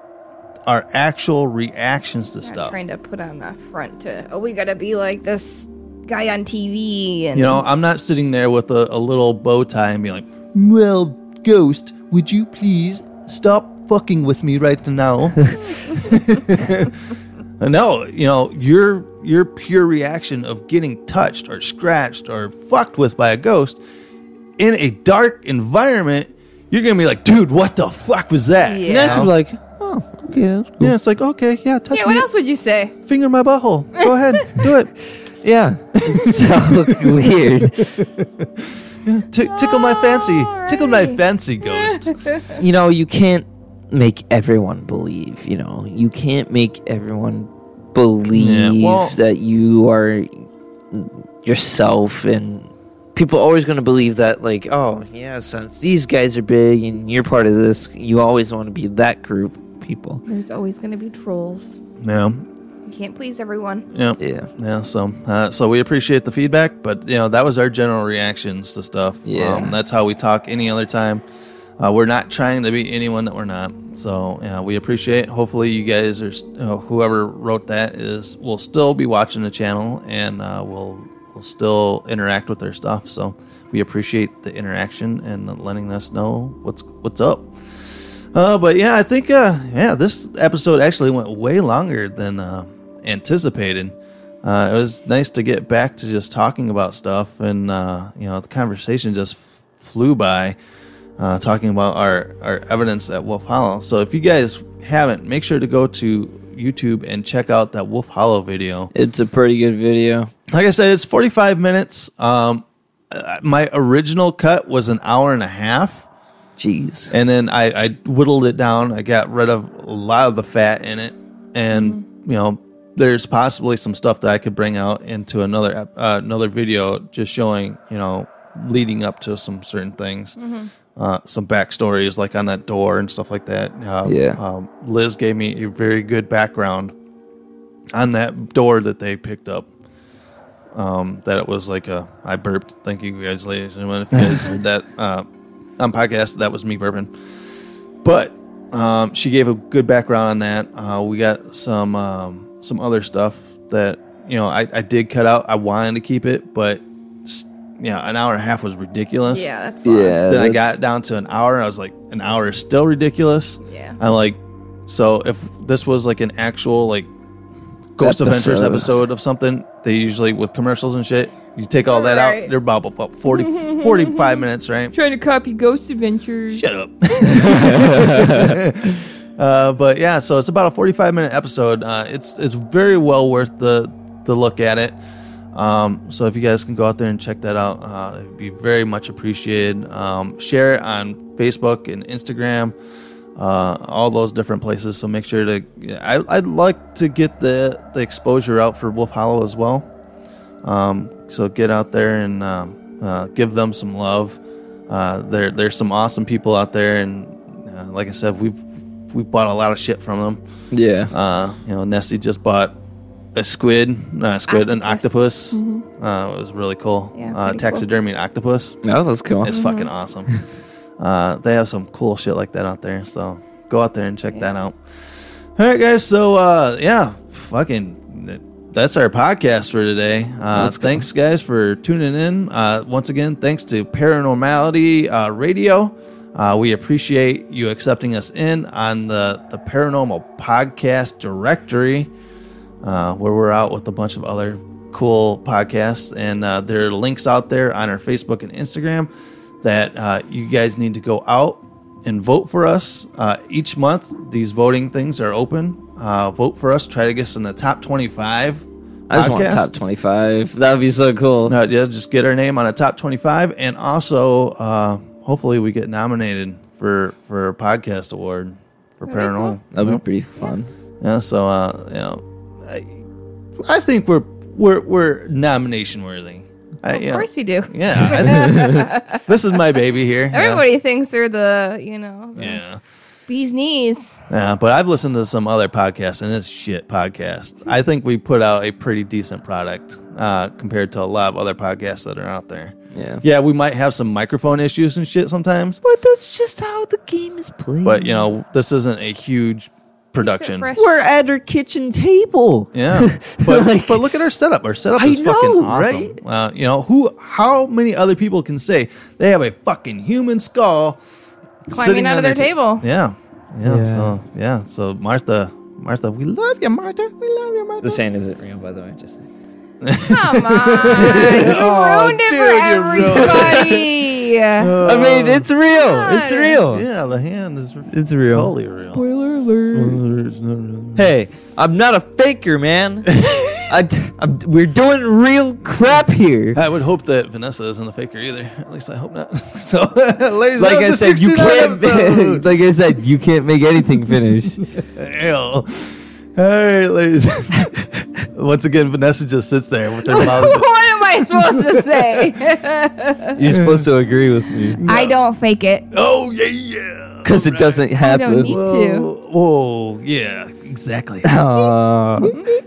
our 0.68 0.88
actual 0.94 1.48
reactions 1.48 2.32
to 2.32 2.40
Not 2.40 2.46
stuff. 2.48 2.70
trying 2.72 2.88
to 2.90 2.98
put 2.98 3.20
on 3.20 3.40
the 3.40 3.54
front 3.72 4.02
to, 4.02 4.28
oh, 4.32 4.40
we 4.40 4.54
gotta 4.54 4.76
be 4.76 4.96
like 4.96 5.24
this 5.24 5.68
guy 6.08 6.30
on 6.30 6.44
TV. 6.46 7.26
And 7.28 7.38
You 7.40 7.46
know, 7.46 7.62
I'm 7.66 7.82
not 7.82 8.00
sitting 8.00 8.32
there 8.32 8.50
with 8.50 8.72
a, 8.72 8.88
a 8.92 9.00
little 9.00 9.34
bow 9.34 9.64
tie 9.64 9.92
and 9.92 10.04
being 10.04 10.16
like, 10.16 10.26
"Well, 10.56 11.06
Ghost, 11.44 11.94
would 12.12 12.32
you 12.32 12.46
please 12.46 13.02
stop 13.28 13.88
fucking 13.88 14.24
with 14.24 14.44
me 14.44 14.58
right 14.58 14.86
now?" 14.88 15.32
no, 17.68 18.06
you 18.06 18.26
know, 18.26 18.52
your 18.52 19.06
your 19.24 19.46
pure 19.46 19.86
reaction 19.86 20.46
of 20.46 20.68
getting 20.68 21.06
touched 21.06 21.48
or 21.50 21.62
scratched 21.62 22.28
or 22.30 22.50
fucked 22.52 22.98
with 22.98 23.16
by 23.18 23.30
a 23.32 23.38
ghost 23.38 23.80
in 24.58 24.74
a 24.76 24.90
dark 24.92 25.46
environment, 25.46 26.34
you're 26.70 26.82
gonna 26.82 26.96
be 26.96 27.06
like, 27.06 27.24
"Dude, 27.24 27.52
what 27.52 27.76
the 27.76 27.90
fuck 27.90 28.32
was 28.32 28.48
that?" 28.48 28.72
Yeah. 28.72 28.78
You 28.88 28.94
Yeah, 28.94 29.04
I 29.06 29.16
could 29.16 29.22
be 29.22 29.28
like, 29.28 29.50
oh, 29.80 30.04
okay, 30.26 30.42
that's 30.48 30.70
cool. 30.70 30.78
yeah, 30.82 30.96
it's 30.96 31.08
like, 31.08 31.22
okay, 31.22 31.58
yeah, 31.64 31.80
touch 31.80 32.00
yeah, 32.00 32.06
me, 32.06 32.16
what 32.16 32.22
else 32.22 32.34
would 32.34 32.46
you 32.48 32.56
say? 32.56 32.92
finger 33.06 33.30
my 33.30 33.44
butthole. 33.44 33.92
Go 33.94 34.14
ahead, 34.16 34.36
do 34.64 34.78
it. 34.78 34.88
Yeah, 35.44 35.76
it's 35.96 36.38
so 36.48 36.86
weird. 37.14 37.72
T- 39.32 39.48
tickle 39.58 39.80
my 39.80 39.96
fancy, 39.96 40.46
tickle 40.68 40.88
my 40.88 41.06
fancy, 41.16 41.58
ghost. 41.58 42.10
You 42.62 42.72
know, 42.72 42.90
you 42.90 43.06
can't 43.08 43.46
make 43.92 44.24
everyone 44.32 44.82
believe. 44.82 45.46
You 45.46 45.58
know, 45.58 45.86
you 45.88 46.10
can't 46.10 46.52
make 46.52 46.82
everyone 46.88 47.50
believe 47.94 48.84
well- 48.84 49.10
that 49.18 49.38
you 49.38 49.90
are 49.90 50.26
yourself 51.44 52.26
and. 52.26 52.68
People 53.14 53.40
are 53.40 53.42
always 53.44 53.66
going 53.66 53.76
to 53.76 53.82
believe 53.84 54.16
that, 54.16 54.42
like, 54.42 54.68
oh, 54.72 55.04
yeah, 55.12 55.38
since 55.40 55.80
these 55.80 56.06
guys 56.06 56.38
are 56.38 56.42
big 56.42 56.82
and 56.84 57.12
you're 57.12 57.24
part 57.24 57.46
of 57.46 57.54
this, 57.54 57.90
you 57.94 58.22
always 58.22 58.54
want 58.54 58.68
to 58.68 58.72
be 58.72 58.88
that 58.88 59.22
group 59.22 59.58
of 59.58 59.82
people. 59.82 60.22
There's 60.26 60.50
always 60.50 60.80
gonna 60.80 60.98
be 60.98 61.10
trolls. 61.10 61.78
Yeah. 62.02 62.30
You 62.30 62.92
can't 62.92 63.14
please 63.14 63.40
everyone. 63.40 63.92
Yeah. 63.94 64.16
Yeah. 64.18 64.48
Yeah. 64.58 64.82
So, 64.84 65.14
uh, 65.28 65.52
so 65.52 65.68
we 65.68 65.82
appreciate 65.82 66.24
the 66.24 66.32
feedback, 66.32 66.82
but 66.82 67.08
you 67.08 67.16
know 67.16 67.28
that 67.28 67.44
was 67.44 67.60
our 67.60 67.70
general 67.70 68.06
reactions 68.06 68.74
to 68.74 68.82
stuff. 68.82 69.20
Yeah. 69.26 69.56
Um, 69.56 69.72
that's 69.72 69.92
how 69.92 70.06
we 70.06 70.16
talk 70.16 70.46
any 70.48 70.70
other 70.70 70.86
time. 70.86 71.22
Uh, 71.80 71.92
we're 71.92 72.06
not 72.06 72.30
trying 72.30 72.64
to 72.64 72.72
be 72.72 72.92
anyone 72.92 73.26
that 73.26 73.36
we're 73.36 73.46
not. 73.46 73.72
So, 73.94 74.62
we 74.64 74.76
appreciate. 74.76 75.28
Hopefully, 75.28 75.70
you 75.70 75.84
guys 75.84 76.22
are 76.22 76.32
uh, 76.60 76.78
whoever 76.78 77.28
wrote 77.28 77.68
that 77.68 77.96
is 77.96 78.38
will 78.38 78.58
still 78.58 78.94
be 78.94 79.06
watching 79.06 79.42
the 79.42 79.52
channel 79.52 80.02
and 80.08 80.42
uh, 80.42 80.64
will 80.66 81.08
will 81.34 81.44
still 81.44 82.06
interact 82.08 82.50
with 82.50 82.60
their 82.60 82.74
stuff. 82.74 83.08
So, 83.10 83.36
we 83.72 83.80
appreciate 83.80 84.44
the 84.44 84.54
interaction 84.54 85.20
and 85.22 85.60
letting 85.60 85.92
us 85.92 86.12
know 86.12 86.56
what's 86.62 86.84
what's 86.84 87.22
up. 87.22 87.40
Uh, 88.34 88.58
but 88.58 88.76
yeah, 88.78 88.96
I 88.96 89.04
think 89.04 89.30
uh, 89.30 89.60
yeah, 89.74 89.96
this 89.96 90.30
episode 90.38 90.80
actually 90.80 91.12
went 91.12 91.30
way 91.30 91.60
longer 91.60 92.08
than 92.08 92.40
anticipated. 93.04 93.92
Uh, 94.44 94.70
it 94.72 94.76
was 94.76 95.06
nice 95.06 95.30
to 95.30 95.44
get 95.44 95.68
back 95.68 95.98
to 95.98 96.08
just 96.08 96.32
talking 96.32 96.70
about 96.70 96.96
stuff, 96.96 97.40
and 97.40 97.70
uh, 97.70 98.12
you 98.18 98.26
know, 98.26 98.40
the 98.40 98.48
conversation 98.48 99.14
just 99.14 99.36
f- 99.36 99.62
flew 99.78 100.16
by. 100.16 100.56
Uh, 101.22 101.38
talking 101.38 101.70
about 101.70 101.96
our 101.96 102.36
our 102.42 102.58
evidence 102.72 103.12
at 103.12 103.24
Wolf 103.24 103.46
Hollow. 103.46 103.80
So 103.80 104.00
if 104.00 104.12
you 104.12 104.20
guys 104.20 104.64
haven't, 104.84 105.24
make 105.24 105.44
sure 105.44 105.60
to 105.60 105.68
go 105.68 105.86
to 105.86 106.26
YouTube 106.56 107.04
and 107.08 107.24
check 107.24 107.52
out 107.52 107.74
that 107.74 107.88
Wolf 107.88 108.08
Hollow 108.08 108.42
video. 108.42 108.92
It's 108.96 109.20
a 109.20 109.28
pretty 109.28 109.60
good 109.60 109.76
video. 109.76 110.30
Like 110.52 110.66
I 110.66 110.72
said, 110.72 110.92
it's 110.92 111.06
45 111.06 111.60
minutes. 111.60 112.10
Um, 112.20 112.66
my 113.44 113.70
original 113.72 114.32
cut 114.32 114.68
was 114.68 114.90
an 114.90 115.00
hour 115.04 115.32
and 115.34 115.44
a 115.44 115.48
half. 115.48 116.08
Jeez. 116.58 117.14
And 117.14 117.30
then 117.30 117.50
I, 117.50 117.86
I 117.86 117.88
whittled 117.90 118.46
it 118.46 118.58
down. 118.58 118.92
I 118.92 119.04
got 119.04 119.32
rid 119.32 119.50
of 119.50 119.72
a 119.74 119.92
lot 119.92 120.28
of 120.28 120.36
the 120.36 120.44
fat 120.44 120.84
in 120.84 120.98
it. 120.98 121.14
And, 121.54 122.24
you 122.26 122.34
know, 122.34 122.60
there's 122.96 123.28
possibly 123.28 123.78
some 123.78 123.96
stuff 123.96 124.22
that 124.22 124.32
I 124.32 124.38
could 124.38 124.56
bring 124.56 124.76
out 124.76 125.02
into 125.02 125.44
another 125.44 125.88
uh, 125.96 126.20
another 126.24 126.48
video 126.48 127.00
just 127.00 127.32
showing, 127.32 127.78
you 127.90 127.98
know, 127.98 128.28
leading 128.68 129.04
up 129.04 129.20
to 129.22 129.38
some 129.38 129.64
certain 129.64 129.92
things. 129.92 130.36
Uh, 130.98 131.20
some 131.26 131.48
backstories 131.48 132.18
like 132.18 132.36
on 132.36 132.48
that 132.48 132.66
door 132.66 133.00
and 133.00 133.10
stuff 133.10 133.32
like 133.32 133.46
that. 133.46 133.72
Uh, 133.72 134.08
Yeah. 134.10 134.36
Um, 134.38 134.70
Liz 134.84 135.16
gave 135.16 135.36
me 135.36 135.64
a 135.64 135.70
very 135.70 136.04
good 136.04 136.28
background 136.28 136.92
on 137.94 138.12
that 138.12 138.50
door 138.50 138.82
that 138.82 139.00
they 139.00 139.16
picked 139.16 139.48
up. 139.50 139.70
Um, 140.74 141.22
that 141.26 141.38
it 141.38 141.48
was 141.48 141.68
like 141.68 141.88
a 141.88 142.08
I 142.24 142.36
burped. 142.38 142.72
Thank 142.84 143.04
you 143.04 143.22
guys, 143.22 143.46
ladies 143.46 143.76
and 143.76 143.82
gentlemen. 143.90 144.04
If 144.04 144.12
you 144.12 144.20
guys 144.20 144.44
heard 144.50 144.64
that 144.64 144.86
uh, 144.98 145.24
on 145.80 145.92
podcast, 145.92 146.38
that 146.38 146.52
was 146.52 146.64
me 146.64 146.78
burping. 146.78 148.04
But 148.04 148.32
um, 148.74 149.14
she 149.14 149.30
gave 149.32 149.48
a 149.48 149.54
good 149.54 149.86
background 149.86 150.30
on 150.30 150.40
that. 150.40 150.68
Uh, 150.76 151.02
we 151.02 151.18
got 151.18 151.56
some 151.56 151.96
um, 151.96 152.58
some 152.62 152.80
other 152.80 153.02
stuff 153.02 153.38
that 153.70 154.00
you 154.28 154.38
know 154.38 154.48
I, 154.48 154.68
I 154.72 154.82
did 154.82 155.10
cut 155.10 155.26
out. 155.26 155.50
I 155.50 155.56
wanted 155.56 155.96
to 155.96 156.02
keep 156.02 156.26
it, 156.26 156.54
but 156.54 156.82
s- 157.82 157.86
yeah, 157.86 158.10
an 158.10 158.16
hour 158.16 158.34
and 158.34 158.42
a 158.42 158.46
half 158.46 158.64
was 158.64 158.76
ridiculous. 158.76 159.42
Yeah, 159.44 159.64
that's 159.70 159.86
long. 159.86 159.98
Yeah. 159.98 160.30
Then 160.30 160.40
I 160.42 160.50
that's- 160.50 160.76
got 160.76 160.82
down 160.82 161.02
to 161.04 161.18
an 161.18 161.28
hour. 161.30 161.62
I 161.62 161.66
was 161.66 161.78
like, 161.80 161.94
an 162.12 162.22
hour 162.22 162.48
is 162.50 162.58
still 162.58 162.86
ridiculous. 162.88 163.60
Yeah. 163.72 163.94
I'm 164.00 164.14
like, 164.14 164.36
so 164.88 165.22
if 165.22 165.44
this 165.68 165.86
was 165.88 166.06
like 166.06 166.22
an 166.22 166.38
actual 166.40 166.88
like 166.88 167.06
Ghost 167.98 168.22
Adventures 168.22 168.64
Episode. 168.64 168.66
episode 168.66 169.12
of 169.12 169.22
something, 169.22 169.64
they 169.84 169.96
usually 169.96 170.34
with 170.34 170.54
commercials 170.54 170.96
and 170.96 171.06
shit, 171.06 171.30
you 171.56 171.66
take 171.66 171.88
all 171.88 172.02
that 172.04 172.18
Right. 172.18 172.44
out, 172.46 172.50
they're 172.50 172.58
about, 172.58 172.86
about 172.86 173.14
40, 173.14 173.44
45 173.84 174.40
minutes, 174.40 174.70
right? 174.70 174.92
Trying 174.92 175.12
to 175.12 175.18
copy 175.18 175.54
Ghost 175.54 175.90
Adventures. 175.92 176.60
Shut 176.60 176.74
up. 176.74 176.90
uh, 179.38 179.74
but 179.74 179.98
yeah, 179.98 180.20
so 180.20 180.38
it's 180.40 180.48
about 180.48 180.68
a 180.68 180.72
45 180.72 181.14
minute 181.14 181.34
episode. 181.34 181.84
Uh, 181.84 182.06
it's 182.08 182.38
it's 182.38 182.54
very 182.54 182.98
well 182.98 183.30
worth 183.30 183.58
the 183.60 183.92
the 184.26 184.36
look 184.36 184.60
at 184.60 184.78
it. 184.78 184.94
Um, 185.54 186.10
so 186.12 186.26
if 186.26 186.36
you 186.36 186.42
guys 186.42 186.64
can 186.64 186.76
go 186.76 186.86
out 186.86 186.98
there 186.98 187.10
and 187.10 187.20
check 187.20 187.42
that 187.42 187.56
out, 187.56 187.84
uh, 187.84 188.20
it'd 188.20 188.38
be 188.38 188.50
very 188.50 188.84
much 188.84 189.10
appreciated. 189.10 189.90
Um, 189.92 190.40
share 190.40 190.76
it 190.76 190.82
on 190.82 191.16
Facebook 191.38 191.92
and 191.92 192.06
Instagram, 192.08 192.74
uh, 193.38 193.78
all 193.88 194.10
those 194.12 194.32
different 194.32 194.62
places. 194.62 194.98
So 194.98 195.08
make 195.08 195.26
sure 195.26 195.44
to. 195.44 195.64
I, 196.02 196.24
I'd 196.38 196.48
like 196.48 196.96
to 196.96 197.10
get 197.10 197.40
the 197.40 197.84
the 197.94 198.02
exposure 198.02 198.60
out 198.60 198.78
for 198.78 198.90
Wolf 198.92 199.12
Hollow 199.12 199.44
as 199.44 199.56
well. 199.56 199.84
Um, 200.64 201.10
so 201.30 201.50
get 201.50 201.70
out 201.70 201.92
there 201.92 202.22
and 202.22 202.44
um, 202.44 203.00
uh, 203.02 203.28
give 203.28 203.54
them 203.54 203.74
some 203.74 203.96
love. 203.96 204.40
Uh, 204.90 205.22
there, 205.22 205.52
there's 205.52 205.76
some 205.76 205.92
awesome 205.92 206.26
people 206.26 206.56
out 206.56 206.74
there, 206.74 206.98
and 206.98 207.26
uh, 207.70 207.86
like 207.86 208.08
I 208.08 208.12
said, 208.12 208.40
we've 208.40 208.58
we've 209.14 209.30
bought 209.30 209.48
a 209.48 209.54
lot 209.54 209.72
of 209.72 209.80
shit 209.80 210.02
from 210.02 210.20
them. 210.20 210.46
Yeah. 210.72 211.08
Uh, 211.12 211.54
you 211.68 211.76
know, 211.76 211.84
Nessie 211.84 212.18
just 212.18 212.42
bought 212.44 212.76
a 213.36 213.44
squid, 213.44 214.14
not 214.14 214.38
a 214.38 214.40
squid, 214.40 214.70
an 214.70 214.84
octopus. 214.84 215.54
Octopus. 215.54 216.02
Uh, 216.02 216.34
it 216.36 216.40
was 216.40 216.52
really 216.52 216.76
cool. 216.76 217.14
Yeah, 217.16 217.32
uh, 217.32 217.34
pretty 217.34 217.52
cool. 217.52 217.60
taxidermy 217.60 218.16
octopus. 218.16 218.76
No, 218.84 219.04
that's 219.04 219.22
cool. 219.22 219.46
It's 219.46 219.60
fucking 219.60 219.88
awesome. 219.88 220.28
uh, 221.00 221.38
they 221.38 221.54
have 221.54 221.70
some 221.70 221.88
cool 221.88 222.18
shit 222.18 222.36
like 222.36 222.54
that 222.54 222.66
out 222.66 222.82
there. 222.82 223.06
So 223.06 223.42
go 223.70 223.82
out 223.82 223.94
there 223.94 224.06
and 224.06 224.18
check 224.18 224.40
that 224.40 224.56
out. 224.56 224.76
All 225.60 225.68
right, 225.68 225.80
guys. 225.80 226.06
So 226.06 226.36
uh, 226.36 226.78
yeah, 226.80 227.14
fucking. 227.30 228.00
That's 228.72 228.96
our 228.96 229.10
podcast 229.10 229.70
for 229.72 229.84
today. 229.84 230.24
Uh, 230.24 230.64
Let's 230.64 230.78
thanks, 230.78 231.12
guys, 231.12 231.42
for 231.42 231.76
tuning 231.76 232.16
in. 232.16 232.48
Uh, 232.48 232.86
once 232.88 233.10
again, 233.10 233.36
thanks 233.36 233.66
to 233.66 233.84
Paranormality 233.84 235.12
uh, 235.12 235.30
Radio. 235.30 235.94
Uh, 236.34 236.56
we 236.58 236.72
appreciate 236.72 237.52
you 237.52 237.70
accepting 237.70 238.16
us 238.16 238.32
in 238.32 238.66
on 238.68 239.08
the, 239.08 239.46
the 239.52 239.58
Paranormal 239.58 240.38
Podcast 240.38 241.20
Directory, 241.20 242.10
uh, 242.84 243.16
where 243.16 243.34
we're 243.34 243.52
out 243.52 243.72
with 243.72 243.88
a 243.88 243.92
bunch 243.92 244.18
of 244.18 244.24
other 244.24 244.60
cool 244.92 245.40
podcasts. 245.40 246.16
And 246.16 246.44
uh, 246.44 246.62
there 246.62 246.88
are 246.88 246.94
links 246.94 247.28
out 247.28 247.50
there 247.50 247.74
on 247.74 247.90
our 247.90 248.00
Facebook 248.00 248.44
and 248.44 248.52
Instagram 248.52 249.12
that 249.64 249.96
uh, 249.96 250.22
you 250.30 250.48
guys 250.48 250.78
need 250.78 250.94
to 250.96 251.00
go 251.00 251.24
out 251.28 251.66
and 252.06 252.22
vote 252.22 252.50
for 252.50 252.68
us. 252.68 253.08
Uh, 253.16 253.38
each 253.50 253.78
month, 253.78 254.14
these 254.32 254.52
voting 254.52 254.90
things 254.90 255.22
are 255.22 255.34
open. 255.34 255.90
Uh, 255.98 256.32
vote 256.32 256.58
for 256.58 256.74
us. 256.74 256.88
Try 256.88 257.06
to 257.06 257.14
get 257.14 257.24
us 257.24 257.36
in 257.36 257.44
the 257.44 257.54
top 257.54 257.82
25. 257.82 258.68
I 259.10 259.18
just 259.18 259.30
want 259.30 259.52
top 259.52 259.74
25. 259.74 260.56
That 260.56 260.72
would 260.72 260.80
be 260.80 260.90
so 260.90 261.14
cool. 261.14 261.54
Uh, 261.54 261.68
yeah, 261.68 261.86
just 261.86 262.12
get 262.12 262.26
our 262.26 262.34
name 262.34 262.58
on 262.58 262.66
a 262.66 262.72
top 262.72 262.96
25. 262.98 263.54
And 263.58 263.76
also, 263.78 264.50
uh, 264.50 264.98
hopefully, 265.22 265.60
we 265.60 265.74
get 265.74 265.90
nominated 265.90 266.58
for 266.80 267.14
for 267.28 267.50
a 267.50 267.54
podcast 267.54 268.14
award 268.14 268.56
for 268.98 269.06
That'd 269.06 269.20
be 269.20 269.26
paranormal. 269.26 269.60
That'd 269.72 269.86
you 269.86 269.92
know? 269.92 269.98
be 269.98 270.04
pretty 270.04 270.22
fun. 270.22 270.66
Yeah, 271.02 271.20
so 271.20 271.46
uh, 271.46 271.84
you 271.90 271.94
know, 271.96 272.31
I, 272.68 272.86
I 273.70 273.80
think 273.80 274.08
we're 274.08 274.20
we're 274.56 274.82
we're 274.82 275.28
nomination 275.28 276.04
worthy. 276.04 276.42
I, 276.84 276.94
Of 276.96 277.14
course 277.14 277.38
you 277.38 277.44
do. 277.44 277.62
Yeah, 277.74 279.18
this 279.28 279.46
is 279.46 279.52
my 279.52 279.72
baby 279.72 280.06
here. 280.06 280.26
yeah. 280.26 280.40
Everybody 280.42 280.80
thinks 280.80 281.10
they're 281.12 281.30
the, 281.30 281.78
you 281.80 282.00
know, 282.00 282.34
the 282.34 282.44
Yeah. 282.44 282.80
bee's 283.28 283.54
knees. 283.54 284.18
Yeah, 284.32 284.56
but 284.56 284.72
I've 284.72 284.88
listened 284.88 285.14
to 285.14 285.28
some 285.28 285.48
other 285.48 285.68
podcasts, 285.70 286.24
and 286.24 286.34
it's 286.34 286.48
shit 286.48 286.88
podcast. 286.88 287.54
I 287.68 287.84
think 287.84 288.04
we 288.04 288.18
put 288.18 288.42
out 288.42 288.64
a 288.64 288.72
pretty 288.72 289.04
decent 289.04 289.44
product 289.44 290.00
uh, 290.18 290.50
compared 290.58 290.92
to 290.94 291.02
a 291.02 291.06
lot 291.06 291.30
of 291.30 291.38
other 291.38 291.54
podcasts 291.54 292.06
that 292.06 292.18
are 292.18 292.28
out 292.28 292.48
there. 292.48 292.74
Yeah. 292.96 293.20
Yeah, 293.22 293.40
we 293.42 293.54
might 293.54 293.76
have 293.76 293.94
some 293.94 294.12
microphone 294.12 294.60
issues 294.60 294.98
and 294.98 295.08
shit 295.08 295.30
sometimes, 295.30 295.80
But 295.80 296.02
that's 296.02 296.36
just 296.36 296.60
how 296.62 296.86
the 296.86 296.98
game 297.06 297.38
is 297.38 297.52
played. 297.52 297.86
but 297.86 298.06
you 298.08 298.14
know, 298.14 298.44
this 298.54 298.72
isn't 298.72 299.00
a 299.00 299.14
huge 299.14 299.70
production. 300.14 300.62
we're 300.62 301.00
at 301.00 301.30
our 301.30 301.40
kitchen 301.40 301.92
table. 301.92 302.70
Yeah, 302.74 303.18
but 303.46 303.88
but 303.88 304.00
look 304.00 304.16
at 304.16 304.22
our 304.22 304.30
setup. 304.30 304.66
Our 304.66 304.74
setup 304.76 305.02
I 305.02 305.06
is 305.08 305.20
fucking 305.20 305.62
know, 305.62 305.66
awesome. 305.66 305.96
right? 305.96 306.20
Uh, 306.26 306.52
you 306.54 306.64
know 306.66 306.82
who? 306.82 307.18
How 307.20 307.66
many 307.68 307.96
other 307.96 308.16
people 308.16 308.44
can 308.44 308.60
say 308.60 308.90
they 309.18 309.30
have 309.30 309.42
a 309.42 309.52
fucking 309.52 310.00
human 310.00 310.40
skull 310.40 311.00
Climbing 311.70 311.86
sitting 311.86 312.06
out 312.06 312.14
on 312.14 312.18
of 312.20 312.24
their 312.24 312.34
ta- 312.36 312.44
table. 312.44 312.80
Yeah, 312.84 313.14
yeah, 313.58 313.76
Yeah. 313.78 313.86
So 313.86 314.24
yeah, 314.36 314.64
so 314.66 314.94
Martha, 314.96 315.52
Martha, 315.78 316.12
we 316.12 316.26
love 316.26 316.62
you, 316.62 316.70
Martha. 316.70 317.04
We 317.08 317.28
love 317.28 317.54
you, 317.54 317.66
Martha. 317.68 317.84
The 317.84 317.90
sand 317.92 318.16
isn't 318.16 318.40
real, 318.40 318.58
by 318.58 318.72
the 318.72 318.82
way. 318.82 318.94
Just 318.98 319.16
saying. 319.16 319.41
Come 319.82 320.46
on. 320.46 320.52
You 321.42 321.54
Oh, 321.58 322.04
ruined 322.06 322.22
it 322.22 322.30
dude, 322.30 322.40
for 322.40 322.46
you 322.46 322.82
ruined 322.82 323.06
everybody. 323.20 324.12
I 324.42 324.96
mean, 324.96 325.28
it's 325.28 325.52
real. 325.52 326.10
It's 326.12 326.30
God. 326.32 326.38
real. 326.38 326.82
Yeah, 326.82 327.06
the 327.06 327.20
hand 327.20 327.58
is 327.58 327.76
It's 327.92 328.12
real. 328.14 328.38
totally 328.38 328.68
real. 328.68 328.94
Spoiler 328.94 329.36
alert. 329.36 329.76
Spoiler, 329.76 330.28
it's 330.28 330.38
not 330.40 330.58
real. 330.58 330.94
Hey, 330.96 331.28
I'm 331.58 331.78
not 331.78 331.96
a 331.96 332.00
faker, 332.00 332.58
man. 332.60 333.04
I, 333.08 333.88
am 334.22 334.40
we're 334.40 334.66
doing 334.66 335.02
real 335.02 335.56
crap 335.64 336.10
here. 336.10 336.54
I 336.58 336.68
would 336.70 336.82
hope 336.82 337.04
that 337.04 337.28
Vanessa 337.28 337.64
isn't 337.70 337.88
a 337.88 337.92
faker 337.94 338.18
either. 338.20 338.50
At 338.58 338.72
least 338.72 338.90
I 338.90 338.96
hope 338.98 339.14
not. 339.14 339.34
so, 339.38 339.84
ladies, 340.32 340.62
Like 340.62 340.78
I 340.80 340.92
said, 340.92 341.20
you 341.20 341.36
can't. 341.36 342.44
like 342.46 342.60
I 342.60 342.72
said, 342.72 343.06
you 343.06 343.18
can't 343.18 343.46
make 343.46 343.64
anything 343.64 344.06
finish. 344.06 344.46
Ew. 344.58 345.34
All 345.36 345.64
right, 346.38 346.88
ladies. 346.88 347.26
Once 348.32 348.66
again, 348.66 348.92
Vanessa 348.92 349.26
just 349.26 349.50
sits 349.50 349.68
there 349.68 349.90
with 349.96 350.08
her 350.08 350.14
mouth. 350.14 350.44
what 350.60 350.90
am 350.92 351.04
I 351.04 351.24
supposed 351.24 351.68
to 351.68 351.82
say? 351.82 353.36
You're 353.40 353.54
supposed 353.54 353.86
to 353.86 353.98
agree 353.98 354.34
with 354.34 354.50
me 354.50 354.76
I 354.90 355.06
don't 355.06 355.36
fake 355.36 355.64
it. 355.64 355.84
Oh 355.96 356.32
yeah, 356.32 356.46
yeah. 356.46 357.16
because 357.20 357.48
it 357.48 357.56
doesn't 357.56 357.92
I 357.92 357.96
happen. 357.96 358.32
don't 358.32 358.44
need 358.44 358.54
to. 358.54 359.00
Whoa, 359.00 359.30
whoa, 359.30 360.00
yeah, 360.00 360.48
exactly. 360.48 361.22
Aw. 361.26 362.20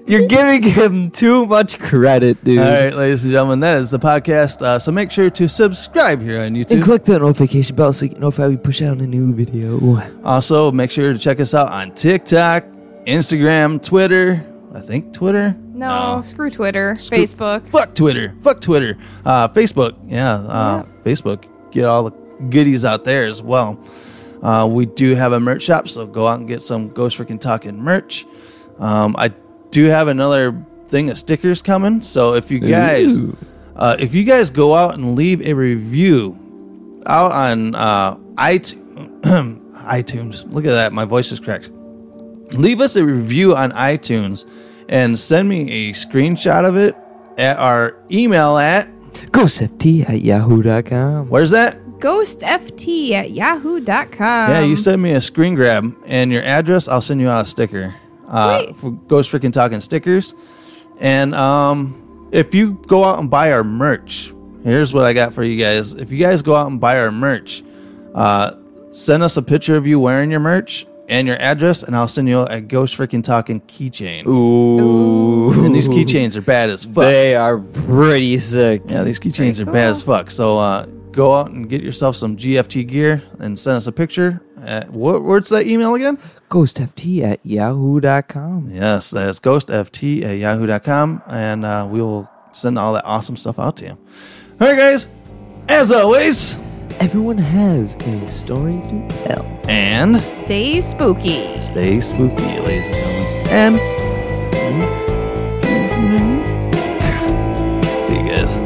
you're 0.06 0.28
giving 0.28 0.62
him 0.62 1.10
too 1.10 1.46
much 1.46 1.78
credit, 1.78 2.42
dude. 2.44 2.58
All 2.60 2.64
right, 2.64 2.94
ladies 2.94 3.24
and 3.24 3.32
gentlemen, 3.32 3.60
that 3.60 3.78
is 3.78 3.90
the 3.90 3.98
podcast. 3.98 4.62
Uh, 4.62 4.78
so 4.78 4.92
make 4.92 5.10
sure 5.10 5.30
to 5.30 5.48
subscribe 5.48 6.22
here 6.22 6.40
on 6.40 6.54
YouTube. 6.54 6.72
And 6.72 6.82
click 6.82 7.04
that 7.04 7.20
notification 7.20 7.76
bell 7.76 7.92
so 7.92 8.04
you 8.06 8.10
can 8.12 8.20
know 8.20 8.28
if 8.28 8.40
I 8.40 8.54
push 8.56 8.80
out 8.82 8.98
a 8.98 9.06
new 9.06 9.32
video. 9.34 10.00
also, 10.24 10.72
make 10.72 10.90
sure 10.90 11.12
to 11.12 11.18
check 11.18 11.40
us 11.40 11.54
out 11.54 11.70
on 11.70 11.92
TikTok, 11.92 12.64
Instagram, 13.06 13.82
Twitter. 13.82 14.46
I 14.74 14.80
think 14.80 15.12
Twitter. 15.12 15.56
No, 15.72 16.22
screw 16.24 16.50
Twitter, 16.50 16.94
Facebook. 16.94 17.66
Fuck 17.68 17.94
Twitter. 17.94 18.34
Fuck 18.42 18.60
Twitter. 18.60 18.98
Uh, 19.24 19.46
Facebook. 19.48 19.96
Yeah, 20.06 20.34
uh, 20.34 20.82
Facebook. 21.04 21.44
Get 21.70 21.84
all 21.84 22.10
the 22.10 22.10
goodies 22.50 22.84
out 22.84 23.04
there 23.04 23.24
as 23.24 23.40
well. 23.40 23.78
Uh, 24.42 24.66
we 24.66 24.84
do 24.84 25.14
have 25.14 25.32
a 25.32 25.38
merch 25.40 25.62
shop, 25.62 25.88
so 25.88 26.06
go 26.06 26.26
out 26.26 26.40
and 26.40 26.48
get 26.48 26.60
some 26.60 26.88
Ghost 26.88 27.16
Freaking 27.16 27.40
Talking 27.40 27.80
merch. 27.80 28.26
Um, 28.78 29.14
I 29.16 29.28
do 29.70 29.86
have 29.86 30.08
another 30.08 30.64
thing 30.88 31.08
of 31.08 31.18
stickers 31.18 31.62
coming. 31.62 32.02
So 32.02 32.34
if 32.34 32.50
you 32.50 32.58
guys, 32.58 33.16
Ooh. 33.18 33.36
uh, 33.76 33.96
if 33.98 34.14
you 34.14 34.24
guys 34.24 34.50
go 34.50 34.74
out 34.74 34.94
and 34.94 35.14
leave 35.14 35.40
a 35.40 35.54
review 35.54 37.02
out 37.06 37.32
on 37.32 37.74
uh, 37.74 38.16
iTunes, 38.34 39.60
iTunes. 39.84 40.52
Look 40.52 40.66
at 40.66 40.72
that, 40.72 40.92
my 40.92 41.04
voice 41.04 41.30
is 41.32 41.40
cracked. 41.40 41.70
Leave 42.54 42.80
us 42.80 42.96
a 42.96 43.04
review 43.04 43.54
on 43.54 43.72
iTunes 43.72 44.44
and 44.88 45.18
send 45.18 45.48
me 45.48 45.88
a 45.88 45.92
screenshot 45.92 46.64
of 46.66 46.76
it 46.76 46.96
at 47.36 47.58
our 47.58 47.96
email 48.10 48.56
at 48.58 48.88
GhostFT 49.30 50.08
at 50.08 50.22
yahoo.com. 50.22 51.28
where's 51.28 51.50
that? 51.50 51.80
GhostFT 51.98 53.12
at 53.12 53.30
yahoo.com. 53.30 54.50
yeah, 54.50 54.60
you 54.60 54.76
send 54.76 55.00
me 55.00 55.12
a 55.12 55.20
screen 55.20 55.54
grab 55.54 55.96
and 56.06 56.32
your 56.32 56.42
address. 56.42 56.88
I'll 56.88 57.00
send 57.00 57.20
you 57.20 57.28
out 57.28 57.42
a 57.42 57.44
sticker. 57.44 57.94
Uh, 58.26 58.72
for 58.72 58.90
Ghost 58.90 59.30
Freaking 59.30 59.52
Talking 59.52 59.80
stickers. 59.80 60.34
And 61.00 61.34
um, 61.34 62.28
if 62.32 62.54
you 62.54 62.74
go 62.86 63.04
out 63.04 63.18
and 63.18 63.30
buy 63.30 63.52
our 63.52 63.64
merch, 63.64 64.32
here's 64.64 64.92
what 64.92 65.04
I 65.04 65.12
got 65.12 65.34
for 65.34 65.42
you 65.44 65.62
guys. 65.62 65.92
If 65.92 66.10
you 66.10 66.18
guys 66.18 66.42
go 66.42 66.56
out 66.56 66.70
and 66.70 66.80
buy 66.80 66.98
our 66.98 67.12
merch, 67.12 67.62
uh, 68.14 68.56
send 68.92 69.22
us 69.22 69.36
a 69.36 69.42
picture 69.42 69.76
of 69.76 69.86
you 69.86 70.00
wearing 70.00 70.30
your 70.30 70.40
merch 70.40 70.86
and 71.08 71.26
your 71.26 71.36
address, 71.40 71.82
and 71.82 71.94
I'll 71.94 72.08
send 72.08 72.28
you 72.28 72.40
a 72.40 72.60
Ghost 72.60 72.96
Freaking 72.96 73.22
Talking 73.22 73.60
keychain. 73.62 74.26
Ooh. 74.26 75.64
And 75.64 75.74
these 75.74 75.88
keychains 75.88 76.36
are 76.36 76.42
bad 76.42 76.70
as 76.70 76.84
fuck. 76.84 77.04
They 77.04 77.34
are 77.34 77.58
pretty 77.58 78.38
sick. 78.38 78.82
Yeah, 78.86 79.02
these 79.02 79.20
keychains 79.20 79.60
are 79.60 79.64
Very 79.64 79.74
bad 79.74 79.90
as 79.90 80.02
fuck. 80.02 80.30
So 80.30 80.58
uh, 80.58 80.86
go 81.12 81.34
out 81.34 81.50
and 81.50 81.68
get 81.68 81.82
yourself 81.82 82.16
some 82.16 82.36
GFT 82.36 82.86
gear 82.86 83.22
and 83.38 83.58
send 83.58 83.76
us 83.76 83.86
a 83.86 83.92
picture. 83.92 84.40
At, 84.62 84.90
what, 84.90 85.22
what's 85.22 85.50
that 85.50 85.66
email 85.66 85.94
again? 85.94 86.16
GhostFT 86.48 87.22
at 87.22 87.44
yahoo.com. 87.44 88.70
Yes, 88.72 89.10
that's 89.10 89.38
ghostft 89.38 90.24
at 90.24 90.38
yahoo.com. 90.38 91.22
And 91.26 91.64
uh, 91.64 91.86
we 91.90 92.00
will 92.00 92.30
send 92.52 92.78
all 92.78 92.92
that 92.94 93.04
awesome 93.04 93.36
stuff 93.36 93.58
out 93.58 93.76
to 93.78 93.84
you. 93.84 93.98
All 94.60 94.68
right, 94.68 94.76
guys. 94.76 95.08
As 95.68 95.90
always, 95.92 96.58
Everyone 97.00 97.38
has 97.38 97.96
a 97.96 98.26
story 98.28 98.80
to 98.88 99.08
tell. 99.24 99.44
and 99.68 100.16
Stay 100.22 100.80
spooky. 100.80 101.58
stay 101.60 102.00
spooky, 102.00 102.60
ladies 102.60 102.86
and 102.86 102.94
gentlemen. 102.94 103.48
And 103.50 103.78
mm-hmm. 104.54 104.84
see 108.06 108.18
you 108.20 108.28
guys. 108.28 108.58